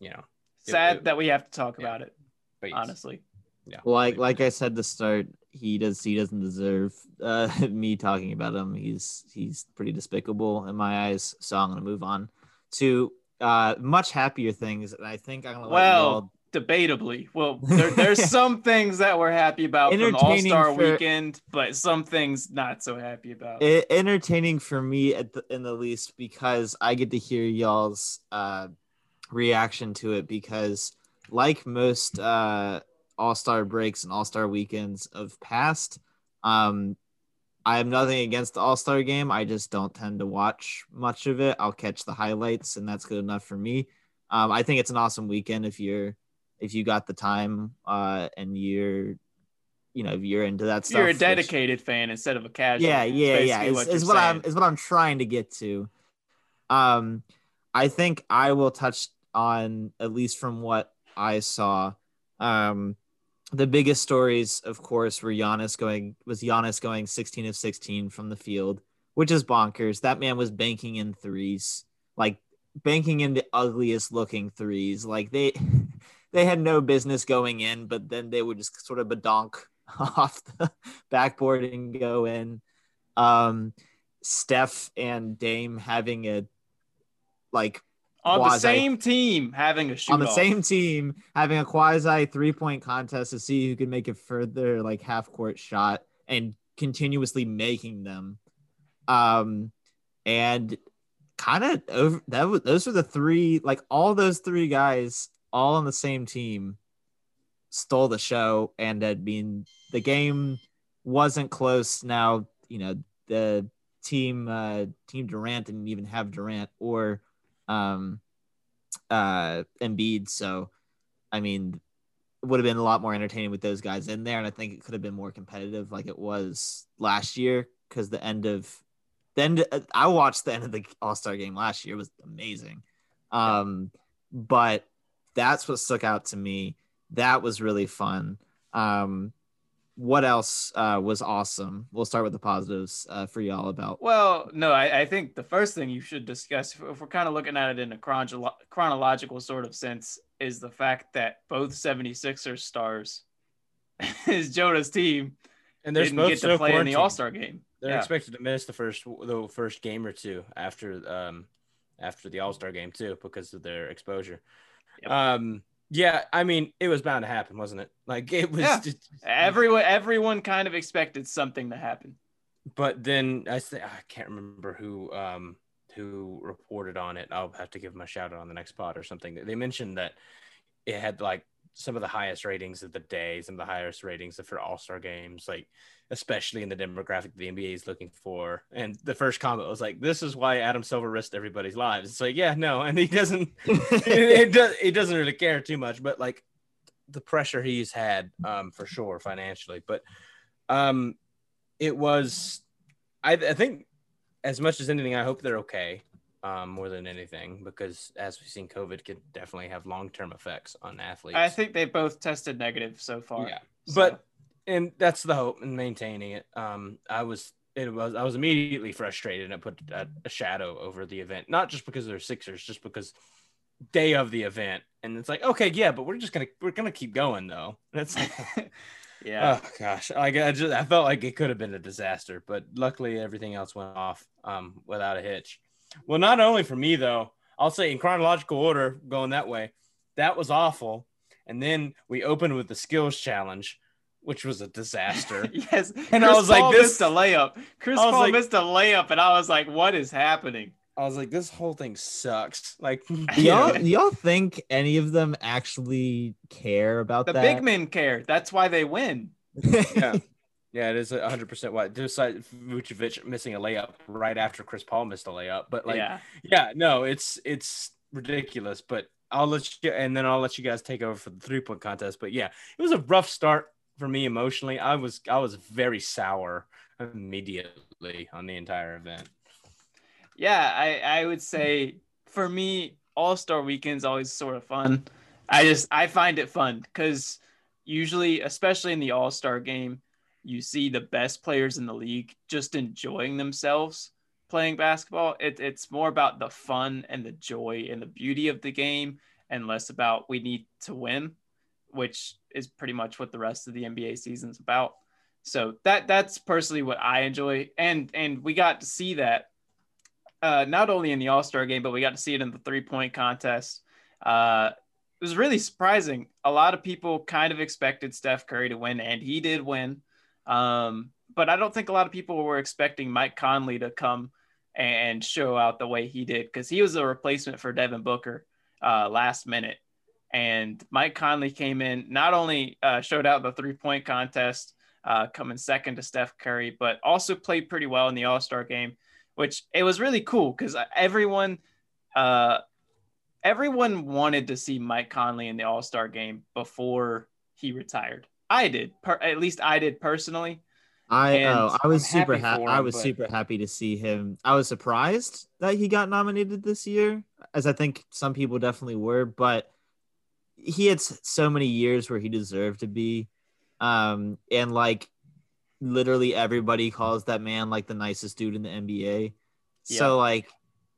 you 0.00 0.10
know, 0.10 0.24
sad 0.58 0.98
it- 0.98 1.04
that 1.04 1.16
we 1.16 1.28
have 1.28 1.44
to 1.44 1.50
talk 1.50 1.76
yeah. 1.78 1.86
about 1.86 2.02
it 2.02 2.14
but 2.60 2.70
yes. 2.70 2.78
honestly 2.80 3.22
yeah, 3.66 3.78
like 3.84 4.16
like 4.16 4.40
I 4.40 4.48
said 4.48 4.74
to 4.74 4.82
start, 4.82 5.28
he 5.52 5.78
does 5.78 6.02
he 6.02 6.16
doesn't 6.16 6.40
deserve 6.40 6.92
uh, 7.22 7.48
me 7.70 7.94
talking 7.94 8.32
about 8.32 8.56
him. 8.56 8.74
He's 8.74 9.24
he's 9.32 9.66
pretty 9.76 9.92
despicable 9.92 10.66
in 10.66 10.74
my 10.74 11.06
eyes. 11.06 11.36
So 11.38 11.56
I'm 11.56 11.68
gonna 11.68 11.80
move 11.80 12.02
on 12.02 12.28
to 12.72 13.12
uh, 13.40 13.76
much 13.78 14.10
happier 14.10 14.50
things. 14.50 14.94
And 14.94 15.06
I 15.06 15.16
think 15.16 15.46
I'm 15.46 15.54
gonna 15.54 15.66
let 15.68 15.72
Well, 15.74 16.10
y'all 16.10 16.32
debatably. 16.52 17.28
Well, 17.34 17.58
there, 17.62 17.90
there's 17.90 18.22
some 18.22 18.62
things 18.62 18.98
that 18.98 19.18
we're 19.18 19.32
happy 19.32 19.64
about 19.64 19.92
from 19.92 20.14
All 20.14 20.38
Star 20.38 20.74
for- 20.74 20.92
Weekend, 20.92 21.40
but 21.50 21.74
some 21.74 22.04
things 22.04 22.50
not 22.50 22.82
so 22.82 22.98
happy 22.98 23.32
about. 23.32 23.62
e- 23.62 23.84
entertaining 23.90 24.58
for 24.58 24.80
me 24.80 25.14
at 25.14 25.32
the, 25.32 25.44
in 25.50 25.62
the 25.62 25.72
least 25.72 26.16
because 26.16 26.76
I 26.80 26.94
get 26.94 27.10
to 27.12 27.18
hear 27.18 27.44
y'all's 27.44 28.20
uh, 28.30 28.68
reaction 29.30 29.94
to 29.94 30.12
it 30.12 30.28
because 30.28 30.92
like 31.30 31.64
most 31.66 32.18
uh, 32.18 32.80
all-star 33.18 33.64
breaks 33.64 34.04
and 34.04 34.12
all-star 34.12 34.46
weekends 34.46 35.06
of 35.06 35.38
past 35.40 35.98
um, 36.44 36.96
I 37.64 37.78
have 37.78 37.86
nothing 37.86 38.18
against 38.20 38.54
the 38.54 38.60
all-star 38.60 39.02
game 39.02 39.30
I 39.30 39.44
just 39.44 39.70
don't 39.70 39.94
tend 39.94 40.18
to 40.18 40.26
watch 40.26 40.84
much 40.92 41.26
of 41.26 41.40
it 41.40 41.56
I'll 41.58 41.72
catch 41.72 42.04
the 42.04 42.12
highlights 42.12 42.76
and 42.76 42.86
that's 42.88 43.06
good 43.06 43.18
enough 43.18 43.44
for 43.44 43.56
me 43.56 43.88
um, 44.30 44.50
I 44.50 44.62
think 44.62 44.80
it's 44.80 44.90
an 44.90 44.96
awesome 44.96 45.28
weekend 45.28 45.64
if 45.64 45.78
you're 45.80 46.16
if 46.62 46.74
you 46.74 46.84
got 46.84 47.06
the 47.06 47.12
time 47.12 47.74
uh, 47.86 48.28
and 48.36 48.56
you're 48.56 49.14
you 49.94 50.02
know 50.04 50.14
if 50.14 50.22
you're 50.22 50.44
into 50.44 50.64
that 50.66 50.86
stuff 50.86 50.98
You're 50.98 51.08
a 51.08 51.10
which- 51.10 51.18
dedicated 51.18 51.80
fan 51.82 52.08
instead 52.08 52.36
of 52.36 52.44
a 52.46 52.48
casual. 52.48 52.88
yeah 52.88 53.04
yeah 53.04 53.38
yeah. 53.40 53.62
is, 53.64 53.86
you're 53.86 54.08
what 54.08 54.16
i'm 54.16 54.40
is 54.44 54.54
what 54.54 54.64
i'm 54.64 54.76
trying 54.76 55.18
to 55.18 55.26
get 55.26 55.50
to. 55.56 55.88
Um 56.70 57.22
i 57.74 57.88
think 57.88 58.24
i 58.30 58.52
will 58.52 58.70
touch 58.70 59.08
on 59.34 59.92
at 60.00 60.12
least 60.12 60.38
from 60.38 60.62
what 60.62 60.92
i 61.16 61.40
saw 61.40 61.92
um 62.40 62.96
the 63.52 63.66
biggest 63.66 64.00
stories 64.02 64.62
of 64.64 64.80
course 64.80 65.22
were 65.22 65.32
Giannis 65.32 65.76
going 65.76 66.16
was 66.24 66.40
Giannis 66.40 66.80
going 66.80 67.06
16 67.06 67.44
of 67.46 67.56
16 67.56 68.08
from 68.08 68.30
the 68.30 68.36
field 68.36 68.80
which 69.14 69.30
is 69.30 69.44
bonkers. 69.44 70.00
That 70.00 70.18
man 70.20 70.38
was 70.38 70.50
banking 70.50 70.96
in 70.96 71.12
threes 71.12 71.84
like 72.16 72.38
banking 72.74 73.20
in 73.20 73.34
the 73.34 73.44
ugliest 73.52 74.12
looking 74.12 74.50
threes. 74.50 75.04
Like 75.04 75.30
they 75.30 75.52
they 76.32 76.44
had 76.44 76.60
no 76.60 76.80
business 76.80 77.24
going 77.24 77.60
in 77.60 77.86
but 77.86 78.08
then 78.08 78.30
they 78.30 78.42
would 78.42 78.58
just 78.58 78.84
sort 78.86 78.98
of 78.98 79.08
badonk 79.08 79.54
off 79.98 80.42
the 80.58 80.70
backboard 81.10 81.64
and 81.64 81.98
go 81.98 82.24
in. 82.24 82.60
Um 83.16 83.72
Steph 84.22 84.90
and 84.96 85.38
Dame 85.38 85.78
having 85.78 86.26
a 86.26 86.44
like 87.52 87.82
on 88.24 88.38
the 88.38 88.58
same 88.58 88.96
team 88.96 89.52
having 89.52 89.90
a 89.90 89.96
shoot 89.96 90.12
on 90.12 90.20
the 90.20 90.28
same 90.28 90.62
team 90.62 91.16
having 91.34 91.58
a 91.58 91.64
quasi 91.64 92.26
three 92.26 92.52
point 92.52 92.82
contest 92.82 93.32
to 93.32 93.40
see 93.40 93.68
who 93.68 93.76
can 93.76 93.90
make 93.90 94.06
a 94.06 94.14
further 94.14 94.80
like 94.80 95.02
half 95.02 95.30
court 95.30 95.58
shot 95.58 96.02
and 96.28 96.54
continuously 96.76 97.44
making 97.44 98.04
them. 98.04 98.38
Um 99.08 99.72
and 100.24 100.76
kind 101.36 101.64
of 101.64 101.82
over 101.88 102.22
that 102.28 102.48
was 102.48 102.60
those 102.60 102.86
were 102.86 102.92
the 102.92 103.02
three 103.02 103.60
like 103.64 103.80
all 103.90 104.14
those 104.14 104.38
three 104.38 104.68
guys 104.68 105.28
all 105.52 105.74
on 105.76 105.84
the 105.84 105.92
same 105.92 106.26
team 106.26 106.76
stole 107.70 108.08
the 108.08 108.18
show 108.18 108.72
and 108.78 109.02
that 109.02 109.24
being 109.24 109.66
the 109.92 110.00
game 110.00 110.58
wasn't 111.04 111.50
close. 111.50 112.04
Now 112.04 112.46
you 112.68 112.78
know 112.78 112.96
the 113.28 113.68
team 114.04 114.48
uh 114.48 114.86
team 115.08 115.26
Durant 115.26 115.66
didn't 115.66 115.88
even 115.88 116.04
have 116.06 116.30
Durant 116.30 116.70
or 116.78 117.22
um 117.68 118.20
uh 119.10 119.64
Embiid. 119.80 120.28
So 120.28 120.70
I 121.30 121.40
mean 121.40 121.80
it 122.42 122.46
would 122.46 122.60
have 122.60 122.64
been 122.64 122.76
a 122.76 122.82
lot 122.82 123.00
more 123.00 123.14
entertaining 123.14 123.50
with 123.50 123.60
those 123.60 123.80
guys 123.80 124.08
in 124.08 124.24
there. 124.24 124.38
And 124.38 124.46
I 124.46 124.50
think 124.50 124.74
it 124.74 124.84
could 124.84 124.94
have 124.94 125.02
been 125.02 125.14
more 125.14 125.30
competitive 125.30 125.92
like 125.92 126.08
it 126.08 126.18
was 126.18 126.86
last 126.98 127.36
year 127.36 127.68
cuz 127.88 128.10
the 128.10 128.22
end 128.22 128.46
of 128.46 128.68
then 129.34 129.64
I 129.94 130.08
watched 130.08 130.44
the 130.44 130.52
end 130.52 130.64
of 130.64 130.72
the 130.72 130.84
All-Star 131.00 131.36
game 131.36 131.54
last 131.54 131.86
year. 131.86 131.94
It 131.94 131.98
was 131.98 132.10
amazing. 132.22 132.82
Um 133.30 133.90
but 134.30 134.86
that's 135.34 135.68
what 135.68 135.78
stuck 135.78 136.04
out 136.04 136.26
to 136.26 136.36
me 136.36 136.76
that 137.10 137.42
was 137.42 137.60
really 137.60 137.86
fun 137.86 138.38
um 138.72 139.32
what 139.94 140.24
else 140.24 140.72
uh, 140.74 140.98
was 141.02 141.20
awesome? 141.20 141.86
We'll 141.92 142.06
start 142.06 142.24
with 142.24 142.32
the 142.32 142.38
positives 142.38 143.06
uh, 143.10 143.26
for 143.26 143.42
y'all 143.42 143.68
about. 143.68 144.00
Well, 144.02 144.48
no, 144.54 144.72
I, 144.72 145.00
I 145.00 145.06
think 145.06 145.34
the 145.34 145.42
first 145.42 145.74
thing 145.74 145.90
you 145.90 146.00
should 146.00 146.24
discuss, 146.24 146.74
if, 146.74 146.82
if 146.82 147.00
we're 147.00 147.06
kind 147.06 147.28
of 147.28 147.34
looking 147.34 147.58
at 147.58 147.70
it 147.72 147.78
in 147.78 147.92
a 147.92 147.98
chronolo- 147.98 148.54
chronological 148.70 149.38
sort 149.38 149.66
of 149.66 149.74
sense, 149.74 150.18
is 150.40 150.60
the 150.60 150.70
fact 150.70 151.12
that 151.12 151.40
both 151.50 151.72
76ers 151.72 152.60
stars 152.60 153.22
is 154.26 154.54
Jonah's 154.54 154.88
team 154.88 155.36
and 155.84 155.94
they're 155.94 156.04
didn't 156.04 156.26
get 156.26 156.40
to 156.40 156.56
play 156.56 156.74
in 156.74 156.86
the. 156.86 156.94
All 156.94 157.10
Star 157.10 157.30
game. 157.30 157.60
They're 157.80 157.90
Yeah. 157.90 157.98
expected 157.98 158.32
to 158.32 158.40
miss 158.40 158.64
the 158.64 158.72
first 158.72 159.04
the 159.04 159.48
first 159.52 159.82
game 159.82 160.06
or 160.06 160.12
two 160.12 160.44
after 160.56 161.06
um 161.06 161.44
after 162.00 162.30
the 162.30 162.40
All 162.40 162.54
Star 162.54 162.72
game 162.72 162.92
too 162.92 163.18
because 163.20 163.52
of 163.52 163.62
their 163.62 163.88
exposure. 163.88 164.40
Yep. 165.02 165.10
Um 165.10 165.62
yeah, 165.90 166.24
I 166.32 166.44
mean 166.44 166.72
it 166.80 166.88
was 166.88 167.02
bound 167.02 167.22
to 167.24 167.28
happen, 167.28 167.58
wasn't 167.58 167.82
it? 167.82 167.90
Like 168.06 168.32
it 168.32 168.50
was 168.50 168.60
Yeah. 168.60 168.80
just 168.80 169.08
Everyone, 169.22 169.82
everyone 169.82 170.40
kind 170.42 170.66
of 170.68 170.74
expected 170.74 171.28
something 171.28 171.70
to 171.70 171.76
happen. 171.76 172.16
but 172.74 173.02
then 173.02 173.44
I 173.50 173.58
say 173.58 173.82
I 173.82 174.00
can't 174.08 174.28
remember 174.28 174.72
who 174.72 175.12
um 175.12 175.56
who 175.94 176.40
reported 176.42 176.96
on 176.96 177.16
it. 177.18 177.28
I'll 177.30 177.52
have 177.52 177.70
to 177.70 177.78
give 177.78 177.92
him 177.94 178.00
a 178.00 178.06
shout 178.06 178.32
out 178.32 178.38
on 178.40 178.48
the 178.48 178.54
next 178.54 178.72
pod 178.72 178.96
or 178.96 179.02
something. 179.02 179.34
They 179.44 179.54
mentioned 179.54 179.98
that 179.98 180.12
it 180.86 180.98
had 180.98 181.20
like 181.20 181.44
some 181.74 181.96
of 181.96 182.02
the 182.02 182.08
highest 182.08 182.44
ratings 182.44 182.82
of 182.82 182.92
the 182.92 183.00
day, 183.00 183.40
some 183.40 183.54
of 183.54 183.58
the 183.58 183.72
highest 183.72 184.04
ratings 184.04 184.38
for 184.44 184.60
All 184.60 184.78
Star 184.78 185.00
games, 185.00 185.46
like 185.48 185.66
especially 186.10 186.62
in 186.62 186.68
the 186.68 186.76
demographic 186.76 187.32
the 187.34 187.50
NBA 187.50 187.74
is 187.74 187.86
looking 187.86 188.10
for. 188.22 188.62
And 188.72 188.96
the 189.04 189.14
first 189.14 189.40
comment 189.40 189.68
was 189.68 189.80
like, 189.80 190.00
"This 190.00 190.22
is 190.22 190.36
why 190.36 190.58
Adam 190.58 190.82
Silver 190.82 191.10
risked 191.10 191.34
everybody's 191.34 191.76
lives." 191.76 192.10
It's 192.10 192.20
like, 192.20 192.36
yeah, 192.36 192.54
no, 192.54 192.82
and 192.82 192.98
he 192.98 193.06
doesn't. 193.06 193.50
it, 193.64 194.08
it 194.08 194.52
does. 194.52 194.74
He 194.82 194.90
doesn't 194.90 195.16
really 195.16 195.32
care 195.32 195.60
too 195.60 195.78
much, 195.78 196.02
but 196.02 196.20
like 196.20 196.42
the 197.08 197.20
pressure 197.20 197.62
he's 197.62 197.92
had, 197.92 198.30
um, 198.44 198.70
for 198.70 198.86
sure 198.86 199.18
financially, 199.20 199.82
but 199.86 200.02
um, 200.68 201.14
it 201.78 201.96
was. 201.96 202.60
I, 203.24 203.34
I 203.34 203.54
think 203.54 203.86
as 204.42 204.60
much 204.60 204.80
as 204.80 204.90
anything, 204.90 205.14
I 205.14 205.22
hope 205.22 205.40
they're 205.40 205.58
okay 205.58 206.02
um, 206.42 206.70
more 206.70 206.88
than 206.88 207.06
anything, 207.06 207.62
because 207.64 208.12
as 208.16 208.40
we've 208.40 208.48
seen, 208.48 208.68
COVID 208.68 209.04
could 209.04 209.20
definitely 209.32 209.68
have 209.68 209.86
long 209.86 210.10
term 210.10 210.32
effects 210.32 210.76
on 210.82 211.00
athletes. 211.00 211.36
I 211.36 211.48
think 211.48 211.72
they 211.72 211.84
both 211.84 212.20
tested 212.20 212.58
negative 212.58 213.00
so 213.00 213.20
far. 213.20 213.48
Yeah, 213.48 213.58
so. 213.86 213.94
but 213.94 214.24
and 214.66 214.92
that's 214.98 215.22
the 215.22 215.34
hope 215.34 215.62
in 215.62 215.76
maintaining 215.76 216.32
it. 216.32 216.46
Um, 216.54 216.98
I 217.08 217.22
was 217.22 217.52
it 217.74 217.92
was 217.92 218.14
I 218.14 218.22
was 218.22 218.34
immediately 218.34 218.92
frustrated 218.92 219.46
and 219.46 219.54
it 219.54 219.60
put 219.60 219.80
a, 219.90 220.06
a, 220.24 220.28
shadow 220.28 220.78
over 220.78 221.06
the 221.06 221.20
event, 221.20 221.48
not 221.48 221.68
just 221.68 221.86
because 221.86 222.06
they're 222.06 222.18
Sixers, 222.18 222.62
just 222.62 222.82
because 222.82 223.14
day 223.92 224.14
of 224.14 224.30
the 224.30 224.42
event, 224.42 224.82
and 225.02 225.16
it's 225.16 225.28
like 225.28 225.42
okay, 225.42 225.70
yeah, 225.70 225.92
but 225.92 226.04
we're 226.04 226.18
just 226.18 226.32
gonna 226.32 226.46
we're 226.60 226.70
gonna 226.70 226.92
keep 226.92 227.14
going 227.14 227.46
though. 227.46 227.78
That's 227.92 228.16
like. 228.16 228.32
yeah. 229.24 229.60
Oh 229.62 229.68
gosh, 229.78 230.10
like 230.10 230.36
I 230.36 230.52
just 230.52 230.72
I 230.72 230.84
felt 230.84 231.04
like 231.04 231.24
it 231.24 231.36
could 231.36 231.48
have 231.48 231.58
been 231.58 231.74
a 231.74 231.78
disaster, 231.78 232.42
but 232.46 232.64
luckily 232.74 233.18
everything 233.18 233.54
else 233.54 233.74
went 233.74 233.96
off 233.96 234.24
um, 234.44 234.82
without 234.86 235.16
a 235.16 235.22
hitch. 235.22 235.60
Well, 236.06 236.18
not 236.18 236.40
only 236.40 236.62
for 236.62 236.76
me 236.76 236.96
though, 236.96 237.32
I'll 237.58 237.70
say 237.70 237.92
in 237.92 237.98
chronological 237.98 238.58
order, 238.58 239.00
going 239.08 239.30
that 239.30 239.48
way, 239.48 239.72
that 240.16 240.36
was 240.36 240.50
awful. 240.50 241.06
And 241.46 241.62
then 241.62 241.94
we 242.08 242.22
opened 242.24 242.54
with 242.54 242.68
the 242.68 242.74
skills 242.74 243.18
challenge, 243.18 243.78
which 244.20 244.44
was 244.44 244.60
a 244.60 244.68
disaster. 244.68 245.48
yes, 245.52 245.90
and 245.90 246.06
Chris 246.08 246.22
I 246.22 246.32
was 246.32 246.48
Paul 246.48 246.60
like, 246.60 246.72
this 246.74 246.82
missed 246.82 247.00
a 247.00 247.04
layup. 247.04 247.56
Chris 247.80 247.98
I 247.98 248.10
Paul 248.10 248.20
like- 248.20 248.32
missed 248.32 248.54
a 248.54 248.58
layup, 248.58 249.10
and 249.10 249.20
I 249.20 249.32
was 249.38 249.48
like, 249.48 249.68
"What 249.68 249.94
is 249.94 250.10
happening?" 250.10 250.72
I 250.96 251.04
was 251.04 251.16
like, 251.16 251.30
this 251.30 251.48
whole 251.48 251.72
thing 251.72 251.96
sucks. 251.96 252.76
Like, 252.78 253.02
Do 253.08 253.14
you 253.36 253.44
y'all, 253.44 253.72
do 253.72 253.80
y'all 253.88 254.10
think 254.10 254.60
any 254.68 254.98
of 254.98 255.10
them 255.10 255.34
actually 255.40 256.34
care 256.50 257.00
about 257.00 257.24
The 257.26 257.32
that? 257.32 257.42
big 257.42 257.62
men 257.64 257.86
care. 257.86 258.22
That's 258.26 258.52
why 258.52 258.68
they 258.68 258.84
win. 258.84 259.30
yeah. 259.54 260.18
Yeah, 260.72 260.90
it 260.90 260.96
is 260.96 261.12
100% 261.12 261.72
why. 261.72 261.88
Besides 261.88 262.46
Vucevic 262.48 263.24
missing 263.26 263.54
a 263.54 263.60
layup 263.60 263.90
right 264.08 264.38
after 264.38 264.62
Chris 264.62 264.82
Paul 264.82 265.04
missed 265.04 265.26
a 265.26 265.30
layup. 265.30 265.64
But, 265.70 265.86
like, 265.86 265.96
yeah, 265.96 266.20
yeah, 266.42 266.72
no, 266.74 267.04
it's 267.04 267.38
it's 267.44 267.90
ridiculous. 268.12 268.80
But 268.80 269.06
I'll 269.30 269.46
let 269.46 269.82
you, 269.82 269.90
and 269.90 270.16
then 270.16 270.24
I'll 270.24 270.40
let 270.40 270.56
you 270.56 270.64
guys 270.64 270.80
take 270.80 271.02
over 271.02 271.14
for 271.14 271.30
the 271.30 271.40
three 271.40 271.60
point 271.60 271.80
contest. 271.80 272.20
But 272.20 272.32
yeah, 272.32 272.46
it 272.78 272.82
was 272.82 272.92
a 272.92 272.98
rough 272.98 273.28
start 273.28 273.66
for 273.98 274.08
me 274.08 274.24
emotionally. 274.24 274.78
I 274.78 274.94
was 274.94 275.20
I 275.28 275.38
was 275.38 275.54
very 275.54 276.00
sour 276.00 276.66
immediately 276.98 278.28
on 278.32 278.46
the 278.46 278.56
entire 278.56 278.96
event. 278.96 279.28
yeah. 280.36 280.72
I 280.74 281.20
I 281.20 281.26
would 281.26 281.42
say 281.42 281.96
for 282.26 282.48
me, 282.48 282.96
All 283.14 283.36
Star 283.36 283.62
Weekend's 283.62 284.04
always 284.04 284.32
sort 284.32 284.56
of 284.56 284.64
fun. 284.64 285.04
I 285.48 285.64
just 285.64 285.88
I 285.90 286.06
find 286.06 286.38
it 286.38 286.48
fun 286.48 286.80
because 286.80 287.38
usually, 287.84 288.40
especially 288.40 288.92
in 288.92 289.00
the 289.00 289.10
All 289.10 289.30
Star 289.30 289.60
game, 289.60 290.00
you 290.44 290.60
see 290.60 290.88
the 290.88 291.00
best 291.00 291.42
players 291.42 291.78
in 291.78 291.86
the 291.86 291.94
league 291.94 292.34
just 292.48 292.74
enjoying 292.74 293.36
themselves 293.36 294.12
playing 294.52 294.76
basketball. 294.76 295.34
It, 295.40 295.60
it's 295.60 295.90
more 295.90 296.08
about 296.08 296.38
the 296.38 296.50
fun 296.50 297.06
and 297.08 297.24
the 297.24 297.32
joy 297.32 297.88
and 297.90 298.02
the 298.02 298.06
beauty 298.06 298.48
of 298.48 298.60
the 298.60 298.70
game, 298.70 299.18
and 299.48 299.66
less 299.66 299.88
about 299.88 300.28
we 300.28 300.40
need 300.40 300.66
to 300.82 300.94
win, 300.94 301.32
which 301.88 302.34
is 302.54 302.66
pretty 302.66 302.92
much 302.92 303.18
what 303.18 303.32
the 303.32 303.38
rest 303.38 303.66
of 303.66 303.72
the 303.72 303.84
NBA 303.84 304.18
season's 304.18 304.60
about. 304.60 304.92
So 305.42 305.76
that 305.84 306.06
that's 306.06 306.36
personally 306.36 306.82
what 306.82 307.00
I 307.00 307.22
enjoy, 307.22 307.70
and 307.78 308.10
and 308.12 308.44
we 308.44 308.52
got 308.52 308.82
to 308.82 308.86
see 308.86 309.14
that 309.14 309.46
uh, 310.42 310.66
not 310.68 310.90
only 310.90 311.12
in 311.12 311.18
the 311.18 311.28
All 311.28 311.42
Star 311.42 311.64
game, 311.64 311.82
but 311.82 311.90
we 311.90 312.02
got 312.02 312.14
to 312.14 312.22
see 312.22 312.34
it 312.34 312.42
in 312.42 312.50
the 312.50 312.58
three 312.58 312.82
point 312.82 313.14
contest. 313.14 313.80
Uh, 314.20 314.72
it 315.18 315.24
was 315.24 315.34
really 315.34 315.58
surprising. 315.58 316.26
A 316.44 316.52
lot 316.52 316.74
of 316.74 316.82
people 316.82 317.24
kind 317.24 317.54
of 317.54 317.60
expected 317.60 318.14
Steph 318.14 318.46
Curry 318.46 318.68
to 318.68 318.76
win, 318.76 319.00
and 319.00 319.22
he 319.22 319.40
did 319.40 319.62
win. 319.62 320.02
Um, 320.46 321.10
but 321.34 321.48
I 321.48 321.56
don't 321.56 321.72
think 321.72 321.88
a 321.88 321.92
lot 321.92 322.06
of 322.06 322.12
people 322.12 322.42
were 322.42 322.58
expecting 322.58 323.10
Mike 323.10 323.36
Conley 323.36 323.78
to 323.78 323.90
come 323.90 324.30
and 324.74 325.22
show 325.22 325.56
out 325.56 325.78
the 325.78 325.86
way 325.86 326.08
he 326.08 326.24
did 326.24 326.46
because 326.46 326.68
he 326.68 326.82
was 326.82 326.94
a 326.94 327.06
replacement 327.06 327.60
for 327.60 327.72
Devin 327.72 328.02
Booker 328.02 328.46
uh, 328.82 329.08
last 329.08 329.46
minute. 329.46 329.76
And 330.32 330.82
Mike 330.90 331.14
Conley 331.14 331.50
came 331.50 331.82
in, 331.82 332.06
not 332.08 332.32
only 332.32 332.78
uh, 332.82 333.02
showed 333.02 333.26
out 333.26 333.42
the 333.42 333.52
three 333.52 333.74
point 333.74 334.04
contest, 334.04 334.74
uh, 335.04 335.26
coming 335.26 335.56
second 335.56 335.96
to 335.96 336.02
Steph 336.02 336.38
Curry, 336.38 336.76
but 336.78 337.00
also 337.02 337.34
played 337.34 337.68
pretty 337.68 337.86
well 337.86 338.08
in 338.08 338.14
the 338.14 338.24
All 338.24 338.40
Star 338.40 338.64
game, 338.64 338.96
which 339.34 339.64
it 339.74 339.82
was 339.82 340.00
really 340.00 340.20
cool 340.20 340.52
because 340.52 340.76
everyone, 340.94 341.58
uh, 342.16 342.58
everyone 343.42 344.06
wanted 344.06 344.48
to 344.48 344.56
see 344.56 344.78
Mike 344.78 345.10
Conley 345.10 345.48
in 345.48 345.56
the 345.56 345.64
All 345.64 345.82
Star 345.82 346.08
game 346.08 346.44
before 346.54 347.28
he 347.54 347.72
retired. 347.72 348.26
I 348.52 348.68
did, 348.68 348.92
per- 349.02 349.18
at 349.22 349.38
least 349.38 349.60
I 349.62 349.78
did 349.78 349.98
personally. 349.98 350.60
I 351.08 351.44
oh, 351.44 351.76
I 351.82 351.86
was 351.86 352.04
I'm 352.04 352.20
super 352.20 352.34
happy 352.34 352.42
happy. 352.42 352.64
for 352.64 352.70
I 352.70 352.80
was 352.80 352.94
but- 352.94 353.02
super 353.02 353.26
happy 353.30 353.58
to 353.58 353.66
see 353.66 353.96
him. 353.96 354.38
I 354.44 354.54
was 354.54 354.68
surprised 354.68 355.48
that 355.60 355.74
he 355.74 355.88
got 355.88 356.08
nominated 356.08 356.62
this 356.62 356.86
year, 356.86 357.22
as 357.54 357.66
I 357.66 357.72
think 357.72 358.04
some 358.10 358.34
people 358.34 358.58
definitely 358.58 358.96
were. 358.96 359.24
But 359.24 359.70
he 360.56 360.86
had 360.86 361.00
so 361.00 361.50
many 361.50 361.66
years 361.66 362.08
where 362.08 362.18
he 362.18 362.28
deserved 362.28 362.80
to 362.80 362.86
be, 362.86 363.28
um, 363.80 364.38
and 364.50 364.72
like 364.72 365.08
literally 365.80 366.34
everybody 366.34 366.90
calls 366.90 367.24
that 367.24 367.40
man 367.40 367.68
like 367.68 367.86
the 367.86 367.94
nicest 367.94 368.38
dude 368.38 368.54
in 368.54 368.62
the 368.62 368.68
NBA. 368.68 369.32
Yeah. 369.88 369.98
So 369.98 370.18
like, 370.18 370.48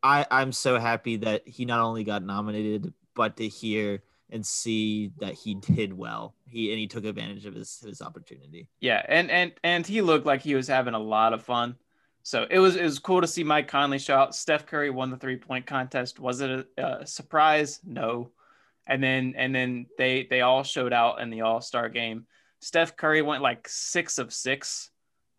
I 0.03 0.27
I'm 0.31 0.53
so 0.53 0.79
happy 0.79 1.17
that 1.19 1.47
he 1.49 1.65
not 1.65 1.81
only 1.81 2.05
got 2.05 2.23
nominated, 2.23 2.93
but 3.15 3.37
to 3.39 3.49
hear 3.49 4.03
and 4.31 4.45
see 4.45 5.13
that 5.19 5.35
he 5.35 5.55
did 5.55 5.93
well. 5.93 6.35
He 6.47 6.71
and 6.71 6.79
he 6.79 6.87
took 6.87 7.05
advantage 7.05 7.47
of 7.47 7.55
his 7.55 7.81
his 7.81 8.03
opportunity. 8.03 8.69
Yeah, 8.81 9.05
and 9.09 9.31
and 9.31 9.53
and 9.63 9.87
he 9.87 10.03
looked 10.03 10.27
like 10.27 10.43
he 10.43 10.55
was 10.55 10.69
having 10.69 10.95
a 10.95 10.99
lot 10.99 11.33
of 11.33 11.43
fun. 11.43 11.77
So 12.23 12.47
it 12.51 12.59
was 12.59 12.77
it 12.77 12.83
was 12.83 12.99
cool 12.99 13.21
to 13.21 13.27
see 13.27 13.45
Mike 13.45 13.69
Conley 13.69 13.99
show 13.99 14.17
out. 14.17 14.35
Steph 14.35 14.65
Curry 14.67 14.91
won 14.91 15.11
the 15.11 15.19
three 15.19 15.37
point 15.37 15.67
contest. 15.67 16.19
Was 16.19 16.41
it 16.41 16.67
a, 16.79 16.87
a 17.03 17.07
surprise? 17.07 17.81
No. 17.85 18.31
And 18.87 19.03
then 19.03 19.35
and 19.37 19.55
then 19.55 19.87
they 19.99 20.27
they 20.29 20.41
all 20.41 20.63
showed 20.63 20.93
out 20.93 21.21
in 21.21 21.31
the 21.31 21.43
All 21.43 21.61
Star 21.61 21.89
game. 21.89 22.27
Steph 22.61 22.97
Curry 22.97 23.21
went 23.21 23.43
like 23.43 23.69
six 23.69 24.19
of 24.19 24.33
six 24.33 24.91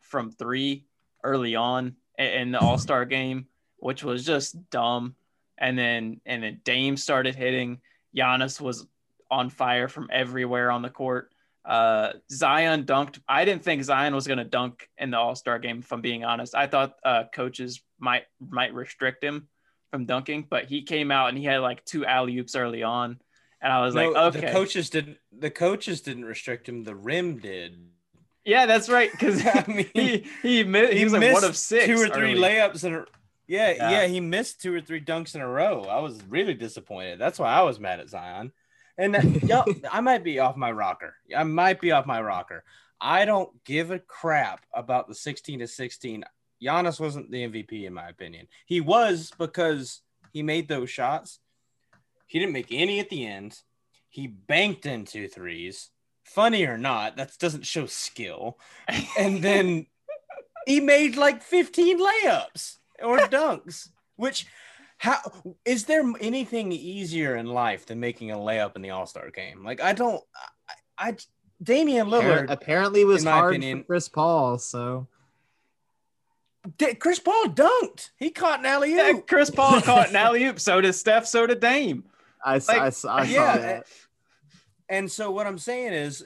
from 0.02 0.32
three 0.32 0.86
early 1.24 1.56
on 1.56 1.96
in 2.20 2.52
the 2.52 2.60
All 2.60 2.78
Star 2.78 3.04
game, 3.06 3.48
which 3.78 4.04
was 4.04 4.24
just 4.24 4.70
dumb. 4.70 5.16
And 5.58 5.78
then 5.78 6.22
and 6.26 6.44
then 6.44 6.62
Dame 6.64 6.98
started 6.98 7.34
hitting. 7.34 7.82
Giannis 8.16 8.60
was 8.62 8.86
on 9.32 9.50
fire 9.50 9.88
from 9.88 10.08
everywhere 10.12 10.72
on 10.72 10.82
the 10.82 10.90
court. 10.90 11.32
Uh, 11.64 12.14
Zion 12.32 12.84
dunked. 12.86 13.20
I 13.28 13.44
didn't 13.44 13.64
think 13.64 13.84
Zion 13.84 14.14
was 14.14 14.28
going 14.28 14.38
to 14.38 14.44
dunk 14.44 14.88
in 14.98 15.10
the 15.12 15.18
All 15.18 15.36
Star 15.36 15.58
game. 15.60 15.80
If 15.80 15.92
I'm 15.92 16.02
being 16.02 16.24
honest, 16.24 16.54
I 16.56 16.68
thought 16.68 16.96
uh, 17.04 17.24
coaches 17.34 17.82
might 18.00 18.24
might 18.40 18.74
restrict 18.74 19.24
him 19.24 19.48
from 19.92 20.06
dunking, 20.06 20.46
but 20.50 20.66
he 20.66 20.84
came 20.84 21.10
out 21.10 21.30
and 21.30 21.38
he 21.38 21.44
had 21.46 21.60
like 21.62 21.84
two 21.86 22.06
alley 22.06 22.38
oops 22.38 22.56
early 22.56 22.84
on, 22.84 23.20
and 23.62 23.74
I 23.74 23.82
was 23.82 23.96
No, 23.96 24.10
like, 24.10 24.36
okay, 24.36 24.46
the 24.46 24.52
coaches 24.52 24.90
didn't. 24.92 25.18
The 25.36 25.50
coaches 25.50 26.02
didn't 26.02 26.26
restrict 26.26 26.70
him. 26.70 26.84
The 26.84 26.96
rim 26.96 27.40
did. 27.40 27.78
yeah, 28.46 28.68
that's 28.68 28.88
right, 28.88 29.10
because 29.12 29.44
I 29.46 29.64
mean, 29.68 29.90
he 29.96 30.28
he 30.44 30.64
mi- 30.64 30.94
he, 30.96 31.04
was 31.04 31.14
like 31.14 31.34
one 31.34 31.44
of 31.44 31.58
six, 31.58 31.86
two 31.88 31.96
or 32.00 32.10
three 32.10 32.34
early. 32.34 32.42
layups 32.42 32.84
in 32.84 32.94
a. 32.94 33.06
Yeah, 33.48 33.72
Yeah. 33.72 33.90
yeah, 33.92 34.08
he 34.08 34.20
missed 34.20 34.62
two 34.62 34.74
or 34.74 34.82
three 34.82 35.02
dunks 35.02 35.36
in 35.36 35.42
a 35.42 35.48
row. 35.48 35.84
I 35.86 36.00
was 36.00 36.22
really 36.30 36.54
disappointed. 36.56 37.20
That's 37.20 37.38
why 37.40 37.54
I 37.54 37.62
was 37.62 37.80
mad 37.80 38.00
at 38.00 38.10
Zion. 38.10 38.52
And 38.98 39.14
that- 39.16 39.26
uh, 39.26 39.30
y'all, 39.66 39.76
I 39.92 40.02
might 40.02 40.24
be 40.24 40.40
off 40.40 40.56
my 40.56 40.72
rocker. 40.72 41.16
I 41.36 41.44
might 41.44 41.80
be 41.82 41.92
off 41.92 42.06
my 42.06 42.22
rocker. 42.22 42.64
I 43.00 43.26
don't 43.26 43.64
give 43.66 43.92
a 43.92 44.00
crap 44.00 44.66
about 44.74 45.08
the 45.08 45.16
16 45.16 45.60
to 45.60 45.68
16. 45.68 46.24
Giannis 46.64 47.00
wasn't 47.00 47.30
the 47.30 47.48
MVP 47.48 47.86
in 47.86 47.94
my 47.94 48.08
opinion. 48.08 48.48
He 48.66 48.82
was 48.82 49.32
because 49.38 50.02
he 50.32 50.42
made 50.42 50.68
those 50.68 50.90
shots. 50.90 51.40
He 52.28 52.40
didn't 52.40 52.54
make 52.54 52.72
any 52.72 53.00
at 53.00 53.10
the 53.10 53.26
end. 53.28 53.60
He 54.10 54.28
banked 54.28 54.86
in 54.86 55.06
two 55.06 55.28
threes. 55.28 55.90
Funny 56.24 56.66
or 56.66 56.78
not, 56.78 57.18
that 57.18 57.38
doesn't 57.38 57.66
show 57.68 57.86
skill. 57.86 58.58
And 59.20 59.44
then 59.44 59.86
he 60.66 60.80
made 60.80 61.18
like 61.18 61.44
15 61.44 62.00
layups 62.00 62.78
or 63.04 63.18
dunks, 63.20 63.90
which 64.16 64.48
how 64.98 65.18
is 65.66 65.86
there 65.86 66.04
anything 66.22 66.72
easier 66.72 67.36
in 67.36 67.48
life 67.48 67.86
than 67.86 68.00
making 68.00 68.32
a 68.32 68.38
layup 68.38 68.76
in 68.76 68.82
the 68.82 68.92
All-Star 68.92 69.30
game? 69.32 69.64
Like 69.64 69.82
I 69.82 69.94
don't 69.94 70.24
I, 70.98 71.10
I 71.10 71.16
Damian 71.62 72.08
Lillard 72.08 72.50
apparently 72.50 73.02
it 73.02 73.06
was 73.06 73.24
in 73.24 73.26
my 73.26 73.32
hard 73.32 73.54
opinion- 73.56 73.80
for 73.80 73.86
Chris 73.86 74.08
Paul. 74.10 74.58
So 74.58 75.08
Did- 76.78 77.00
Chris 77.00 77.20
Paul 77.20 77.46
dunked. 77.50 78.10
He 78.18 78.32
caught 78.32 78.60
an 78.60 78.66
alley 78.66 78.96
Yeah, 78.96 79.12
oop. 79.12 79.28
Chris 79.28 79.50
Paul 79.50 79.82
caught 79.82 80.10
an 80.10 80.16
alley 80.16 80.44
oop. 80.46 80.60
So 80.60 80.82
did 80.82 80.94
Steph. 80.94 81.28
So 81.28 81.46
did 81.46 81.60
Dame. 81.60 82.06
I, 82.44 82.60
saw 82.60 82.74
Like, 82.74 82.82
I, 82.82 82.90
saw, 82.90 83.16
I 83.18 83.26
saw 83.26 83.32
yeah, 83.32 83.58
that. 83.58 83.88
And 84.88 85.12
so 85.12 85.32
what 85.32 85.48
I'm 85.48 85.58
saying 85.58 85.94
is, 85.94 86.26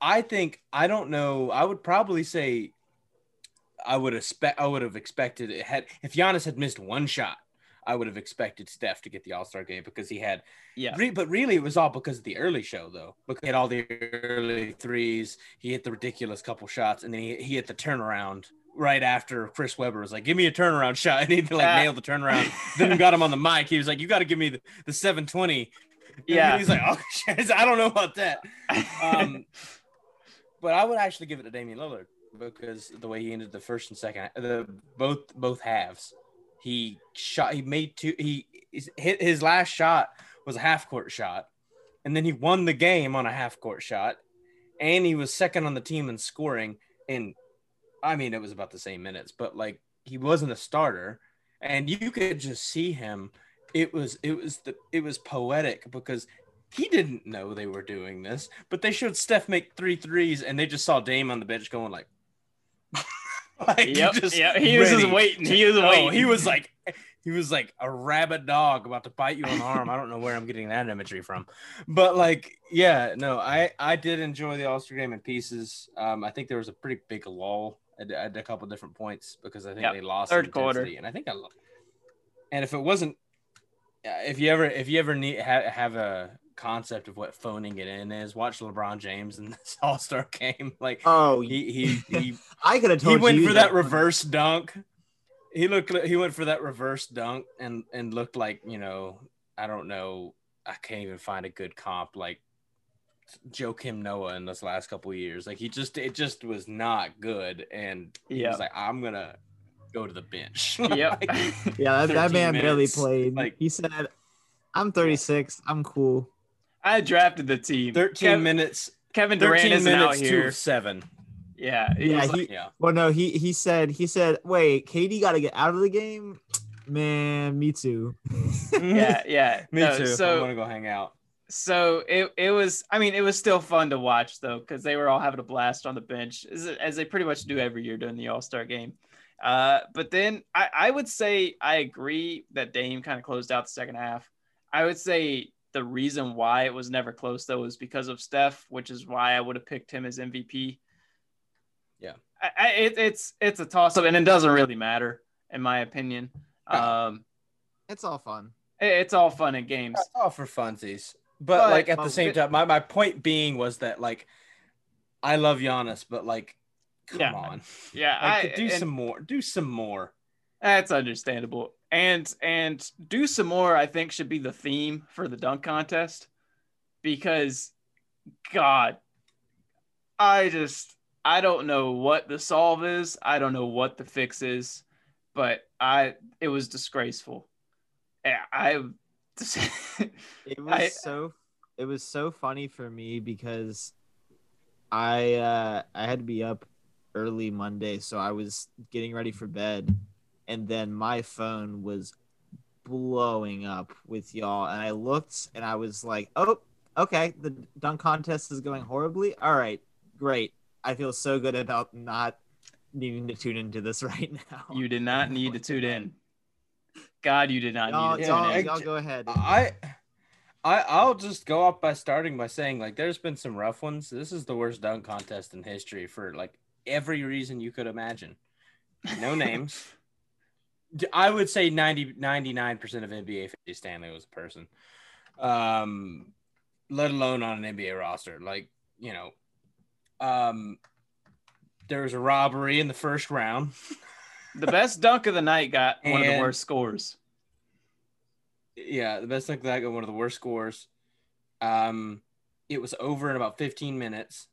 I 0.00 0.22
think 0.22 0.60
I 0.72 0.86
don't 0.86 1.10
know. 1.10 1.50
I 1.50 1.64
would 1.64 1.82
probably 1.82 2.22
say 2.24 2.72
I 3.86 3.96
would 3.96 4.14
expect 4.14 4.60
I 4.60 4.66
would 4.66 4.82
have 4.82 4.96
expected 4.96 5.50
it 5.50 5.64
had 5.66 5.86
if 6.02 6.12
Giannis 6.12 6.44
had 6.44 6.58
missed 6.58 6.78
one 6.78 7.06
shot, 7.06 7.36
I 7.86 7.94
would 7.96 8.06
have 8.06 8.16
expected 8.16 8.68
Steph 8.68 9.02
to 9.02 9.08
get 9.10 9.24
the 9.24 9.32
All 9.32 9.44
Star 9.44 9.64
game 9.64 9.82
because 9.84 10.08
he 10.08 10.18
had. 10.18 10.42
Yeah. 10.76 10.94
Re- 10.96 11.10
but 11.10 11.28
really, 11.28 11.56
it 11.56 11.62
was 11.62 11.76
all 11.76 11.88
because 11.90 12.18
of 12.18 12.24
the 12.24 12.36
early 12.38 12.62
show, 12.62 12.88
though. 12.90 13.16
Because 13.26 13.40
he 13.42 13.46
had 13.48 13.54
all 13.56 13.68
the 13.68 13.86
early 14.12 14.72
threes, 14.72 15.38
he 15.58 15.70
hit 15.72 15.84
the 15.84 15.90
ridiculous 15.90 16.42
couple 16.42 16.66
shots, 16.68 17.02
and 17.04 17.12
then 17.12 17.20
he, 17.20 17.36
he 17.36 17.54
hit 17.56 17.66
the 17.66 17.74
turnaround 17.74 18.46
right 18.76 19.02
after 19.02 19.48
Chris 19.48 19.76
Webber 19.76 20.00
was 20.00 20.12
like, 20.12 20.24
"Give 20.24 20.36
me 20.36 20.46
a 20.46 20.52
turnaround 20.52 20.96
shot," 20.96 21.22
and 21.22 21.32
he 21.32 21.42
like 21.42 21.82
nailed 21.82 21.96
the 21.96 22.02
turnaround. 22.02 22.50
then 22.78 22.96
got 22.98 23.12
him 23.14 23.22
on 23.22 23.30
the 23.30 23.36
mic. 23.36 23.66
He 23.68 23.78
was 23.78 23.88
like, 23.88 23.98
"You 24.00 24.06
got 24.06 24.20
to 24.20 24.24
give 24.24 24.38
me 24.38 24.50
the, 24.50 24.60
the 24.86 24.92
720." 24.92 25.70
And 26.16 26.24
Yeah. 26.26 26.58
he's 26.58 26.68
like, 26.68 26.80
"Oh 26.86 26.98
shit, 27.10 27.50
I 27.50 27.64
don't 27.64 27.78
know 27.78 27.86
about 27.86 28.14
that." 28.16 28.40
Um, 29.02 29.46
but 30.62 30.74
I 30.74 30.84
would 30.84 30.98
actually 30.98 31.26
give 31.26 31.40
it 31.40 31.44
to 31.44 31.50
Damian 31.50 31.78
Lillard 31.78 32.04
because 32.38 32.92
the 33.00 33.08
way 33.08 33.22
he 33.22 33.32
ended 33.32 33.52
the 33.52 33.60
first 33.60 33.90
and 33.90 33.98
second, 33.98 34.30
the 34.34 34.66
both 34.96 35.34
both 35.34 35.60
halves, 35.60 36.14
he 36.62 36.98
shot, 37.14 37.54
he 37.54 37.62
made 37.62 37.96
two, 37.96 38.14
he 38.18 38.46
hit 38.96 39.22
his 39.22 39.42
last 39.42 39.68
shot 39.68 40.10
was 40.46 40.56
a 40.56 40.60
half 40.60 40.88
court 40.88 41.10
shot, 41.10 41.48
and 42.04 42.16
then 42.16 42.24
he 42.24 42.32
won 42.32 42.64
the 42.64 42.72
game 42.72 43.14
on 43.14 43.26
a 43.26 43.32
half 43.32 43.60
court 43.60 43.82
shot, 43.82 44.16
and 44.80 45.04
he 45.04 45.14
was 45.14 45.32
second 45.32 45.66
on 45.66 45.74
the 45.74 45.80
team 45.80 46.08
in 46.08 46.18
scoring. 46.18 46.76
And 47.08 47.34
I 48.02 48.16
mean, 48.16 48.34
it 48.34 48.40
was 48.40 48.52
about 48.52 48.70
the 48.70 48.78
same 48.78 49.02
minutes, 49.02 49.32
but 49.32 49.56
like 49.56 49.80
he 50.04 50.18
wasn't 50.18 50.52
a 50.52 50.56
starter, 50.56 51.20
and 51.60 51.88
you 51.88 52.10
could 52.10 52.38
just 52.38 52.64
see 52.64 52.92
him. 52.92 53.30
It 53.74 53.92
was 53.92 54.18
it 54.22 54.36
was 54.36 54.58
the 54.58 54.74
it 54.92 55.02
was 55.02 55.18
poetic 55.18 55.90
because 55.90 56.26
he 56.72 56.88
didn't 56.88 57.26
know 57.26 57.52
they 57.52 57.66
were 57.66 57.82
doing 57.82 58.22
this, 58.22 58.48
but 58.68 58.80
they 58.80 58.92
showed 58.92 59.16
Steph 59.16 59.48
make 59.48 59.74
three 59.74 59.96
threes, 59.96 60.42
and 60.42 60.58
they 60.58 60.66
just 60.66 60.84
saw 60.84 61.00
Dame 61.00 61.30
on 61.30 61.40
the 61.40 61.46
bench 61.46 61.70
going 61.70 61.90
like, 61.90 62.06
like 63.66 63.96
Yep. 63.96 64.14
Yeah. 64.32 64.58
He 64.58 64.78
was 64.78 64.90
just 64.90 65.10
waiting. 65.10 65.44
He 65.46 65.64
was 65.64 65.76
waiting. 65.78 66.12
He 66.12 66.24
was 66.24 66.46
like, 66.46 66.72
he 67.22 67.30
was 67.30 67.52
like 67.52 67.74
a 67.78 67.90
rabid 67.90 68.46
dog 68.46 68.86
about 68.86 69.04
to 69.04 69.10
bite 69.10 69.36
you 69.36 69.44
on 69.44 69.58
the 69.58 69.64
arm. 69.64 69.90
I 69.90 69.96
don't 69.96 70.08
know 70.08 70.18
where 70.18 70.34
I'm 70.34 70.46
getting 70.46 70.68
that 70.70 70.88
imagery 70.88 71.20
from, 71.22 71.46
but 71.86 72.16
like, 72.16 72.56
yeah, 72.72 73.14
no, 73.16 73.38
I 73.38 73.70
I 73.78 73.96
did 73.96 74.20
enjoy 74.20 74.56
the 74.56 74.64
All 74.64 74.80
Star 74.80 74.96
game 74.96 75.12
in 75.12 75.20
pieces. 75.20 75.88
Um, 75.96 76.24
I 76.24 76.30
think 76.30 76.48
there 76.48 76.56
was 76.58 76.68
a 76.68 76.72
pretty 76.72 77.02
big 77.08 77.26
lull 77.26 77.78
at, 77.98 78.10
at 78.10 78.36
a 78.36 78.42
couple 78.42 78.66
different 78.68 78.94
points 78.94 79.36
because 79.42 79.66
I 79.66 79.70
think 79.74 79.82
Yep. 79.82 79.92
they 79.92 80.00
lost 80.00 80.30
Third 80.30 80.50
quarter. 80.50 80.82
and 80.82 81.06
I 81.06 81.10
think 81.12 81.28
I. 81.28 81.34
And 82.52 82.64
if 82.64 82.72
it 82.72 82.78
wasn't, 82.78 83.16
if 84.02 84.38
you 84.40 84.50
ever 84.50 84.64
if 84.64 84.88
you 84.88 84.98
ever 84.98 85.14
need 85.14 85.40
ha- 85.40 85.68
have 85.70 85.94
a 85.96 86.38
concept 86.60 87.08
of 87.08 87.16
what 87.16 87.34
phoning 87.34 87.78
it 87.78 87.86
in 87.88 88.12
is, 88.12 88.34
watch 88.34 88.58
LeBron 88.60 88.98
James 88.98 89.38
in 89.38 89.50
this 89.50 89.76
All 89.82 89.98
Star 89.98 90.28
game. 90.30 90.72
Like 90.80 91.02
Oh, 91.04 91.40
he 91.40 91.72
he 91.72 91.86
he 92.18 92.36
I 92.62 92.78
could 92.78 92.90
have 92.90 93.00
told 93.02 93.18
he 93.18 93.22
went 93.22 93.38
you 93.38 93.48
for 93.48 93.54
that 93.54 93.72
reverse 93.72 94.22
dunk. 94.22 94.72
He 95.52 95.66
looked. 95.66 95.92
He 96.06 96.16
went 96.16 96.32
for 96.34 96.44
that 96.44 96.62
reverse 96.62 97.06
dunk 97.06 97.46
and 97.58 97.84
and 97.92 98.14
looked 98.14 98.36
like 98.36 98.60
you 98.66 98.78
know. 98.78 99.20
I 99.58 99.66
don't 99.66 99.88
know. 99.88 100.34
I 100.64 100.74
can't 100.80 101.02
even 101.02 101.18
find 101.18 101.44
a 101.44 101.50
good 101.50 101.74
comp 101.76 102.14
like 102.16 102.40
Joakim 103.50 103.98
Noah 104.02 104.36
in 104.36 104.44
this 104.44 104.62
last 104.62 104.88
couple 104.88 105.10
of 105.10 105.16
years. 105.16 105.46
Like 105.46 105.58
he 105.58 105.68
just 105.68 105.98
it 105.98 106.14
just 106.14 106.44
was 106.44 106.68
not 106.68 107.20
good, 107.20 107.66
and 107.72 108.16
he 108.28 108.42
Yeah. 108.42 108.50
was 108.50 108.58
like, 108.58 108.70
I'm 108.74 109.02
gonna 109.02 109.36
go 109.92 110.06
to 110.06 110.12
the 110.12 110.22
bench. 110.22 110.78
Yep. 110.78 111.24
Like, 111.28 111.78
Yeah, 111.78 112.06
that, 112.06 112.14
that 112.14 112.30
13 112.30 112.32
man 112.32 112.52
barely 112.54 112.86
played. 112.86 113.34
like- 113.34 113.56
he 113.58 113.68
said, 113.68 114.08
"I'm 114.74 114.92
36. 114.92 115.60
I'm 115.66 115.82
cool." 115.82 116.28
I 116.82 117.00
drafted 117.00 117.46
the 117.46 117.58
team. 117.58 117.94
Thirteen 117.94 118.28
Kev- 118.38 118.42
minutes. 118.42 118.90
Kevin 119.12 119.38
Durant 119.38 119.60
Thirteen 119.60 119.72
isn't 119.76 119.92
out 119.92 120.10
minutes 120.12 120.20
here. 120.20 120.42
to 120.44 120.52
seven. 120.52 121.02
Yeah. 121.56 121.92
he 121.94 122.10
Yeah, 122.12 122.20
was 122.22 122.32
like- 122.32 122.50
Yeah. 122.50 122.68
Well, 122.78 122.92
no, 122.94 123.10
he 123.10 123.30
he 123.32 123.52
said 123.52 123.90
he 123.90 124.06
said, 124.06 124.38
"Wait, 124.44 124.86
Katie 124.86 125.20
got 125.20 125.32
to 125.32 125.40
get 125.40 125.52
out 125.54 125.74
of 125.74 125.80
the 125.80 125.90
game." 125.90 126.40
Man, 126.86 127.58
me 127.58 127.72
too. 127.72 128.14
yeah. 128.72 129.22
Yeah. 129.26 129.66
Me 129.72 129.82
No, 129.82 129.96
too. 129.96 130.02
I 130.04 130.06
So 130.06 130.40
want 130.40 130.50
to 130.52 130.56
go 130.56 130.64
hang 130.64 130.86
out. 130.88 131.12
so 131.48 132.02
it, 132.08 132.32
it 132.36 132.50
was 132.52 132.84
i 132.90 132.98
mean 133.00 133.12
it 133.14 133.20
was 133.22 133.36
still 133.38 133.58
fun 133.60 133.90
to 133.90 133.98
watch 133.98 134.40
though 134.40 134.58
because 134.60 134.82
they 134.84 134.94
were 134.96 135.08
all 135.08 135.18
having 135.18 135.40
a 135.40 135.42
blast 135.42 135.84
on 135.84 135.94
the 135.96 136.00
bench 136.00 136.46
as, 136.46 136.66
as 136.68 136.94
they 136.96 137.04
pretty 137.04 137.24
much 137.26 137.42
do 137.42 137.58
every 137.58 137.84
year 137.84 137.96
during 137.96 138.14
the 138.16 138.28
all-star 138.28 138.64
game 138.64 138.92
uh, 139.42 139.80
but 139.92 140.12
then 140.12 140.42
I, 140.54 140.68
I 140.72 140.90
would 140.92 141.08
say 141.08 141.56
i 141.60 141.76
agree 141.78 142.44
that 142.52 142.72
dame 142.72 143.02
kind 143.02 143.18
of 143.18 143.24
closed 143.24 143.50
out 143.50 143.64
the 143.64 143.70
second 143.70 143.96
half 143.96 144.30
i 144.72 144.84
would 144.84 144.96
say 144.98 145.48
the 145.72 145.84
reason 145.84 146.34
why 146.34 146.64
it 146.64 146.74
was 146.74 146.90
never 146.90 147.12
close 147.12 147.44
though 147.46 147.64
is 147.64 147.76
because 147.76 148.08
of 148.08 148.20
steph 148.20 148.66
which 148.68 148.90
is 148.90 149.06
why 149.06 149.32
i 149.34 149.40
would 149.40 149.56
have 149.56 149.66
picked 149.66 149.90
him 149.90 150.04
as 150.04 150.18
mvp 150.18 150.78
Yeah. 152.00 152.14
I, 152.42 152.50
I, 152.58 152.68
it, 152.72 152.98
it's 152.98 153.34
it's 153.40 153.60
a 153.60 153.66
toss-up 153.66 154.04
and 154.04 154.16
it 154.16 154.24
doesn't 154.24 154.50
really 154.50 154.74
matter 154.74 155.20
in 155.50 155.60
my 155.62 155.80
opinion 155.80 156.30
um, 156.66 157.24
It's 157.88 158.04
all 158.04 158.18
fun. 158.18 158.52
it- 158.80 158.86
it's 158.86 159.12
all 159.14 159.30
fun 159.30 159.54
and 159.54 159.66
games 159.68 159.96
It's 159.98 160.10
all 160.14 160.30
for 160.30 160.46
funsies. 160.46 161.14
But, 161.40 161.58
But- 161.58 161.70
like 161.70 161.88
at 161.88 161.98
the 161.98 162.08
same 162.10 162.28
it- 162.30 162.34
time, 162.34 162.50
my, 162.52 162.64
my 162.64 162.80
point 162.80 163.22
being 163.22 163.56
was 163.58 163.78
that 163.78 164.00
like 164.00 164.26
I 165.22 165.36
love 165.36 165.58
Giannis, 165.58 166.04
but 166.08 166.24
like 166.24 166.54
come 167.08 167.20
Yeah. 167.20 167.32
on. 167.34 167.60
yeah 167.92 168.18
Like 168.22 168.52
I, 168.52 168.56
do 168.56 168.62
and- 168.64 168.72
some 168.72 168.88
more. 168.88 169.20
Do 169.20 169.42
some 169.42 169.68
more. 169.70 170.12
That's 170.60 170.90
understandable. 170.90 171.74
And 171.90 172.32
and 172.42 172.88
do 173.08 173.26
some 173.26 173.46
more, 173.46 173.76
I 173.76 173.86
think, 173.86 174.12
should 174.12 174.28
be 174.28 174.38
the 174.38 174.52
theme 174.52 175.06
for 175.10 175.26
the 175.26 175.36
dunk 175.36 175.62
contest. 175.62 176.28
Because 177.02 177.72
God, 178.52 178.98
I 180.18 180.50
just 180.50 180.96
I 181.24 181.40
don't 181.40 181.66
know 181.66 181.92
what 181.92 182.28
the 182.28 182.38
solve 182.38 182.84
is. 182.84 183.18
I 183.22 183.38
don't 183.38 183.52
know 183.52 183.66
what 183.66 183.96
the 183.96 184.04
fix 184.04 184.42
is, 184.42 184.84
but 185.34 185.60
I 185.80 186.14
it 186.40 186.48
was 186.48 186.68
disgraceful. 186.68 187.48
Yeah, 188.24 188.40
I 188.52 188.82
It 190.46 190.60
was 190.60 190.74
I- 190.74 190.88
so 190.88 191.32
it 191.78 191.86
was 191.86 192.06
so 192.06 192.30
funny 192.30 192.68
for 192.68 192.90
me 192.90 193.20
because 193.20 193.94
I 194.92 195.34
uh 195.34 195.82
I 195.94 196.04
had 196.04 196.18
to 196.18 196.24
be 196.24 196.42
up 196.42 196.66
early 197.14 197.50
Monday, 197.50 197.98
so 197.98 198.18
I 198.18 198.32
was 198.32 198.68
getting 198.90 199.14
ready 199.14 199.32
for 199.32 199.46
bed 199.46 199.96
and 200.50 200.66
then 200.66 200.92
my 200.92 201.22
phone 201.22 201.82
was 201.84 202.12
blowing 202.84 203.64
up 203.66 203.92
with 204.06 204.34
y'all 204.34 204.66
and 204.66 204.82
I 204.82 204.90
looked 204.90 205.48
and 205.54 205.64
I 205.64 205.76
was 205.76 206.02
like, 206.02 206.28
"Oh, 206.34 206.58
okay, 206.96 207.34
the 207.40 207.54
dunk 207.78 208.00
contest 208.00 208.50
is 208.50 208.60
going 208.60 208.82
horribly. 208.82 209.36
All 209.36 209.54
right, 209.54 209.80
great. 210.18 210.52
I 210.82 210.94
feel 210.94 211.12
so 211.12 211.38
good 211.38 211.54
about 211.54 211.94
not 211.94 212.38
needing 212.92 213.28
to 213.28 213.34
tune 213.34 213.56
into 213.56 213.80
this 213.80 214.02
right 214.12 214.32
now." 214.50 214.64
you 214.74 214.88
did 214.88 215.02
not 215.02 215.30
need 215.38 215.52
to 215.52 215.60
tune 215.60 215.84
in. 215.84 216.12
God, 217.22 217.50
you 217.50 217.60
did 217.60 217.74
not 217.74 217.92
y'all, 217.92 218.16
need 218.16 218.24
to 218.24 218.30
Yeah, 218.32 218.36
tune 218.40 218.44
y'all, 218.44 218.52
in. 218.52 218.68
I- 218.68 218.72
y'all 218.72 218.80
go 218.80 218.96
ahead. 218.96 219.26
I 219.28 219.72
I 220.64 220.80
I'll 220.80 221.14
just 221.14 221.46
go 221.46 221.68
up 221.68 221.80
by 221.80 221.92
starting 221.92 222.36
by 222.36 222.48
saying 222.48 222.80
like 222.80 222.96
there's 222.96 223.18
been 223.18 223.36
some 223.36 223.54
rough 223.54 223.82
ones. 223.82 224.10
This 224.10 224.32
is 224.32 224.46
the 224.46 224.56
worst 224.56 224.80
dunk 224.80 225.04
contest 225.04 225.54
in 225.54 225.62
history 225.62 226.08
for 226.08 226.34
like 226.34 226.54
every 226.86 227.22
reason 227.22 227.60
you 227.60 227.70
could 227.70 227.86
imagine. 227.86 228.34
No 229.20 229.34
names. 229.46 229.86
I 231.12 231.30
would 231.30 231.48
say 231.48 231.70
90 231.70 232.14
99% 232.14 233.04
of 233.04 233.10
NBA 233.10 233.50
50 233.50 233.74
Stanley 233.74 234.10
was 234.10 234.24
a 234.24 234.34
person. 234.34 234.66
Um 235.38 236.32
let 236.90 237.10
alone 237.10 237.42
on 237.42 237.64
an 237.64 237.76
NBA 237.76 237.98
roster. 237.98 238.40
Like, 238.40 238.68
you 238.98 239.12
know, 239.12 239.30
um 240.20 240.78
there 241.88 242.02
was 242.02 242.14
a 242.14 242.18
robbery 242.18 242.80
in 242.80 242.88
the 242.88 242.94
first 242.94 243.30
round. 243.30 243.72
The 244.54 244.66
best 244.66 245.00
dunk 245.00 245.26
of 245.26 245.34
the 245.34 245.42
night 245.42 245.70
got 245.70 245.98
one 246.04 246.22
of 246.22 246.26
the 246.26 246.40
worst 246.40 246.60
scores. 246.60 247.16
Yeah, 248.76 249.20
the 249.20 249.26
best 249.26 249.46
thing 249.46 249.60
that 249.62 249.80
got 249.80 249.92
one 249.92 250.02
of 250.02 250.08
the 250.08 250.14
worst 250.14 250.36
scores. 250.36 250.88
Um, 251.60 252.22
it 252.68 252.80
was 252.80 252.94
over 252.98 253.30
in 253.30 253.36
about 253.36 253.58
15 253.58 253.98
minutes. 253.98 254.46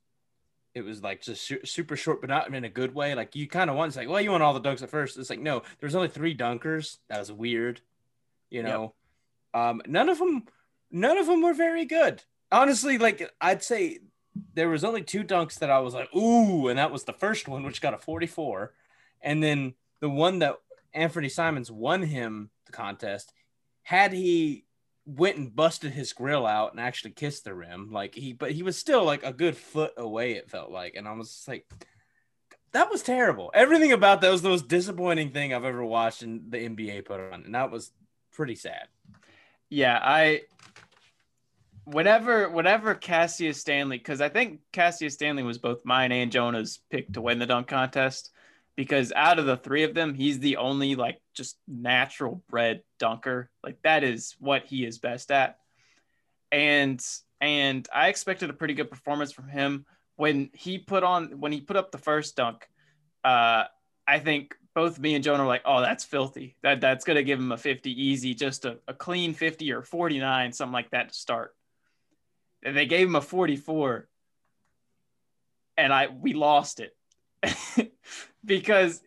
It 0.77 0.85
was 0.85 1.01
like 1.01 1.21
just 1.21 1.43
su- 1.43 1.65
super 1.65 1.95
short, 1.95 2.21
but 2.21 2.29
not 2.29 2.53
in 2.53 2.63
a 2.63 2.69
good 2.69 2.93
way. 2.93 3.15
Like 3.15 3.35
you 3.35 3.47
kind 3.47 3.69
of 3.69 3.75
want, 3.75 3.89
it's 3.89 3.97
like, 3.97 4.07
well, 4.07 4.21
you 4.21 4.31
want 4.31 4.43
all 4.43 4.53
the 4.53 4.61
dunks 4.61 4.83
at 4.83 4.91
first. 4.91 5.17
It's 5.17 5.29
like, 5.29 5.39
no, 5.39 5.63
there's 5.79 5.95
only 5.95 6.07
three 6.07 6.37
dunkers. 6.37 6.97
That 7.09 7.19
was 7.19 7.31
weird. 7.31 7.81
You 8.49 8.63
know, 8.63 8.93
um, 9.53 9.81
none 9.87 10.07
of 10.07 10.19
them, 10.19 10.45
none 10.91 11.17
of 11.17 11.25
them 11.25 11.41
were 11.41 11.53
very 11.53 11.85
good. 11.85 12.23
Honestly, 12.51 12.97
like 12.97 13.29
I'd 13.41 13.63
say 13.63 13.99
there 14.53 14.69
was 14.69 14.83
only 14.83 15.01
two 15.01 15.23
dunks 15.23 15.59
that 15.59 15.71
I 15.71 15.79
was 15.79 15.93
like, 15.93 16.13
ooh, 16.15 16.67
and 16.67 16.77
that 16.77 16.91
was 16.91 17.03
the 17.03 17.13
first 17.13 17.47
one, 17.47 17.63
which 17.63 17.81
got 17.81 17.93
a 17.93 17.97
44, 17.97 18.73
and 19.21 19.41
then 19.41 19.73
the 19.99 20.09
one 20.09 20.39
that 20.39 20.57
Anfernee 20.95 21.31
Simons 21.31 21.71
won 21.71 22.03
him 22.03 22.51
the 22.67 22.71
contest. 22.71 23.33
Had 23.81 24.13
he 24.13 24.65
went 25.07 25.37
and 25.37 25.55
busted 25.55 25.93
his 25.93 26.11
grill 26.11 26.45
out 26.45 26.71
and 26.71 26.81
actually 26.81 27.11
kissed 27.11 27.45
the 27.45 27.53
rim, 27.53 27.91
like 27.91 28.13
he, 28.13 28.33
but 28.33 28.51
he 28.51 28.61
was 28.61 28.77
still 28.77 29.05
like 29.05 29.23
a 29.23 29.31
good 29.31 29.55
foot 29.55 29.93
away. 29.97 30.33
It 30.33 30.51
felt 30.51 30.69
like, 30.69 30.95
and 30.95 31.07
I 31.07 31.13
was 31.13 31.45
like, 31.47 31.65
that 32.73 32.91
was 32.91 33.01
terrible. 33.01 33.49
Everything 33.53 33.93
about 33.93 34.19
that 34.21 34.31
was 34.31 34.41
the 34.41 34.49
most 34.49 34.67
disappointing 34.67 35.31
thing 35.31 35.53
I've 35.53 35.63
ever 35.63 35.83
watched 35.83 36.23
in 36.23 36.43
the 36.49 36.57
NBA 36.57 37.05
put 37.05 37.21
on, 37.21 37.45
and 37.45 37.55
that 37.55 37.71
was 37.71 37.91
pretty 38.33 38.55
sad. 38.55 38.87
Yeah, 39.69 39.97
I 40.01 40.41
whenever 41.85 42.49
whenever 42.49 42.93
Cassius 42.93 43.59
Stanley, 43.59 43.97
because 43.97 44.19
I 44.19 44.27
think 44.27 44.59
Cassius 44.73 45.13
Stanley 45.13 45.43
was 45.43 45.57
both 45.57 45.85
mine 45.85 46.11
and 46.11 46.31
Jonah's 46.31 46.79
pick 46.89 47.13
to 47.13 47.21
win 47.21 47.39
the 47.39 47.45
dunk 47.45 47.67
contest. 47.67 48.31
Because 48.77 49.11
out 49.13 49.39
of 49.39 49.45
the 49.45 49.57
three 49.57 49.83
of 49.83 49.93
them, 49.93 50.13
he's 50.13 50.39
the 50.39 50.57
only 50.57 50.95
like 50.95 51.19
just 51.33 51.57
natural 51.67 52.43
bred 52.49 52.83
dunker. 52.99 53.49
Like 53.63 53.81
that 53.83 54.03
is 54.05 54.35
what 54.39 54.65
he 54.65 54.85
is 54.85 54.99
best 54.99 55.31
at. 55.31 55.57
And 56.51 57.03
and 57.41 57.87
I 57.93 58.07
expected 58.07 58.49
a 58.49 58.53
pretty 58.53 58.75
good 58.75 58.89
performance 58.89 59.31
from 59.31 59.49
him 59.49 59.85
when 60.15 60.51
he 60.53 60.77
put 60.77 61.03
on 61.03 61.39
when 61.39 61.51
he 61.51 61.59
put 61.59 61.75
up 61.75 61.91
the 61.91 61.97
first 61.97 62.35
dunk. 62.35 62.67
Uh, 63.23 63.65
I 64.07 64.19
think 64.19 64.55
both 64.73 64.99
me 64.99 65.15
and 65.15 65.23
Jonah 65.23 65.43
are 65.43 65.47
like, 65.47 65.63
oh, 65.65 65.81
that's 65.81 66.05
filthy. 66.05 66.55
That 66.61 66.79
that's 66.79 67.03
gonna 67.03 67.23
give 67.23 67.39
him 67.39 67.51
a 67.51 67.57
50 67.57 67.91
easy, 67.91 68.35
just 68.35 68.65
a, 68.65 68.77
a 68.87 68.93
clean 68.93 69.33
50 69.33 69.71
or 69.71 69.81
49, 69.81 70.53
something 70.53 70.71
like 70.71 70.91
that 70.91 71.09
to 71.09 71.15
start. 71.15 71.55
And 72.63 72.77
they 72.77 72.85
gave 72.85 73.07
him 73.07 73.15
a 73.15 73.21
44, 73.21 74.07
and 75.77 75.91
I 75.91 76.07
we 76.07 76.33
lost 76.33 76.79
it 76.79 76.95
because 78.47 79.01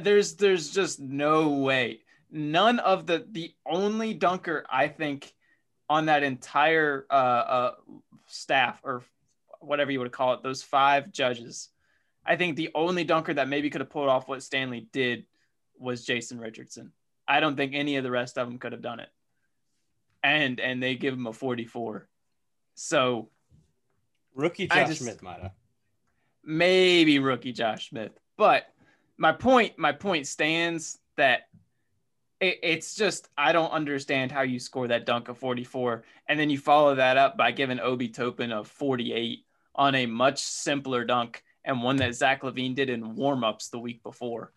there's 0.00 0.34
there's 0.34 0.70
just 0.70 1.00
no 1.00 1.50
way. 1.50 2.00
None 2.30 2.78
of 2.78 3.06
the 3.06 3.26
the 3.30 3.52
only 3.66 4.14
dunker 4.14 4.64
I 4.70 4.88
think 4.88 5.32
on 5.90 6.06
that 6.06 6.22
entire 6.22 7.06
uh, 7.10 7.14
uh, 7.14 7.70
staff 8.26 8.80
or 8.82 9.02
whatever 9.60 9.90
you 9.90 10.00
would 10.00 10.12
call 10.12 10.32
it, 10.34 10.42
those 10.42 10.62
five 10.62 11.12
judges. 11.12 11.68
I 12.24 12.36
think 12.36 12.56
the 12.56 12.70
only 12.74 13.04
dunker 13.04 13.34
that 13.34 13.48
maybe 13.48 13.68
could 13.68 13.82
have 13.82 13.90
pulled 13.90 14.08
off 14.08 14.28
what 14.28 14.42
Stanley 14.42 14.88
did 14.92 15.26
was 15.78 16.04
Jason 16.04 16.38
Richardson. 16.38 16.92
I 17.28 17.40
don't 17.40 17.56
think 17.56 17.74
any 17.74 17.96
of 17.96 18.04
the 18.04 18.10
rest 18.10 18.38
of 18.38 18.48
them 18.48 18.58
could 18.58 18.72
have 18.72 18.82
done 18.82 19.00
it. 19.00 19.10
And 20.22 20.58
and 20.58 20.82
they 20.82 20.94
give 20.94 21.14
him 21.14 21.26
a 21.26 21.32
44. 21.32 22.08
So 22.74 23.28
rookie 24.34 24.68
Josh 24.68 24.88
just, 24.88 25.02
Smith 25.02 25.22
might 25.22 25.40
have. 25.40 25.52
Maybe 26.42 27.18
rookie 27.18 27.52
Josh 27.52 27.90
Smith. 27.90 28.12
But 28.36 28.66
my 29.16 29.32
point, 29.32 29.78
my 29.78 29.92
point 29.92 30.26
stands 30.26 30.98
that 31.16 31.48
it, 32.40 32.58
it's 32.62 32.94
just 32.94 33.28
I 33.36 33.52
don't 33.52 33.70
understand 33.70 34.32
how 34.32 34.42
you 34.42 34.58
score 34.58 34.88
that 34.88 35.06
dunk 35.06 35.28
of 35.28 35.38
44 35.38 36.04
and 36.28 36.38
then 36.38 36.50
you 36.50 36.58
follow 36.58 36.94
that 36.96 37.16
up 37.16 37.36
by 37.36 37.52
giving 37.52 37.80
Obi 37.80 38.08
Toppin 38.08 38.52
a 38.52 38.64
48 38.64 39.44
on 39.74 39.94
a 39.94 40.06
much 40.06 40.40
simpler 40.40 41.04
dunk 41.04 41.42
and 41.64 41.82
one 41.82 41.96
that 41.96 42.14
Zach 42.14 42.42
LaVine 42.42 42.74
did 42.74 42.90
in 42.90 43.16
warmups 43.16 43.70
the 43.70 43.78
week 43.78 44.02
before. 44.02 44.52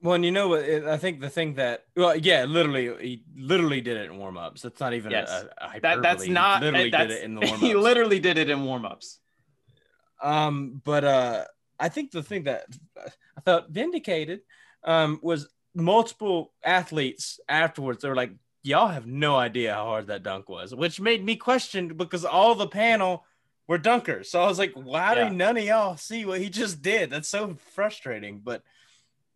Well, 0.00 0.14
and 0.14 0.24
you 0.24 0.30
know 0.30 0.48
what? 0.48 0.64
I 0.64 0.96
think 0.96 1.20
the 1.20 1.28
thing 1.28 1.54
that, 1.54 1.86
well, 1.96 2.16
yeah, 2.16 2.44
literally, 2.44 2.94
he 3.00 3.24
literally 3.36 3.80
did 3.80 3.96
it 3.96 4.10
in 4.10 4.16
warmups. 4.16 4.62
That's 4.62 4.78
not 4.78 4.94
even 4.94 5.10
yes. 5.10 5.28
a, 5.28 5.76
a. 5.76 5.80
That, 5.80 6.02
that's 6.02 6.28
not. 6.28 6.62
He 6.62 6.66
literally 6.66 6.90
that's, 6.90 7.08
did 7.08 7.18
it 7.18 7.24
in 7.24 7.34
the 7.34 7.40
warmups. 7.46 7.58
He 7.58 7.74
literally 7.74 8.20
did 8.20 8.38
it 8.38 8.48
in 8.48 8.60
warmups. 8.60 9.18
Um, 10.22 10.80
but 10.84 11.04
uh, 11.04 11.44
I 11.78 11.88
think 11.88 12.10
the 12.10 12.22
thing 12.22 12.44
that 12.44 12.64
I 12.96 13.40
felt 13.40 13.70
vindicated 13.70 14.40
um, 14.84 15.20
was 15.22 15.48
multiple 15.74 16.52
athletes 16.64 17.40
afterwards. 17.48 18.02
They 18.02 18.08
were 18.08 18.16
like, 18.16 18.32
"Y'all 18.62 18.88
have 18.88 19.06
no 19.06 19.36
idea 19.36 19.74
how 19.74 19.84
hard 19.84 20.08
that 20.08 20.22
dunk 20.22 20.48
was," 20.48 20.74
which 20.74 21.00
made 21.00 21.24
me 21.24 21.36
question 21.36 21.96
because 21.96 22.24
all 22.24 22.54
the 22.54 22.66
panel 22.66 23.24
were 23.66 23.78
dunkers. 23.78 24.26
So 24.26 24.42
I 24.42 24.46
was 24.46 24.58
like, 24.58 24.72
"Why 24.74 25.14
yeah. 25.14 25.28
do 25.28 25.34
none 25.34 25.56
of 25.56 25.64
y'all 25.64 25.96
see 25.96 26.24
what 26.24 26.40
he 26.40 26.50
just 26.50 26.82
did?" 26.82 27.10
That's 27.10 27.28
so 27.28 27.56
frustrating, 27.74 28.40
but 28.40 28.62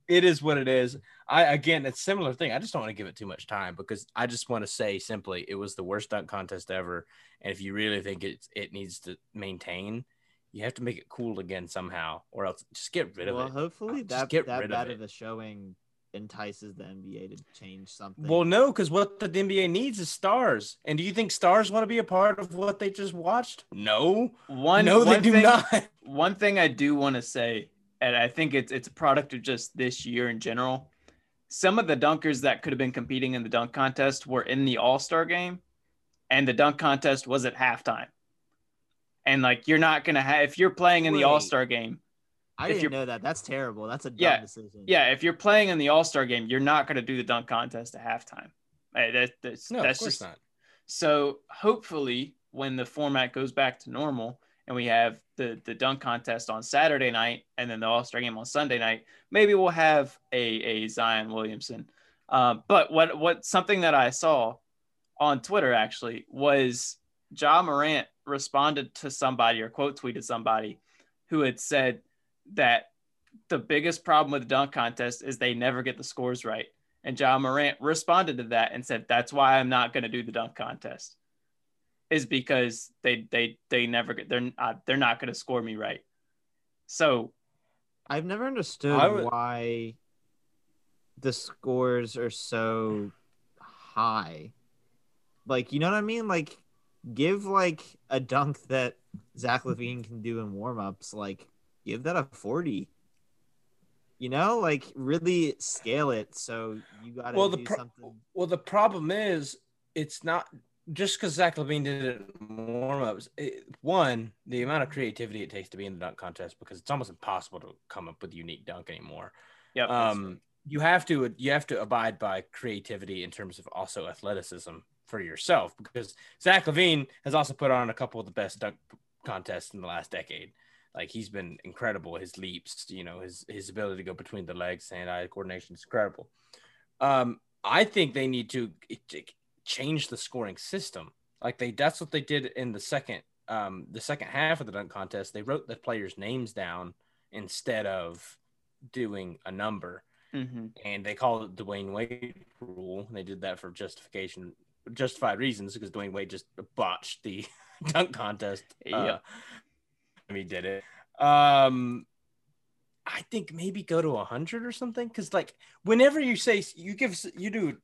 it 0.08 0.24
is 0.24 0.42
what 0.42 0.58
it 0.58 0.68
is. 0.68 0.96
I 1.28 1.44
again, 1.44 1.86
it's 1.86 2.00
similar 2.00 2.34
thing. 2.34 2.52
I 2.52 2.58
just 2.58 2.72
don't 2.72 2.82
want 2.82 2.90
to 2.90 2.94
give 2.94 3.06
it 3.06 3.16
too 3.16 3.26
much 3.26 3.46
time 3.46 3.74
because 3.74 4.06
I 4.14 4.26
just 4.26 4.48
want 4.48 4.64
to 4.64 4.70
say 4.70 4.98
simply, 4.98 5.44
it 5.46 5.54
was 5.54 5.74
the 5.74 5.84
worst 5.84 6.10
dunk 6.10 6.28
contest 6.28 6.70
ever. 6.70 7.06
And 7.40 7.52
if 7.52 7.60
you 7.60 7.72
really 7.72 8.00
think 8.00 8.24
it 8.24 8.46
it 8.54 8.72
needs 8.72 9.00
to 9.00 9.16
maintain, 9.32 10.04
you 10.52 10.64
have 10.64 10.74
to 10.74 10.82
make 10.82 10.98
it 10.98 11.08
cool 11.08 11.40
again 11.40 11.66
somehow, 11.66 12.22
or 12.30 12.46
else 12.46 12.64
just 12.74 12.92
get 12.92 13.16
rid 13.16 13.28
of 13.28 13.36
well, 13.36 13.46
it. 13.46 13.54
Well, 13.54 13.62
hopefully 13.64 14.02
that 14.02 14.28
get 14.28 14.46
that 14.46 14.60
rid 14.60 14.70
bad 14.70 14.90
of, 14.90 14.96
of 14.96 15.02
a 15.02 15.08
showing 15.08 15.74
entices 16.14 16.74
the 16.74 16.84
NBA 16.84 17.36
to 17.36 17.44
change 17.58 17.88
something. 17.88 18.26
Well, 18.26 18.44
no, 18.44 18.66
because 18.66 18.90
what 18.90 19.18
the 19.18 19.28
NBA 19.28 19.70
needs 19.70 19.98
is 19.98 20.08
stars. 20.08 20.76
And 20.84 20.98
do 20.98 21.04
you 21.04 21.12
think 21.12 21.30
stars 21.30 21.70
want 21.70 21.82
to 21.82 21.86
be 21.86 21.98
a 21.98 22.04
part 22.04 22.38
of 22.38 22.54
what 22.54 22.78
they 22.78 22.90
just 22.90 23.14
watched? 23.14 23.64
No. 23.72 24.32
One, 24.46 24.84
no, 24.84 24.98
one 24.98 25.08
they 25.08 25.20
do 25.20 25.32
thing, 25.32 25.42
not. 25.42 25.88
One 26.04 26.34
thing 26.34 26.58
I 26.58 26.66
do 26.66 26.96
want 26.96 27.14
to 27.16 27.22
say, 27.22 27.70
and 28.00 28.16
I 28.16 28.26
think 28.26 28.54
it's 28.54 28.72
it's 28.72 28.88
a 28.88 28.92
product 28.92 29.32
of 29.34 29.42
just 29.42 29.76
this 29.76 30.04
year 30.04 30.28
in 30.28 30.40
general. 30.40 30.90
Some 31.48 31.78
of 31.78 31.86
the 31.86 31.96
dunkers 31.96 32.40
that 32.42 32.62
could 32.62 32.72
have 32.72 32.78
been 32.78 32.92
competing 32.92 33.34
in 33.34 33.44
the 33.44 33.48
dunk 33.48 33.72
contest 33.72 34.26
were 34.26 34.42
in 34.42 34.64
the 34.64 34.78
All 34.78 34.98
Star 34.98 35.24
game, 35.24 35.60
and 36.28 36.46
the 36.46 36.52
dunk 36.52 36.76
contest 36.78 37.28
was 37.28 37.44
at 37.44 37.54
halftime. 37.54 38.08
And 39.24 39.42
like 39.42 39.68
you're 39.68 39.78
not 39.78 40.04
gonna 40.04 40.20
have 40.22 40.42
if 40.44 40.58
you're 40.58 40.70
playing 40.70 41.04
in 41.04 41.14
the 41.14 41.24
All 41.24 41.40
Star 41.40 41.64
game, 41.66 42.00
I 42.58 42.68
if 42.68 42.80
didn't 42.80 42.92
know 42.92 43.06
that. 43.06 43.22
That's 43.22 43.40
terrible. 43.42 43.86
That's 43.86 44.04
a 44.04 44.10
dumb 44.10 44.16
Yeah, 44.18 44.40
decision. 44.40 44.84
yeah, 44.86 45.12
if 45.12 45.22
you're 45.22 45.32
playing 45.32 45.68
in 45.68 45.78
the 45.78 45.90
All 45.90 46.04
Star 46.04 46.26
game, 46.26 46.46
you're 46.48 46.60
not 46.60 46.86
going 46.86 46.96
to 46.96 47.02
do 47.02 47.16
the 47.16 47.22
dunk 47.22 47.46
contest 47.46 47.94
at 47.94 48.04
halftime. 48.04 48.50
Hey, 48.94 49.10
that, 49.12 49.32
that's 49.42 49.70
No, 49.70 49.82
that's 49.82 50.00
of 50.00 50.04
course 50.04 50.12
just 50.14 50.22
not. 50.22 50.38
so. 50.86 51.38
Hopefully, 51.50 52.34
when 52.50 52.76
the 52.76 52.84
format 52.84 53.32
goes 53.32 53.52
back 53.52 53.78
to 53.80 53.90
normal 53.90 54.40
and 54.66 54.76
we 54.76 54.86
have 54.86 55.20
the 55.36 55.60
the 55.64 55.74
dunk 55.74 56.00
contest 56.00 56.50
on 56.50 56.62
Saturday 56.62 57.10
night 57.10 57.44
and 57.56 57.70
then 57.70 57.80
the 57.80 57.86
All 57.86 58.04
Star 58.04 58.20
game 58.20 58.36
on 58.36 58.44
Sunday 58.44 58.78
night, 58.78 59.04
maybe 59.30 59.54
we'll 59.54 59.68
have 59.70 60.18
a 60.32 60.38
a 60.42 60.88
Zion 60.88 61.32
Williamson. 61.32 61.88
Um, 62.28 62.64
but 62.68 62.92
what 62.92 63.16
what 63.18 63.44
something 63.44 63.82
that 63.82 63.94
I 63.94 64.10
saw 64.10 64.56
on 65.18 65.40
Twitter 65.40 65.72
actually 65.72 66.26
was 66.28 66.98
Ja 67.30 67.62
Morant 67.62 68.06
responded 68.26 68.94
to 68.96 69.10
somebody 69.10 69.60
or 69.62 69.68
quote 69.68 70.00
tweeted 70.00 70.24
somebody 70.24 70.78
who 71.28 71.40
had 71.40 71.58
said 71.58 72.00
that 72.54 72.90
the 73.48 73.58
biggest 73.58 74.04
problem 74.04 74.32
with 74.32 74.42
the 74.42 74.48
dunk 74.48 74.72
contest 74.72 75.22
is 75.22 75.38
they 75.38 75.54
never 75.54 75.82
get 75.82 75.96
the 75.96 76.04
scores 76.04 76.44
right. 76.44 76.66
And 77.04 77.18
Ja 77.18 77.38
Morant 77.38 77.78
responded 77.80 78.36
to 78.38 78.44
that 78.44 78.72
and 78.72 78.84
said, 78.86 79.06
"That's 79.08 79.32
why 79.32 79.58
I'm 79.58 79.68
not 79.68 79.92
going 79.92 80.04
to 80.04 80.08
do 80.08 80.22
the 80.22 80.32
dunk 80.32 80.54
contest, 80.54 81.16
is 82.10 82.26
because 82.26 82.92
they 83.02 83.26
they 83.30 83.58
they 83.70 83.86
never 83.86 84.14
get 84.14 84.28
they're 84.28 84.52
uh, 84.56 84.74
they're 84.86 84.96
not 84.96 85.18
going 85.18 85.32
to 85.32 85.38
score 85.38 85.60
me 85.62 85.74
right." 85.76 86.00
So 86.86 87.32
I've 88.06 88.24
never 88.24 88.46
understood 88.46 89.12
would- 89.12 89.24
why 89.24 89.94
the 91.18 91.32
scores 91.32 92.16
are 92.16 92.30
so 92.30 93.12
high. 93.60 94.52
Like, 95.46 95.72
you 95.72 95.80
know 95.80 95.90
what 95.90 95.96
I 95.96 96.02
mean? 96.02 96.28
Like, 96.28 96.56
give 97.14 97.44
like 97.44 97.82
a 98.10 98.20
dunk 98.20 98.60
that 98.68 98.96
Zach 99.36 99.64
LaVine 99.64 100.04
can 100.04 100.22
do 100.22 100.40
in 100.40 100.52
warmups. 100.52 101.14
Like, 101.14 101.46
give 101.84 102.04
that 102.04 102.16
a 102.16 102.24
forty. 102.32 102.88
You 104.18 104.28
know, 104.28 104.60
like 104.60 104.84
really 104.94 105.56
scale 105.58 106.10
it 106.12 106.36
so 106.36 106.80
you 107.02 107.12
got 107.12 107.32
to 107.32 107.38
Well, 107.38 107.48
do 107.48 107.56
the 107.56 107.64
pro- 107.64 107.76
something. 107.76 108.14
well, 108.34 108.46
the 108.46 108.58
problem 108.58 109.10
is 109.10 109.56
it's 109.96 110.22
not 110.22 110.46
just 110.92 111.18
because 111.18 111.34
Zach 111.34 111.56
LaVine 111.56 111.84
did 111.84 112.04
it 112.04 112.22
in 112.40 112.56
warmups. 112.56 113.28
It, 113.36 113.64
one, 113.80 114.30
the 114.46 114.62
amount 114.62 114.84
of 114.84 114.90
creativity 114.90 115.42
it 115.42 115.50
takes 115.50 115.68
to 115.70 115.76
be 115.76 115.86
in 115.86 115.94
the 115.94 115.98
dunk 116.00 116.18
contest 116.18 116.56
because 116.60 116.78
it's 116.78 116.90
almost 116.90 117.10
impossible 117.10 117.60
to 117.60 117.74
come 117.88 118.08
up 118.08 118.22
with 118.22 118.32
a 118.32 118.36
unique 118.36 118.64
dunk 118.64 118.90
anymore. 118.90 119.32
yep, 119.74 119.90
um, 119.90 120.40
you 120.68 120.78
have 120.78 121.04
to 121.06 121.34
you 121.36 121.50
have 121.50 121.66
to 121.66 121.80
abide 121.80 122.18
by 122.20 122.42
creativity 122.52 123.24
in 123.24 123.30
terms 123.32 123.58
of 123.58 123.66
also 123.72 124.06
athleticism 124.06 124.76
for 125.12 125.20
yourself 125.20 125.74
because 125.76 126.14
Zach 126.40 126.64
LaVine 126.64 127.06
has 127.22 127.34
also 127.34 127.52
put 127.52 127.70
on 127.70 127.90
a 127.90 127.94
couple 127.94 128.18
of 128.18 128.24
the 128.24 128.32
best 128.32 128.60
dunk 128.60 128.76
contests 129.26 129.74
in 129.74 129.82
the 129.82 129.86
last 129.86 130.10
decade. 130.10 130.52
Like 130.94 131.10
he's 131.10 131.28
been 131.28 131.58
incredible. 131.64 132.16
His 132.16 132.38
leaps, 132.38 132.86
you 132.88 133.04
know, 133.04 133.20
his 133.20 133.44
his 133.46 133.68
ability 133.68 133.98
to 133.98 134.02
go 134.04 134.14
between 134.14 134.46
the 134.46 134.54
legs, 134.54 134.88
hand 134.88 135.10
eye 135.10 135.26
coordination 135.26 135.74
is 135.74 135.84
incredible. 135.84 136.30
Um, 136.98 137.40
I 137.62 137.84
think 137.84 138.14
they 138.14 138.26
need 138.26 138.48
to 138.50 138.70
change 139.66 140.08
the 140.08 140.16
scoring 140.16 140.56
system. 140.56 141.12
Like 141.44 141.58
they 141.58 141.72
that's 141.72 142.00
what 142.00 142.10
they 142.10 142.22
did 142.22 142.46
in 142.46 142.72
the 142.72 142.80
second 142.80 143.20
um 143.48 143.86
the 143.90 144.00
second 144.00 144.28
half 144.28 144.60
of 144.60 144.66
the 144.66 144.72
dunk 144.72 144.90
contest. 144.90 145.34
They 145.34 145.42
wrote 145.42 145.68
the 145.68 145.76
players' 145.76 146.16
names 146.16 146.54
down 146.54 146.94
instead 147.32 147.84
of 147.84 148.38
doing 148.92 149.38
a 149.44 149.52
number 149.52 150.04
mm-hmm. 150.34 150.66
and 150.84 151.04
they 151.04 151.14
call 151.14 151.44
it 151.44 151.56
the 151.56 151.64
Dwyane 151.64 151.92
Wade 151.92 152.44
rule. 152.60 153.06
They 153.10 153.22
did 153.22 153.42
that 153.42 153.58
for 153.58 153.70
justification, 153.70 154.52
justified 154.92 155.38
reasons 155.38 155.74
because 155.74 155.90
Dwyane 155.90 156.12
Wade 156.12 156.30
just 156.30 156.46
botched 156.76 157.22
the 157.22 157.44
dunk 157.86 158.12
contest. 158.12 158.64
Uh, 158.86 159.04
Yep. 159.04 159.22
when 160.28 160.36
he 160.36 160.44
did 160.44 160.64
it. 160.64 160.84
Um, 161.18 162.06
I 163.06 163.22
think 163.30 163.52
maybe 163.52 163.82
go 163.82 164.00
to 164.00 164.16
hundred 164.18 164.64
or 164.64 164.72
something 164.72 165.08
because 165.08 165.32
like 165.34 165.54
whenever 165.84 166.20
you 166.20 166.36
say 166.36 166.62
you 166.76 166.94
give 166.94 167.18
you 167.36 167.50
do 167.50 167.76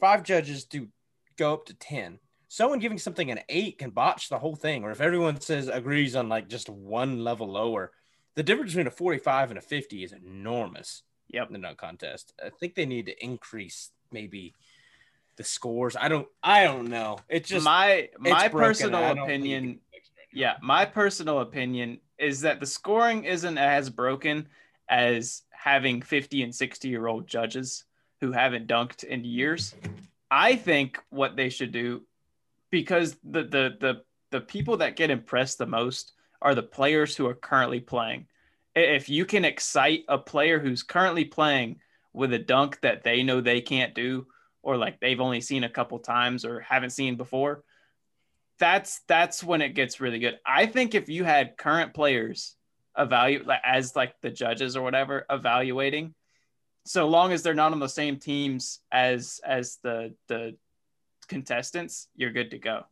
five 0.00 0.22
judges 0.22 0.64
to 0.66 0.88
go 1.36 1.54
up 1.54 1.66
to 1.66 1.74
ten. 1.74 2.18
Someone 2.48 2.78
giving 2.78 2.98
something 2.98 3.30
an 3.30 3.40
eight 3.48 3.78
can 3.78 3.90
botch 3.90 4.28
the 4.28 4.38
whole 4.38 4.54
thing, 4.54 4.84
or 4.84 4.90
if 4.92 5.00
everyone 5.00 5.40
says 5.40 5.66
agrees 5.68 6.14
on 6.14 6.28
like 6.28 6.48
just 6.48 6.68
one 6.68 7.24
level 7.24 7.50
lower, 7.50 7.90
the 8.36 8.42
difference 8.44 8.70
between 8.72 8.86
a 8.86 8.90
45 8.90 9.50
and 9.50 9.58
a 9.58 9.62
50 9.62 10.04
is 10.04 10.12
enormous 10.12 11.02
Yep. 11.28 11.48
in 11.48 11.52
the 11.54 11.58
dunk 11.58 11.78
contest. 11.78 12.32
I 12.42 12.50
think 12.50 12.74
they 12.76 12.86
need 12.86 13.06
to 13.06 13.24
increase 13.24 13.90
maybe 14.12 14.54
the 15.36 15.44
scores. 15.44 15.96
I 15.96 16.08
don't 16.08 16.26
I 16.42 16.64
don't 16.64 16.88
know. 16.88 17.18
It's 17.28 17.48
just 17.48 17.64
my 17.64 18.08
my 18.18 18.48
personal 18.48 18.98
I 18.98 19.14
don't 19.14 19.26
think 19.26 19.28
it 19.28 19.34
opinion 19.34 19.62
can 19.62 19.72
be 19.72 19.80
fixed 19.92 20.12
right. 20.16 20.26
Yeah, 20.32 20.54
my 20.62 20.84
personal 20.84 21.40
opinion 21.40 22.00
is 22.18 22.40
that 22.42 22.60
the 22.60 22.66
scoring 22.66 23.24
isn't 23.24 23.58
as 23.58 23.90
broken 23.90 24.48
as 24.88 25.42
having 25.50 26.00
50 26.00 26.42
and 26.42 26.54
60 26.54 26.88
year 26.88 27.06
old 27.06 27.26
judges 27.26 27.84
who 28.20 28.32
haven't 28.32 28.68
dunked 28.68 29.04
in 29.04 29.24
years. 29.24 29.74
I 30.30 30.56
think 30.56 31.02
what 31.10 31.36
they 31.36 31.50
should 31.50 31.72
do, 31.72 32.02
because 32.70 33.16
the 33.22 33.42
the 33.42 33.76
the 33.80 34.02
the 34.30 34.40
people 34.40 34.78
that 34.78 34.96
get 34.96 35.10
impressed 35.10 35.58
the 35.58 35.66
most 35.66 36.12
are 36.42 36.54
the 36.54 36.62
players 36.62 37.16
who 37.16 37.26
are 37.26 37.34
currently 37.34 37.80
playing. 37.80 38.26
If 38.74 39.08
you 39.08 39.24
can 39.24 39.44
excite 39.44 40.04
a 40.08 40.18
player 40.18 40.58
who's 40.58 40.82
currently 40.82 41.24
playing 41.24 41.80
with 42.12 42.32
a 42.32 42.38
dunk 42.38 42.80
that 42.80 43.02
they 43.04 43.22
know 43.22 43.40
they 43.40 43.60
can't 43.60 43.94
do, 43.94 44.26
or 44.66 44.76
like 44.76 44.98
they've 44.98 45.20
only 45.20 45.40
seen 45.40 45.62
a 45.62 45.68
couple 45.68 45.96
times 46.00 46.44
or 46.44 46.58
haven't 46.58 46.90
seen 46.90 47.14
before, 47.14 47.62
that's 48.58 49.00
that's 49.06 49.44
when 49.44 49.62
it 49.62 49.74
gets 49.74 50.00
really 50.00 50.18
good. 50.18 50.40
I 50.44 50.66
think 50.66 50.96
if 50.96 51.08
you 51.08 51.22
had 51.22 51.56
current 51.56 51.94
players 51.94 52.56
evaluate 52.98 53.46
as 53.64 53.94
like 53.94 54.20
the 54.22 54.30
judges 54.30 54.76
or 54.76 54.82
whatever 54.82 55.24
evaluating, 55.30 56.14
so 56.84 57.06
long 57.06 57.30
as 57.32 57.44
they're 57.44 57.54
not 57.54 57.70
on 57.70 57.78
the 57.78 57.88
same 57.88 58.18
teams 58.18 58.80
as 58.90 59.40
as 59.46 59.78
the 59.84 60.14
the 60.26 60.56
contestants, 61.28 62.08
you're 62.16 62.32
good 62.32 62.50
to 62.50 62.58
go. 62.58 62.86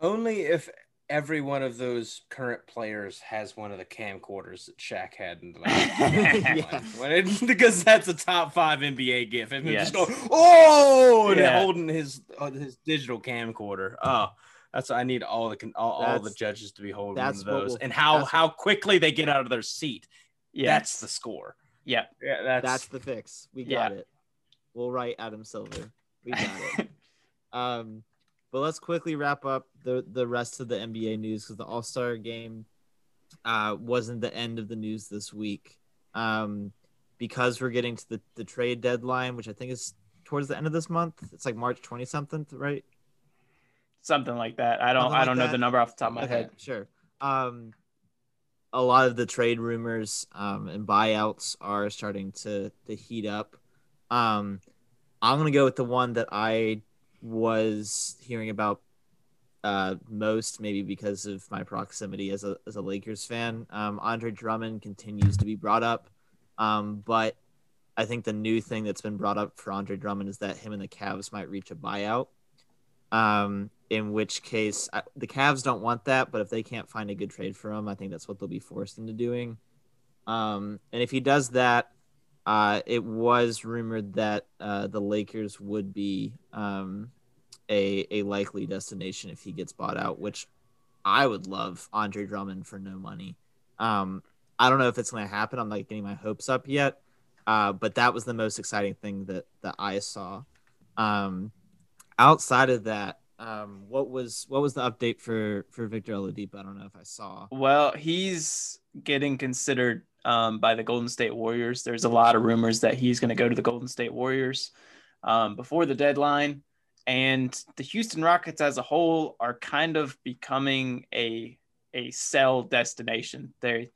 Only 0.00 0.40
if 0.40 0.70
every 1.08 1.40
one 1.40 1.62
of 1.62 1.76
those 1.78 2.22
current 2.30 2.66
players 2.66 3.20
has 3.20 3.56
one 3.56 3.70
of 3.72 3.78
the 3.78 3.84
camcorders 3.84 4.66
that 4.66 4.76
Shaq 4.78 5.14
had 5.14 5.42
in 5.42 5.52
the 5.52 5.60
last 5.60 5.98
Yeah. 5.98 6.80
It- 7.08 7.46
because 7.46 7.84
that's 7.84 8.08
a 8.08 8.14
top 8.14 8.52
five 8.52 8.80
NBA 8.80 9.30
gif. 9.30 9.52
And 9.52 9.66
Yes. 9.66 9.90
just 9.90 9.94
go, 9.94 10.28
oh, 10.30 11.28
and 11.30 11.40
Yeah. 11.40 11.60
holding 11.60 11.88
his 11.88 12.20
uh, 12.38 12.50
his 12.50 12.76
digital 12.84 13.20
camcorder. 13.20 13.94
Oh, 14.02 14.28
that's 14.72 14.90
I 14.90 15.04
need 15.04 15.22
all 15.22 15.48
the 15.48 15.72
all, 15.76 15.92
all 15.92 16.18
the 16.18 16.30
judges 16.32 16.72
to 16.72 16.82
be 16.82 16.90
holding 16.90 17.14
that's 17.16 17.44
one 17.44 17.48
of 17.48 17.54
what 17.54 17.60
those, 17.62 17.70
will- 17.72 17.78
and 17.82 17.92
how 17.92 18.24
how 18.24 18.48
quickly 18.48 18.98
they 18.98 19.12
get 19.12 19.28
out 19.28 19.40
of 19.42 19.48
their 19.48 19.62
seat. 19.62 20.06
Yeah, 20.52 20.78
That's 20.78 21.00
the 21.00 21.08
score. 21.08 21.54
yeah. 21.84 22.06
Yeah, 22.22 22.42
that's, 22.42 22.64
That's 22.64 22.86
the 22.86 22.98
fix. 23.00 23.46
We 23.52 23.64
Yeah. 23.64 23.90
got 23.90 23.92
it. 23.92 24.08
We'll 24.74 24.90
write 24.90 25.16
Adam 25.18 25.44
Silver. 25.44 25.92
We 26.24 26.32
got 26.32 26.48
it. 26.78 26.88
Um, 27.52 28.02
but 28.52 28.60
let's 28.60 28.78
quickly 28.78 29.16
wrap 29.16 29.44
up 29.44 29.66
the 29.82 30.04
the 30.10 30.26
rest 30.26 30.60
of 30.60 30.68
the 30.68 30.76
NBA 30.76 31.18
news 31.18 31.44
because 31.44 31.56
the 31.56 31.64
All 31.64 31.82
Star 31.82 32.16
game 32.16 32.66
uh, 33.44 33.76
wasn't 33.78 34.20
the 34.20 34.34
end 34.34 34.58
of 34.58 34.68
the 34.68 34.76
news 34.76 35.08
this 35.08 35.32
week. 35.32 35.78
Um, 36.14 36.72
because 37.18 37.60
we're 37.60 37.70
getting 37.70 37.96
to 37.96 38.08
the, 38.08 38.20
the 38.34 38.44
trade 38.44 38.80
deadline, 38.80 39.36
which 39.36 39.48
I 39.48 39.52
think 39.52 39.72
is 39.72 39.94
towards 40.24 40.48
the 40.48 40.56
end 40.56 40.66
of 40.66 40.72
this 40.72 40.90
month. 40.90 41.22
It's 41.32 41.46
like 41.46 41.56
March 41.56 41.80
twenty 41.82 42.04
something, 42.04 42.46
right? 42.52 42.84
Something 44.02 44.36
like 44.36 44.58
that. 44.58 44.82
I 44.82 44.92
don't 44.92 45.04
Something 45.04 45.20
I 45.20 45.24
don't 45.24 45.38
know 45.38 45.50
the 45.50 45.58
number 45.58 45.78
off 45.78 45.96
the 45.96 46.04
top 46.04 46.08
of 46.10 46.14
my 46.14 46.22
Okay, 46.22 46.32
head. 46.32 46.50
Sure. 46.56 46.88
Um, 47.20 47.72
a 48.72 48.82
lot 48.82 49.06
of 49.08 49.16
the 49.16 49.26
trade 49.26 49.58
rumors 49.58 50.26
um, 50.32 50.68
and 50.68 50.86
buyouts 50.86 51.56
are 51.60 51.90
starting 51.90 52.32
to 52.32 52.70
to 52.86 52.94
heat 52.94 53.26
up. 53.26 53.56
Um, 54.10 54.60
I'm 55.22 55.38
gonna 55.38 55.50
go 55.50 55.64
with 55.64 55.76
the 55.76 55.84
one 55.84 56.14
that 56.14 56.28
I 56.30 56.82
was 57.26 58.16
hearing 58.20 58.50
about 58.50 58.80
uh, 59.64 59.96
most, 60.08 60.60
maybe 60.60 60.82
because 60.82 61.26
of 61.26 61.50
my 61.50 61.62
proximity 61.62 62.30
as 62.30 62.44
a 62.44 62.56
as 62.66 62.76
a 62.76 62.80
Lakers 62.80 63.24
fan. 63.24 63.66
Um, 63.70 63.98
Andre 64.00 64.30
Drummond 64.30 64.82
continues 64.82 65.36
to 65.38 65.44
be 65.44 65.56
brought 65.56 65.82
up, 65.82 66.08
um, 66.56 67.02
but 67.04 67.36
I 67.96 68.04
think 68.04 68.24
the 68.24 68.32
new 68.32 68.60
thing 68.60 68.84
that's 68.84 69.00
been 69.00 69.16
brought 69.16 69.38
up 69.38 69.56
for 69.56 69.72
Andre 69.72 69.96
Drummond 69.96 70.28
is 70.28 70.38
that 70.38 70.56
him 70.56 70.72
and 70.72 70.80
the 70.80 70.88
Cavs 70.88 71.32
might 71.32 71.48
reach 71.48 71.70
a 71.70 71.74
buyout. 71.74 72.28
Um, 73.10 73.70
in 73.88 74.12
which 74.12 74.42
case, 74.42 74.88
I, 74.92 75.02
the 75.16 75.26
Cavs 75.26 75.62
don't 75.62 75.80
want 75.80 76.04
that, 76.04 76.30
but 76.30 76.40
if 76.40 76.50
they 76.50 76.62
can't 76.62 76.88
find 76.88 77.10
a 77.10 77.14
good 77.14 77.30
trade 77.30 77.56
for 77.56 77.72
him, 77.72 77.88
I 77.88 77.94
think 77.94 78.10
that's 78.10 78.28
what 78.28 78.38
they'll 78.38 78.48
be 78.48 78.58
forced 78.58 78.98
into 78.98 79.12
doing. 79.12 79.58
Um, 80.26 80.80
and 80.92 81.02
if 81.02 81.10
he 81.10 81.20
does 81.20 81.50
that, 81.50 81.90
uh, 82.46 82.82
it 82.86 83.02
was 83.02 83.64
rumored 83.64 84.14
that 84.14 84.46
uh, 84.60 84.86
the 84.86 85.00
Lakers 85.00 85.60
would 85.60 85.92
be 85.92 86.34
um, 86.52 87.10
a 87.68 88.06
a 88.10 88.22
likely 88.22 88.66
destination 88.66 89.30
if 89.30 89.42
he 89.42 89.52
gets 89.52 89.72
bought 89.72 89.96
out, 89.96 90.18
which 90.18 90.46
I 91.04 91.26
would 91.26 91.46
love 91.46 91.88
Andre 91.92 92.26
Drummond 92.26 92.66
for 92.66 92.78
no 92.78 92.98
money. 92.98 93.36
Um, 93.78 94.22
I 94.58 94.70
don't 94.70 94.78
know 94.78 94.88
if 94.88 94.98
it's 94.98 95.10
going 95.10 95.24
to 95.24 95.32
happen. 95.32 95.58
I'm 95.58 95.68
not 95.68 95.88
getting 95.88 96.02
my 96.02 96.14
hopes 96.14 96.48
up 96.48 96.66
yet, 96.66 96.98
uh, 97.46 97.72
but 97.72 97.94
that 97.96 98.14
was 98.14 98.24
the 98.24 98.34
most 98.34 98.58
exciting 98.58 98.94
thing 98.94 99.26
that 99.26 99.46
that 99.62 99.74
I 99.78 99.98
saw. 100.00 100.42
Um, 100.96 101.52
outside 102.18 102.70
of 102.70 102.84
that, 102.84 103.18
um, 103.38 103.84
what 103.88 104.08
was 104.08 104.46
what 104.48 104.62
was 104.62 104.74
the 104.74 104.90
update 104.90 105.20
for 105.20 105.66
for 105.70 105.86
Victor 105.86 106.12
Oladipo? 106.12 106.56
I 106.56 106.62
don't 106.62 106.78
know 106.78 106.86
if 106.86 106.96
I 106.96 107.02
saw. 107.02 107.46
Well, 107.50 107.92
he's 107.92 108.78
getting 109.04 109.38
considered 109.38 110.06
um, 110.24 110.58
by 110.58 110.74
the 110.74 110.82
Golden 110.82 111.08
State 111.08 111.34
Warriors. 111.34 111.82
There's 111.82 112.04
a 112.04 112.08
lot 112.08 112.34
of 112.34 112.42
rumors 112.42 112.80
that 112.80 112.94
he's 112.94 113.20
going 113.20 113.28
to 113.28 113.34
go 113.34 113.48
to 113.48 113.54
the 113.54 113.62
Golden 113.62 113.88
State 113.88 114.12
Warriors 114.12 114.72
um, 115.22 115.54
before 115.54 115.86
the 115.86 115.94
deadline. 115.94 116.62
And 117.06 117.56
the 117.76 117.84
Houston 117.84 118.22
Rockets 118.22 118.60
as 118.60 118.78
a 118.78 118.82
whole 118.82 119.36
are 119.38 119.58
kind 119.58 119.96
of 119.96 120.16
becoming 120.24 121.06
a 121.14 121.58
a 121.94 122.10
sell 122.10 122.62
destination. 122.62 123.54
There, 123.60 123.86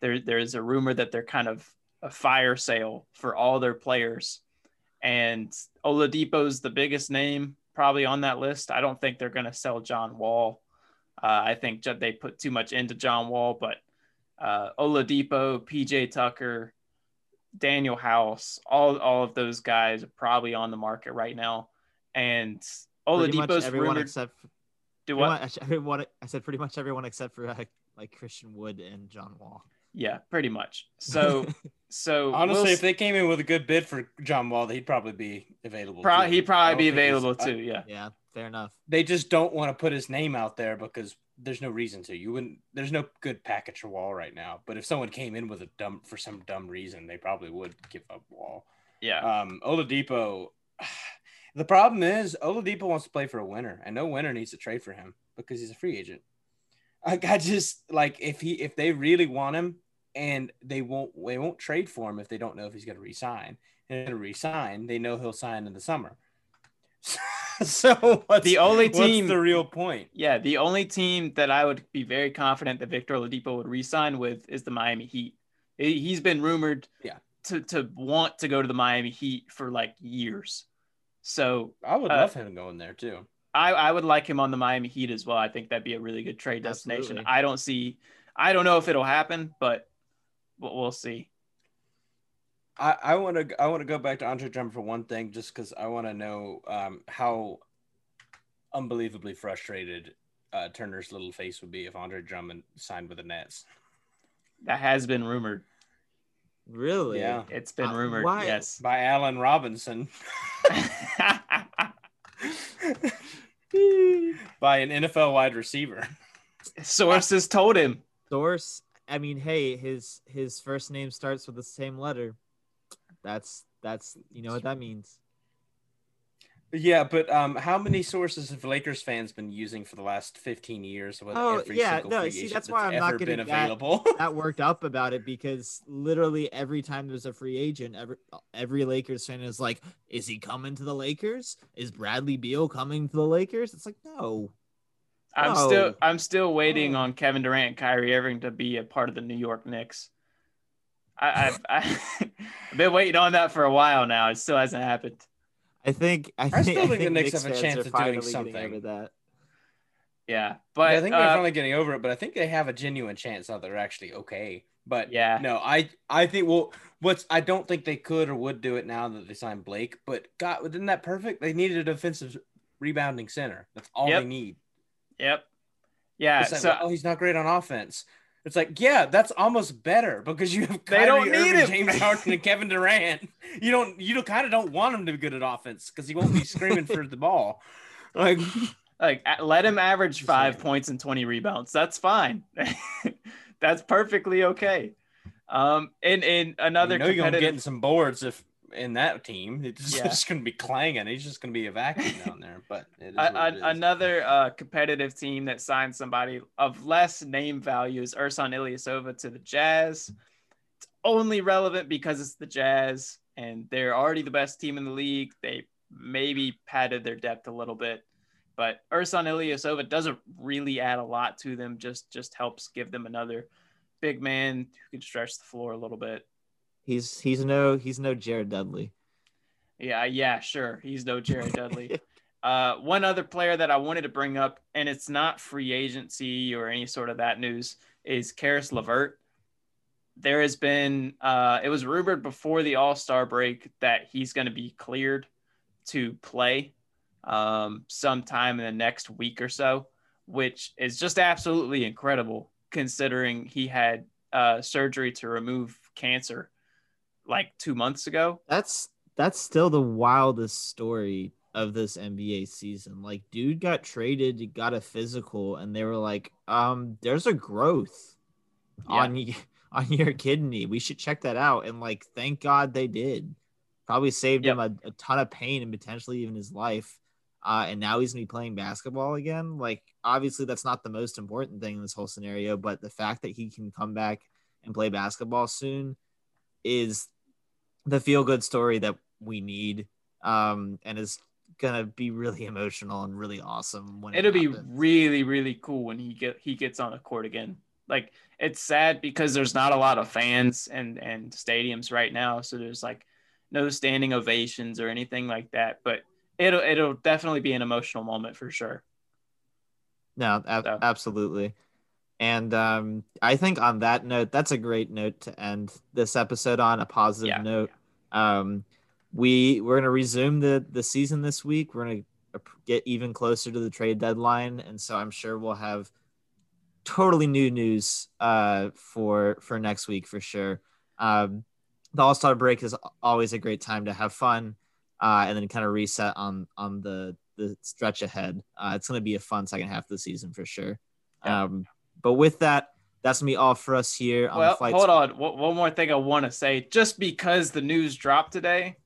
there, 0.00 0.18
there's 0.18 0.54
a 0.54 0.62
rumor 0.62 0.92
that 0.92 1.12
they're 1.12 1.22
kind 1.22 1.46
of 1.46 1.66
a 2.02 2.10
fire 2.10 2.56
sale 2.56 3.06
for 3.12 3.36
all 3.36 3.60
their 3.60 3.74
players. 3.74 4.40
And 5.00 5.52
Oladipo's 5.84 6.60
the 6.60 6.70
biggest 6.70 7.10
name 7.10 7.56
probably 7.74 8.06
on 8.06 8.22
that 8.22 8.38
list. 8.38 8.70
I 8.70 8.80
don't 8.80 9.00
think 9.00 9.18
they're 9.18 9.28
going 9.28 9.44
to 9.44 9.52
sell 9.52 9.80
John 9.80 10.18
Wall. 10.18 10.60
Uh, 11.22 11.42
I 11.46 11.54
think 11.54 11.82
they 11.82 12.12
put 12.12 12.38
too 12.38 12.50
much 12.50 12.72
into 12.72 12.94
John 12.94 13.28
Wall, 13.28 13.56
but 13.58 13.76
uh, 14.38 14.70
Oladipo, 14.78 15.60
PJ 15.60 16.10
Tucker, 16.10 16.72
Danuel 17.56 17.98
House, 17.98 18.58
all 18.66 18.98
all 18.98 19.22
of 19.22 19.34
those 19.34 19.60
guys 19.60 20.02
are 20.02 20.10
probably 20.16 20.54
on 20.54 20.72
the 20.72 20.76
market 20.76 21.12
right 21.12 21.36
now. 21.36 21.68
And 22.14 22.62
Pretty 23.06 23.36
much 23.36 23.48
Oladipo's 23.48 23.64
everyone 23.64 23.88
rumored 23.88 24.02
except 24.02 24.40
for, 24.40 24.48
do 25.06 25.14
pretty 25.14 25.20
what? 25.20 25.42
much 25.42 25.58
everyone. 25.60 26.04
I 26.22 26.26
said 26.26 26.44
pretty 26.44 26.58
much 26.58 26.78
everyone 26.78 27.04
except 27.04 27.34
for 27.34 27.48
uh, 27.48 27.64
like 27.96 28.12
Christian 28.16 28.54
Wood 28.54 28.80
and 28.80 29.08
John 29.08 29.34
Wall. 29.38 29.62
Yeah, 29.92 30.18
pretty 30.30 30.48
much. 30.48 30.88
So 31.00 31.46
so 31.90 32.34
Honestly, 32.34 32.64
we'll 32.64 32.72
if 32.72 32.80
they 32.80 32.94
came 32.94 33.14
in 33.14 33.28
with 33.28 33.38
a 33.40 33.44
good 33.44 33.66
bid 33.66 33.86
for 33.86 34.10
John 34.22 34.48
Wall, 34.50 34.66
he'd 34.66 34.86
probably 34.86 35.12
be 35.12 35.46
available. 35.64 36.02
Pro- 36.02 36.24
too. 36.24 36.32
he'd 36.32 36.46
probably 36.46 36.76
be 36.76 36.88
available 36.88 37.34
too. 37.34 37.58
Yeah. 37.58 37.82
yeah, 37.86 38.08
fair 38.32 38.46
enough. 38.46 38.72
They 38.88 39.02
just 39.02 39.28
don't 39.28 39.52
want 39.52 39.70
to 39.70 39.74
put 39.74 39.92
his 39.92 40.08
name 40.08 40.34
out 40.34 40.56
there 40.56 40.76
because 40.76 41.14
there's 41.38 41.60
no 41.60 41.68
reason 41.68 42.02
to. 42.04 42.16
You 42.16 42.32
wouldn't. 42.32 42.58
There's 42.72 42.90
no 42.90 43.04
good 43.20 43.44
package 43.44 43.80
for 43.80 43.88
Wall 43.88 44.14
right 44.14 44.34
now. 44.34 44.60
But 44.66 44.76
if 44.76 44.86
someone 44.86 45.10
came 45.10 45.36
in 45.36 45.46
with 45.46 45.62
a 45.62 45.68
dumb 45.78 46.00
for 46.04 46.16
some 46.16 46.42
dumb 46.46 46.68
reason, 46.68 47.06
they 47.06 47.16
probably 47.16 47.50
would 47.50 47.74
give 47.90 48.02
up 48.10 48.22
Wall. 48.30 48.64
Yeah. 49.00 49.20
Um, 49.20 49.60
Oladipo. 49.64 50.48
The 51.54 51.64
problem 51.64 52.02
is 52.02 52.36
Oladipo 52.42 52.82
wants 52.82 53.04
to 53.04 53.10
play 53.10 53.26
for 53.26 53.38
a 53.38 53.46
winner, 53.46 53.80
and 53.84 53.94
no 53.94 54.06
winner 54.06 54.32
needs 54.32 54.50
to 54.50 54.56
trade 54.56 54.82
for 54.82 54.92
him 54.92 55.14
because 55.36 55.60
he's 55.60 55.70
a 55.70 55.74
free 55.74 55.96
agent. 55.96 56.22
I, 57.04 57.18
I 57.22 57.38
just 57.38 57.82
like 57.90 58.16
if 58.20 58.40
he 58.40 58.52
if 58.54 58.74
they 58.76 58.92
really 58.92 59.26
want 59.26 59.54
him, 59.56 59.76
and 60.16 60.50
they 60.62 60.82
won't 60.82 61.12
they 61.26 61.38
won't 61.38 61.58
trade 61.58 61.88
for 61.88 62.10
him 62.10 62.18
if 62.18 62.28
they 62.28 62.38
don't 62.38 62.56
know 62.56 62.66
if 62.66 62.72
he's 62.74 62.84
going 62.84 62.96
to 62.96 63.02
resign. 63.02 63.56
And 63.90 64.06
to 64.08 64.16
resign, 64.16 64.86
they 64.86 64.98
know 64.98 65.18
he'll 65.18 65.32
sign 65.34 65.66
in 65.66 65.74
the 65.74 65.80
summer. 65.80 66.16
so 67.62 68.24
what's, 68.26 68.44
The 68.44 68.58
only 68.58 68.86
what's 68.86 68.98
team- 68.98 69.28
the 69.28 69.38
real 69.38 69.64
point? 69.64 70.08
Yeah, 70.12 70.38
the 70.38 70.56
only 70.56 70.86
team 70.86 71.32
that 71.34 71.50
I 71.50 71.64
would 71.66 71.84
be 71.92 72.02
very 72.02 72.30
confident 72.30 72.80
that 72.80 72.88
Victor 72.88 73.14
Oladipo 73.14 73.56
would 73.58 73.68
re-sign 73.68 74.18
with 74.18 74.48
is 74.48 74.62
the 74.62 74.70
Miami 74.70 75.04
Heat. 75.06 75.34
He- 75.78 76.00
He's 76.00 76.20
been 76.20 76.40
rumored 76.42 76.88
Yeah. 77.02 77.18
to 77.44 77.60
to 77.60 77.90
want 77.94 78.38
to 78.38 78.48
go 78.48 78.62
to 78.62 78.66
the 78.68 78.74
Miami 78.74 79.10
Heat 79.10 79.44
for 79.52 79.70
like 79.70 79.94
years. 80.00 80.64
So 81.26 81.72
I 81.82 81.96
would 81.96 82.12
Uh, 82.12 82.16
love 82.16 82.34
him 82.34 82.54
going 82.54 82.76
there 82.76 82.92
too. 82.92 83.26
I, 83.54 83.72
I 83.72 83.90
would 83.90 84.04
like 84.04 84.26
him 84.26 84.40
on 84.40 84.50
the 84.50 84.58
Miami 84.58 84.88
Heat 84.88 85.10
as 85.10 85.24
well. 85.24 85.38
I 85.38 85.48
think 85.48 85.70
that'd 85.70 85.82
be 85.82 85.94
a 85.94 86.00
really 86.00 86.22
good 86.22 86.38
trade 86.38 86.62
destination. 86.62 87.18
Absolutely. 87.18 87.24
I 87.26 87.40
don't 87.40 87.58
see, 87.58 87.98
I 88.36 88.52
don't 88.52 88.64
know 88.64 88.76
if 88.76 88.88
it'll 88.88 89.04
happen, 89.04 89.54
but 89.58 89.88
we'll, 90.58 90.76
we'll 90.76 90.92
see. 90.92 91.30
I, 92.78 92.96
I 93.02 93.14
want 93.14 93.36
to 93.36 93.62
I 93.62 93.68
want 93.68 93.80
to 93.80 93.86
go 93.86 93.98
back 93.98 94.18
to 94.18 94.26
Andre 94.26 94.50
Drummond 94.50 94.74
for 94.74 94.80
one 94.82 95.04
thing, 95.04 95.30
just 95.32 95.54
because 95.54 95.72
I 95.72 95.86
want 95.86 96.06
to 96.06 96.12
know 96.12 96.60
um, 96.66 97.00
how 97.08 97.60
unbelievably 98.74 99.34
frustrated 99.34 100.14
uh, 100.52 100.68
Turner's 100.70 101.10
little 101.12 101.32
face 101.32 101.62
would 101.62 101.70
be 101.70 101.86
if 101.86 101.96
Andre 101.96 102.20
Drummond 102.20 102.64
signed 102.76 103.08
with 103.08 103.18
the 103.18 103.24
Nets. 103.24 103.64
That 104.64 104.80
has 104.80 105.06
been 105.06 105.24
rumored. 105.24 105.62
Really? 106.68 107.18
Yeah. 107.20 107.44
It's 107.50 107.72
been 107.72 107.86
Uh, 107.90 107.94
rumored. 107.96 108.24
why- 108.24 108.44
Yes. 108.46 108.78
By 108.78 109.04
Allen 109.04 109.38
Robinson, 109.38 110.08
by 114.60 114.78
an 114.78 114.90
NFL 114.90 115.32
wide 115.32 115.54
receiver. 115.54 116.06
Sources 116.82 117.48
told 117.48 117.76
him. 117.76 118.02
Source. 118.28 118.82
I 119.06 119.18
mean, 119.18 119.38
hey, 119.38 119.76
his 119.76 120.22
his 120.26 120.60
first 120.60 120.90
name 120.90 121.10
starts 121.10 121.46
with 121.46 121.56
the 121.56 121.62
same 121.62 121.98
letter. 121.98 122.34
That's 123.22 123.64
that's 123.82 124.16
you 124.30 124.42
know 124.42 124.52
what 124.54 124.62
that 124.62 124.78
means. 124.78 125.18
Yeah, 126.76 127.04
but 127.04 127.30
um, 127.30 127.54
how 127.54 127.78
many 127.78 128.02
sources 128.02 128.50
have 128.50 128.64
Lakers 128.64 129.00
fans 129.00 129.30
been 129.30 129.52
using 129.52 129.84
for 129.84 129.94
the 129.94 130.02
last 130.02 130.36
15 130.38 130.82
years? 130.82 131.22
With 131.22 131.36
Oh, 131.36 131.58
every 131.58 131.78
yeah, 131.78 131.96
single 132.00 132.10
no, 132.10 132.20
free 132.22 132.30
see, 132.32 132.48
that's 132.48 132.68
why 132.68 132.86
I'm 132.88 132.96
not 132.98 133.16
getting 133.18 133.36
that- 133.36 133.46
available. 133.48 134.04
That 134.18 134.34
worked 134.34 134.60
up 134.60 134.82
about 134.82 135.12
it 135.12 135.24
because 135.24 135.82
literally 135.86 136.52
every 136.52 136.82
time 136.82 137.06
there's 137.06 137.26
a 137.26 137.32
free 137.32 137.56
agent, 137.56 137.94
every 137.94 138.16
every 138.52 138.84
Lakers 138.84 139.24
fan 139.26 139.40
is 139.40 139.60
like, 139.60 139.80
"Is 140.08 140.26
he 140.26 140.38
coming 140.38 140.74
to 140.74 140.82
the 140.82 140.94
Lakers? 140.94 141.56
Is 141.76 141.92
Bradley 141.92 142.36
Beal 142.36 142.68
coming 142.68 143.08
to 143.08 143.16
the 143.16 143.26
Lakers?" 143.26 143.72
It's 143.72 143.86
like, 143.86 143.96
no, 144.04 144.50
I'm 145.36 145.54
No. 145.54 145.66
still 145.68 145.94
I'm 146.02 146.18
still 146.18 146.54
waiting 146.54 146.92
No. 146.92 147.00
on 147.00 147.12
Kevin 147.12 147.42
Durant 147.42 147.68
and 147.68 147.76
Kyrie 147.76 148.14
Irving 148.16 148.40
to 148.40 148.50
be 148.50 148.78
a 148.78 148.82
part 148.82 149.08
of 149.08 149.14
the 149.14 149.20
New 149.20 149.36
York 149.36 149.64
Knicks. 149.64 150.10
I, 151.16 151.46
I've, 151.46 151.60
I, 151.68 151.98
I've 152.72 152.78
been 152.78 152.92
waiting 152.92 153.14
on 153.16 153.32
that 153.32 153.52
for 153.52 153.62
a 153.62 153.72
while 153.72 154.06
now. 154.08 154.30
It 154.30 154.38
still 154.38 154.56
hasn't 154.56 154.82
happened. 154.82 155.20
I 155.84 155.92
think 155.92 156.32
I, 156.38 156.46
I 156.46 156.48
think, 156.50 156.64
still 156.78 156.82
I 156.84 156.86
think 156.88 157.02
the 157.04 157.10
Knicks 157.10 157.32
Knicks 157.32 157.44
have 157.44 157.52
a 157.52 157.60
chance 157.60 157.76
of 157.78 157.84
doing 157.84 157.92
finally 157.92 158.14
getting 158.16 158.30
something. 158.30 158.56
over 158.56 158.80
that. 158.80 159.10
Yeah, 160.26 160.56
but 160.74 160.88
I 160.90 161.00
think 161.00 161.12
they're 161.12 161.20
uh, 161.20 161.32
finally 161.34 161.50
getting 161.50 161.74
over 161.74 161.94
it, 161.94 162.00
but 162.02 162.10
I 162.10 162.14
think 162.14 162.34
they 162.34 162.46
have 162.46 162.68
a 162.68 162.72
genuine 162.72 163.16
chance 163.16 163.48
now 163.48 163.58
they're 163.58 163.76
actually 163.76 164.14
okay. 164.14 164.64
But 164.86 165.12
Yeah. 165.12 165.38
no, 165.42 165.58
I 165.58 165.90
I 166.08 166.26
think 166.26 166.48
well, 166.48 166.72
what's 167.00 167.26
I 167.28 167.40
don't 167.40 167.68
think 167.68 167.84
they 167.84 167.96
could 167.96 168.28
or 168.28 168.34
would 168.34 168.60
do 168.60 168.76
it 168.76 168.86
now 168.86 169.08
that 169.08 169.28
they 169.28 169.34
signed 169.34 169.64
Blake. 169.64 169.98
But 170.06 170.28
God, 170.38 170.66
isn't 170.66 170.86
that 170.86 171.02
perfect? 171.02 171.40
They 171.42 171.52
needed 171.52 171.76
a 171.78 171.84
defensive 171.84 172.36
rebounding 172.80 173.28
center. 173.28 173.66
That's 173.74 173.90
all 173.94 174.08
Yep. 174.08 174.22
they 174.22 174.28
need. 174.28 174.56
Yep. 175.18 175.44
Yeah. 176.18 176.40
It's 176.42 176.52
like, 176.52 176.60
so 176.60 176.76
well, 176.80 176.88
he's 176.88 177.04
not 177.04 177.18
great 177.18 177.36
on 177.36 177.46
offense. 177.46 178.04
It's 178.44 178.56
like, 178.56 178.78
yeah, 178.78 179.06
that's 179.06 179.30
almost 179.30 179.82
better 179.82 180.20
because 180.22 180.54
you 180.54 180.66
have 180.66 180.84
They 180.84 180.96
Kyrie 180.96 181.06
don't 181.06 181.30
need 181.32 181.38
Irving, 181.38 181.56
him. 181.60 181.66
James 181.88 181.98
Harden, 181.98 182.32
and 182.32 182.42
Kevin 182.42 182.68
Durant. 182.68 183.28
You 183.60 183.70
don't, 183.70 184.00
you 184.00 184.14
don't 184.14 184.26
kind 184.26 184.44
of 184.44 184.50
don't 184.50 184.70
want 184.72 184.94
him 184.94 185.06
to 185.06 185.12
be 185.12 185.18
good 185.18 185.32
at 185.32 185.42
offense 185.42 185.90
because 185.90 186.08
he 186.08 186.14
won't 186.14 186.34
be 186.34 186.44
screaming 186.44 186.84
for 186.84 187.06
the 187.06 187.16
ball. 187.16 187.62
Like, 188.14 188.38
like 189.00 189.26
let 189.40 189.64
him 189.64 189.78
average 189.78 190.22
five 190.22 190.58
points 190.58 190.88
and 190.88 191.00
20 191.00 191.24
rebounds. 191.24 191.72
That's 191.72 191.98
fine. 191.98 192.44
That's 193.60 193.82
perfectly 193.82 194.44
okay. 194.44 194.92
Um, 195.48 195.90
and 196.02 196.22
and 196.24 196.54
another 196.58 196.94
you 196.94 196.98
know 196.98 197.06
you're 197.06 197.24
gonna 197.24 197.40
get 197.40 197.60
some 197.60 197.80
boards 197.80 198.22
if 198.22 198.42
in 198.74 198.94
that 198.94 199.24
team. 199.24 199.64
It's 199.64 199.96
Yeah. 199.96 200.04
just 200.04 200.28
gonna 200.28 200.40
be 200.42 200.52
clanging. 200.52 201.06
He's 201.06 201.24
just 201.24 201.40
gonna 201.40 201.52
be 201.52 201.66
a 201.66 201.72
vacuum 201.72 202.14
down 202.24 202.40
there. 202.40 202.62
But 202.68 202.86
it 203.00 203.08
is 203.08 203.14
A- 203.16 203.20
a- 203.34 203.48
it 203.48 203.54
is. 203.56 203.60
another 203.64 204.24
uh, 204.26 204.50
competitive 204.50 205.14
team 205.18 205.44
that 205.46 205.60
signed 205.60 205.94
somebody 205.94 206.40
of 206.58 206.84
less 206.84 207.22
name 207.22 207.60
value 207.60 208.02
is 208.02 208.14
Ersan 208.14 208.54
Ilyasova 208.54 209.16
to 209.18 209.30
the 209.30 209.38
Jazz. 209.38 210.10
It's 210.78 210.86
only 211.04 211.40
relevant 211.40 211.88
because 211.88 212.20
it's 212.20 212.34
the 212.34 212.46
Jazz, 212.46 213.18
and 213.36 213.66
they're 213.70 213.96
already 213.96 214.22
the 214.22 214.30
best 214.30 214.60
team 214.60 214.78
in 214.78 214.84
the 214.84 214.90
league. 214.90 215.32
They 215.42 215.66
maybe 215.90 216.58
padded 216.66 217.04
their 217.04 217.16
depth 217.16 217.46
a 217.48 217.52
little 217.52 217.74
bit, 217.76 218.04
but 218.56 218.80
Ersan 218.92 219.24
Ilyasova 219.26 219.88
doesn't 219.88 220.18
really 220.38 220.80
add 220.80 220.98
a 220.98 221.04
lot 221.04 221.38
to 221.38 221.56
them. 221.56 221.78
Just 221.78 222.10
just 222.12 222.34
helps 222.34 222.68
give 222.68 222.90
them 222.90 223.06
another 223.06 223.46
big 224.00 224.20
man 224.20 224.66
who 224.90 224.98
can 224.98 225.00
stretch 225.00 225.38
the 225.38 225.44
floor 225.44 225.72
a 225.72 225.76
little 225.78 225.96
bit. 225.96 226.26
He's 226.84 227.18
he's 227.18 227.44
no 227.44 227.76
he's 227.76 227.98
no 227.98 228.14
Jared 228.14 228.50
Dudley. 228.50 228.92
Yeah, 229.78 230.04
yeah, 230.04 230.40
sure. 230.40 230.80
He's 230.82 231.04
no 231.04 231.20
Jared 231.20 231.52
Dudley. 231.52 232.00
Uh, 232.44 232.76
one 232.82 233.04
other 233.04 233.24
player 233.24 233.56
that 233.56 233.70
I 233.70 233.78
wanted 233.78 234.02
to 234.02 234.10
bring 234.10 234.36
up, 234.36 234.60
and 234.74 234.86
it's 234.86 235.08
not 235.08 235.40
free 235.40 235.72
agency 235.72 236.54
or 236.54 236.68
any 236.68 236.84
sort 236.84 237.08
of 237.08 237.16
that 237.16 237.40
news, 237.40 237.76
is 238.04 238.32
Caris 238.32 238.70
LeVert. 238.70 239.18
There 240.18 240.42
has 240.42 240.54
been, 240.54 241.14
uh, 241.22 241.60
it 241.64 241.70
was 241.70 241.86
rumored 241.86 242.22
before 242.22 242.62
the 242.62 242.74
All 242.74 242.96
Star 242.96 243.24
break 243.24 243.70
that 243.80 244.08
he's 244.12 244.34
going 244.34 244.44
to 244.44 244.52
be 244.52 244.74
cleared 244.76 245.26
to 245.86 246.12
play 246.20 246.74
um, 247.26 247.86
sometime 247.88 248.60
in 248.60 248.66
the 248.66 248.72
next 248.72 249.08
week 249.08 249.40
or 249.40 249.48
so, 249.48 249.86
which 250.26 250.74
is 250.76 250.98
just 250.98 251.18
absolutely 251.18 251.86
incredible 251.86 252.50
considering 252.70 253.46
he 253.46 253.66
had 253.66 254.04
uh, 254.34 254.60
surgery 254.60 255.12
to 255.12 255.28
remove 255.30 255.78
cancer 255.94 256.50
like 257.26 257.52
two 257.58 257.74
months 257.74 258.06
ago. 258.06 258.40
That's 258.48 258.88
that's 259.16 259.40
still 259.40 259.70
the 259.70 259.80
wildest 259.80 260.68
story 260.68 261.32
of 261.54 261.72
this 261.72 261.96
NBA 261.96 262.48
season. 262.48 263.00
Like, 263.02 263.22
dude 263.30 263.60
got 263.60 263.84
traded, 263.84 264.52
got 264.54 264.74
a 264.74 264.80
physical, 264.80 265.56
and 265.56 265.74
they 265.74 265.84
were 265.84 265.96
like, 265.96 266.32
um, 266.48 266.98
there's 267.00 267.26
a 267.28 267.32
growth 267.32 268.16
Yeah. 268.88 268.96
on 268.96 269.14
y- 269.14 269.36
on 269.72 269.90
your 269.92 270.12
kidney. 270.12 270.66
We 270.66 270.78
should 270.80 270.98
check 270.98 271.20
that 271.22 271.36
out. 271.36 271.66
And 271.66 271.80
like, 271.80 272.04
thank 272.14 272.40
God 272.40 272.72
they 272.74 272.86
did. 272.88 273.34
Probably 273.86 274.10
saved 274.10 274.44
him 274.46 274.58
a, 274.58 274.72
a 274.84 274.90
ton 274.92 275.18
of 275.18 275.30
pain 275.30 275.62
and 275.62 275.70
potentially 275.72 276.18
even 276.20 276.34
his 276.34 276.50
life. 276.52 276.98
Uh, 277.44 277.66
and 277.68 277.78
now 277.78 278.00
he's 278.00 278.12
gonna 278.14 278.22
be 278.22 278.26
playing 278.26 278.54
basketball 278.54 279.14
again. 279.14 279.58
Like, 279.58 279.82
obviously, 280.02 280.46
that's 280.46 280.64
not 280.64 280.82
the 280.82 280.90
most 280.90 281.18
important 281.18 281.60
thing 281.62 281.76
in 281.76 281.82
this 281.82 281.92
whole 281.92 282.06
scenario, 282.06 282.56
but 282.56 282.80
the 282.80 282.88
fact 282.90 283.22
that 283.22 283.36
he 283.36 283.50
can 283.50 283.70
come 283.70 283.94
back 283.94 284.22
and 284.64 284.72
play 284.74 284.88
basketball 284.88 285.46
soon 285.46 285.96
is 286.64 287.08
the 287.86 288.00
feel 288.00 288.24
good 288.24 288.42
story 288.42 288.78
that 288.78 288.96
we 289.20 289.40
need 289.40 289.86
um 290.22 290.78
and 290.84 290.98
is 290.98 291.18
gonna 291.58 291.84
be 291.84 292.10
really 292.10 292.46
emotional 292.46 293.04
and 293.04 293.18
really 293.18 293.40
awesome 293.40 294.00
when 294.00 294.14
it 294.14 294.24
it'll 294.24 294.32
be 294.32 294.48
really 294.68 295.22
really 295.22 295.58
cool 295.60 295.84
when 295.84 295.98
he 295.98 296.12
get 296.14 296.38
he 296.40 296.54
gets 296.54 296.80
on 296.80 296.92
a 296.92 296.98
court 296.98 297.26
again. 297.26 297.56
Like 297.86 298.12
it's 298.38 298.60
sad 298.60 299.00
because 299.00 299.34
there's 299.34 299.54
not 299.54 299.72
a 299.72 299.76
lot 299.76 299.98
of 299.98 300.08
fans 300.08 300.68
and 300.68 301.02
and 301.02 301.30
stadiums 301.30 301.92
right 301.92 302.12
now 302.12 302.40
so 302.40 302.56
there's 302.56 302.82
like 302.82 303.04
no 303.50 303.68
standing 303.68 304.12
ovations 304.14 304.80
or 304.80 304.88
anything 304.88 305.26
like 305.26 305.50
that 305.52 305.80
but 305.84 306.00
it'll 306.38 306.60
it'll 306.60 306.94
definitely 306.94 307.40
be 307.40 307.52
an 307.52 307.62
emotional 307.62 308.02
moment 308.02 308.36
for 308.36 308.50
sure. 308.50 308.82
No 310.16 310.42
ab- 310.46 310.64
So. 310.64 310.78
absolutely 310.80 311.54
and 312.20 312.54
um 312.54 313.02
i 313.20 313.34
think 313.36 313.60
on 313.60 313.80
that 313.80 314.04
note 314.06 314.30
that's 314.30 314.52
a 314.52 314.56
great 314.58 314.90
note 314.90 315.20
to 315.20 315.40
end 315.40 315.72
this 315.92 316.14
episode 316.16 316.60
on 316.60 316.80
a 316.80 316.86
positive 316.86 317.28
Yeah. 317.28 317.42
note. 317.42 317.70
Um 318.12 318.64
we 319.12 319.60
we're 319.60 319.76
gonna 319.76 319.90
resume 319.90 320.40
the 320.40 320.64
the 320.70 320.82
season 320.82 321.22
this 321.22 321.44
week. 321.44 321.74
We're 321.74 321.84
gonna 321.86 322.02
get 322.66 322.82
even 322.86 323.12
closer 323.12 323.50
to 323.50 323.60
the 323.60 323.70
trade 323.70 323.98
deadline. 323.98 324.60
And 324.60 324.80
so 324.80 324.96
i'm 324.96 325.10
sure 325.10 325.38
we'll 325.38 325.54
have 325.54 325.90
totally 326.84 327.26
new 327.26 327.50
news 327.50 328.08
uh 328.20 328.70
for 328.74 329.38
for 329.40 329.58
next 329.58 329.88
week 329.88 330.06
for 330.06 330.20
sure. 330.20 330.60
Um 330.98 331.44
the 331.94 332.02
all-star 332.02 332.34
break 332.34 332.62
is 332.62 332.74
always 333.02 333.32
a 333.32 333.38
great 333.38 333.60
time 333.60 333.84
to 333.86 333.92
have 333.92 334.12
fun 334.12 334.56
uh 335.00 335.24
and 335.28 335.36
then 335.36 335.48
kind 335.48 335.64
of 335.64 335.72
reset 335.72 336.12
on 336.16 336.46
on 336.56 336.80
the 336.80 337.16
the 337.36 337.56
stretch 337.62 338.02
ahead. 338.02 338.42
Uh 338.56 338.72
it's 338.76 338.86
gonna 338.88 339.00
be 339.00 339.14
a 339.16 339.20
fun 339.20 339.46
second 339.46 339.68
half 339.68 339.84
of 339.84 339.88
the 339.88 339.98
season 339.98 340.32
for 340.32 340.44
sure. 340.46 340.78
Yeah. 341.24 341.42
um 341.44 341.66
but 342.04 342.12
with 342.12 342.38
that 342.38 342.68
that's 343.02 343.20
gonna 343.20 343.32
be 343.32 343.36
all 343.36 343.56
for 343.56 343.74
us 343.74 343.92
here 343.92 344.28
on 344.28 344.38
well 344.38 344.52
the 344.52 344.56
flight 344.56 344.74
hold 344.74 344.88
on. 344.88 345.18
One 345.18 345.36
one 345.36 345.56
more 345.56 345.70
thing 345.70 345.90
i 345.90 345.96
want 345.96 346.24
to 346.24 346.30
say. 346.30 346.68
Just 346.70 347.00
because 347.00 347.50
the 347.50 347.60
news 347.60 347.96
dropped 347.96 348.32
today 348.32 348.76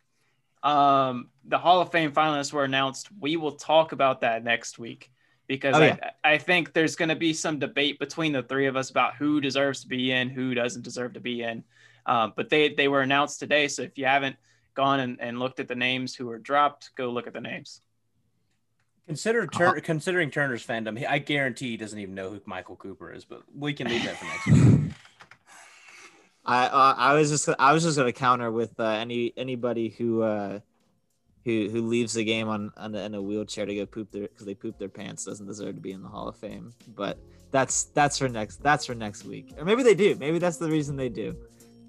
um 0.63 1.29
the 1.45 1.59
hall 1.59 1.83
of 1.83 1.93
fame 1.93 2.13
finalists 2.13 2.53
were 2.53 2.65
announced. 2.65 3.09
We 3.21 3.37
will 3.37 3.53
talk 3.53 3.93
about 3.93 4.23
that 4.23 4.43
next 4.43 4.79
week 4.79 5.11
because 5.47 5.77
Oh, 5.77 5.81
I, 5.81 5.87
yeah. 5.87 6.11
I 6.25 6.39
think 6.39 6.73
there's 6.73 6.97
going 6.97 7.09
to 7.09 7.17
be 7.17 7.33
some 7.33 7.59
debate 7.59 7.99
between 7.99 8.33
the 8.33 8.43
three 8.43 8.67
of 8.67 8.77
us 8.77 8.91
about 8.91 9.15
who 9.15 9.41
deserves 9.41 9.83
to 9.83 9.89
be 9.89 10.13
in 10.13 10.29
who 10.29 10.55
doesn't 10.55 10.83
deserve 10.83 11.15
to 11.15 11.21
be 11.21 11.43
in. 11.43 11.65
Um, 12.07 12.33
but 12.37 12.49
they 12.49 12.75
they 12.75 12.89
were 12.89 13.03
announced 13.03 13.41
today. 13.41 13.69
So 13.69 13.83
if 13.83 13.97
you 13.99 14.07
haven't 14.07 14.37
gone 14.75 15.01
and, 15.01 15.21
and 15.21 15.39
looked 15.39 15.59
at 15.59 15.69
the 15.69 15.75
names 15.75 16.15
who 16.15 16.27
were 16.27 16.39
dropped 16.39 16.91
go 16.97 17.11
look 17.11 17.27
at 17.27 17.33
the 17.33 17.41
names 17.41 17.81
Consider 19.09 19.43
Uh-huh. 19.45 19.73
Tur- 19.73 19.81
considering 19.81 20.31
Turner's 20.31 20.65
fandom, 20.65 21.05
I 21.09 21.19
guarantee 21.19 21.71
he 21.71 21.77
doesn't 21.79 21.99
even 21.99 22.15
know 22.15 22.31
who 22.31 22.41
Michael 22.45 22.77
Cooper 22.77 23.11
is. 23.13 23.25
But 23.25 23.43
we 23.57 23.73
can 23.73 23.89
leave 23.89 24.05
that 24.05 24.17
for 24.19 24.25
next 24.27 24.47
week. 24.47 24.93
I 26.45 26.67
uh, 26.67 26.95
I 26.97 27.15
was 27.15 27.31
just 27.31 27.49
I 27.59 27.73
was 27.73 27.83
just 27.85 27.97
gonna 27.99 28.13
counter 28.13 28.51
with 28.51 28.79
uh, 28.79 28.85
any 28.85 29.33
anybody 29.37 29.89
who 29.89 30.23
uh, 30.23 30.61
who 31.45 31.69
who 31.71 31.87
leaves 31.87 32.13
the 32.15 32.25
game 32.25 32.49
on, 32.49 32.71
on 32.77 32.95
in 32.95 33.15
a 33.15 33.21
wheelchair 33.23 33.65
to 33.67 33.75
go 33.75 33.87
poop 33.87 34.11
their 34.13 34.23
because 34.29 34.45
they 34.47 34.55
poop 34.55 34.79
their 34.79 34.89
pants 34.91 35.25
doesn't 35.25 35.47
deserve 35.47 35.75
to 35.75 35.81
be 35.81 35.93
in 35.93 36.03
the 36.03 36.09
Hall 36.09 36.29
of 36.29 36.37
Fame. 36.37 36.73
But 36.95 37.19
that's 37.51 37.85
that's 37.85 38.19
for 38.19 38.29
next 38.29 38.63
that's 38.63 38.85
for 38.87 38.95
next 38.95 39.25
week, 39.25 39.53
or 39.59 39.65
maybe 39.65 39.83
they 39.83 39.95
do. 39.95 40.17
Maybe 40.17 40.39
that's 40.39 40.59
the 40.59 40.71
reason 40.71 40.97
they 40.97 41.09
do. 41.09 41.35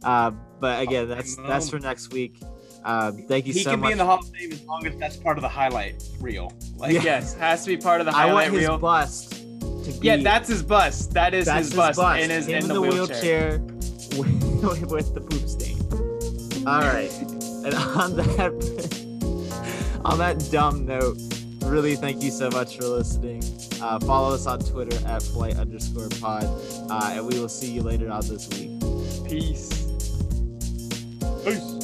Uh, 0.03 0.31
but 0.59 0.81
again, 0.81 1.07
that's 1.09 1.35
that's 1.35 1.69
for 1.69 1.79
next 1.79 2.13
week. 2.13 2.41
Uh, 2.83 3.11
thank 3.27 3.45
you 3.45 3.53
he 3.53 3.63
so 3.63 3.71
much. 3.71 3.77
He 3.77 3.81
can 3.81 3.81
be 3.81 3.91
in 3.91 3.97
the 3.97 4.05
Hall 4.05 4.19
of 4.19 4.29
Fame 4.29 4.51
as 4.51 4.63
long 4.65 4.85
as 4.87 4.95
that's 4.97 5.17
part 5.17 5.37
of 5.37 5.41
the 5.41 5.49
highlight 5.49 6.01
reel. 6.21 6.53
Like, 6.77 6.93
Yeah. 6.93 7.03
yes 7.03 7.33
has 7.35 7.63
to 7.63 7.69
be 7.69 7.77
part 7.77 7.99
of 8.01 8.05
the 8.05 8.11
highlight 8.13 8.29
I 8.29 8.33
want 8.33 8.45
highlight 8.45 8.59
his 8.61 8.69
reel 8.69 8.77
bust 8.77 9.31
to 9.31 9.91
be. 9.99 10.07
yeah 10.07 10.17
that's 10.17 10.47
his 10.49 10.63
bust 10.63 11.13
that 11.13 11.33
is 11.33 11.45
that's 11.47 11.67
his 11.67 11.75
bust, 11.75 11.99
in, 11.99 12.29
his, 12.29 12.47
Him 12.47 12.63
in 12.63 12.67
the, 12.69 12.81
wheelchair. 12.81 13.59
with, 14.17 14.91
with 14.91 15.13
the 15.13 15.21
poop 15.21 15.47
stain. 15.47 15.77
All 16.67 16.81
right, 16.81 17.11
and 17.21 17.73
on 17.73 18.15
that 18.17 18.51
on 20.05 20.17
that 20.19 20.49
dumb 20.51 20.85
note, 20.85 21.17
really 21.63 21.95
thank 21.95 22.21
you 22.21 22.31
so 22.31 22.49
much 22.49 22.77
for 22.77 22.83
listening. 22.85 23.41
Uh, 23.81 23.97
follow 23.99 24.33
us 24.35 24.45
on 24.45 24.59
Twitter 24.59 24.97
at 25.07 25.21
flight 25.23 25.55
underscore 25.57 26.09
pod, 26.21 26.43
uh, 26.89 27.11
and 27.13 27.25
we 27.25 27.39
will 27.39 27.47
see 27.49 27.71
you 27.71 27.81
later 27.81 28.09
on 28.11 28.21
this 28.27 28.47
week. 28.49 28.77
Peace. 29.27 29.69
Peace. 31.45 31.78